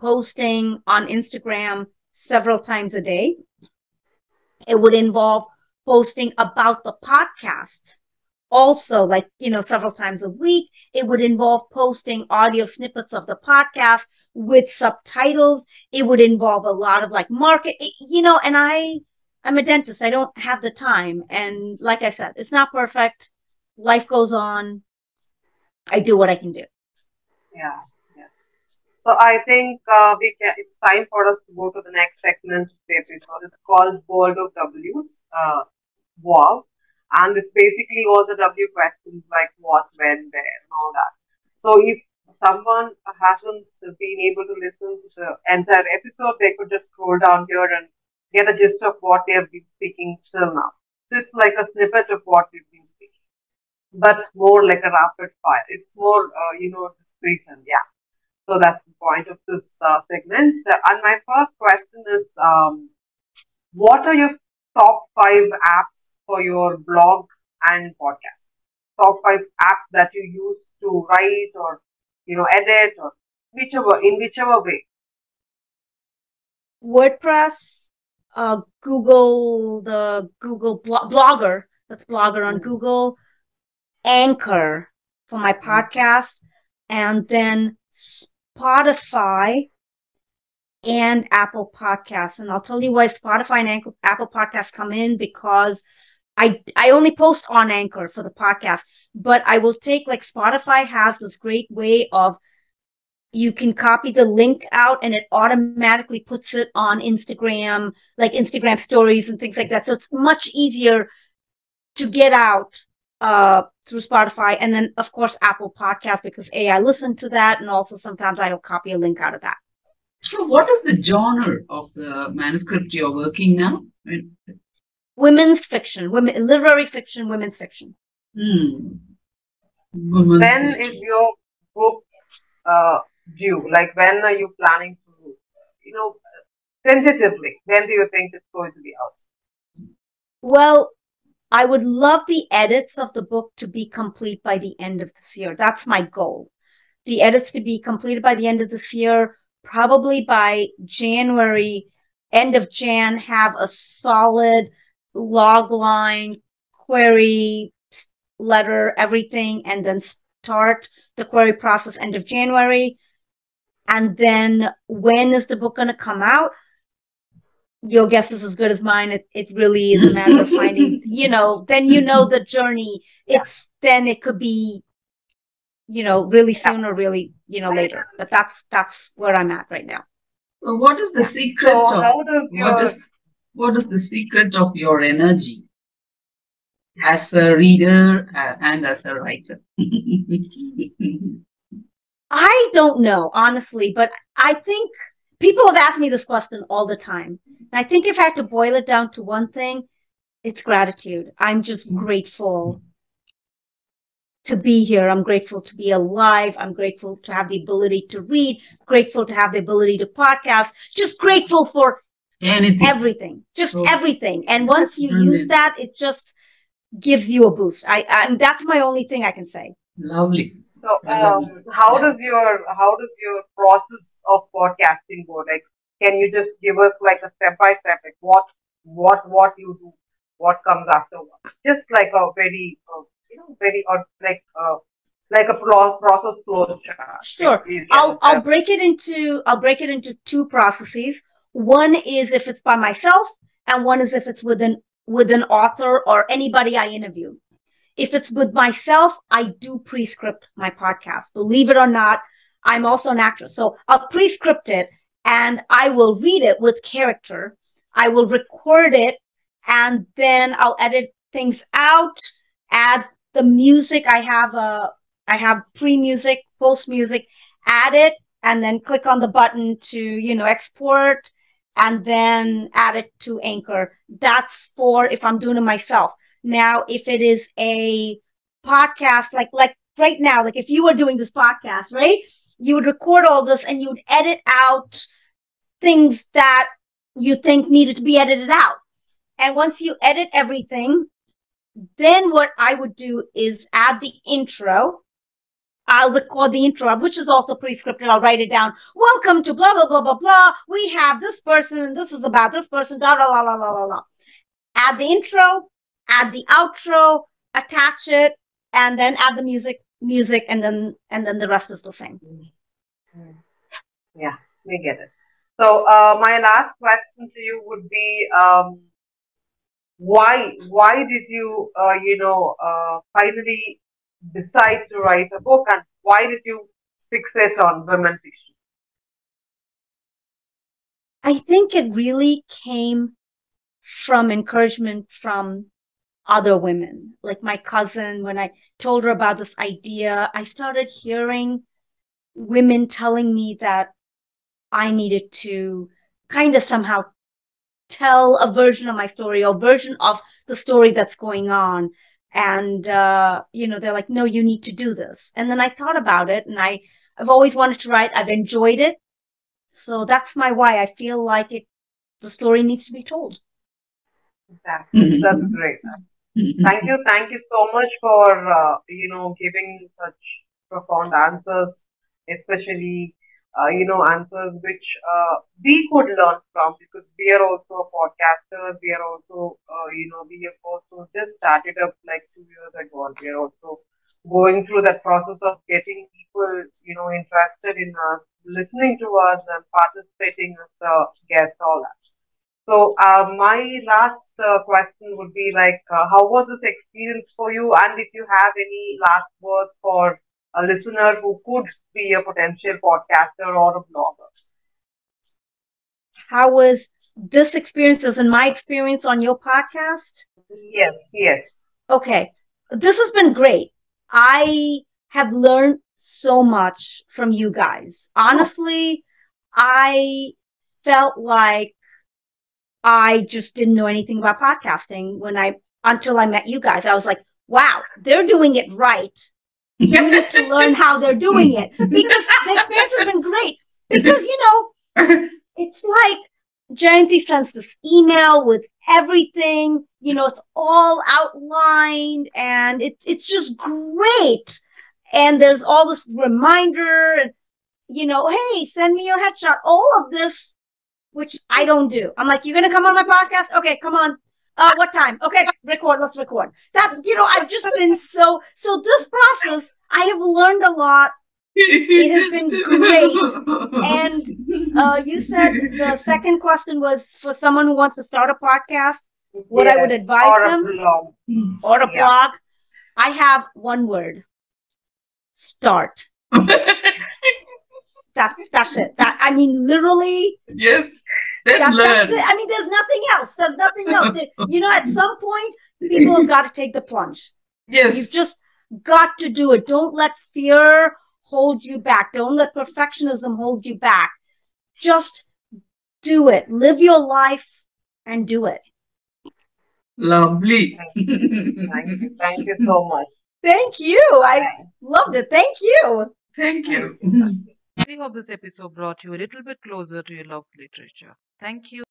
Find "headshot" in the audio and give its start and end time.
449.18-449.56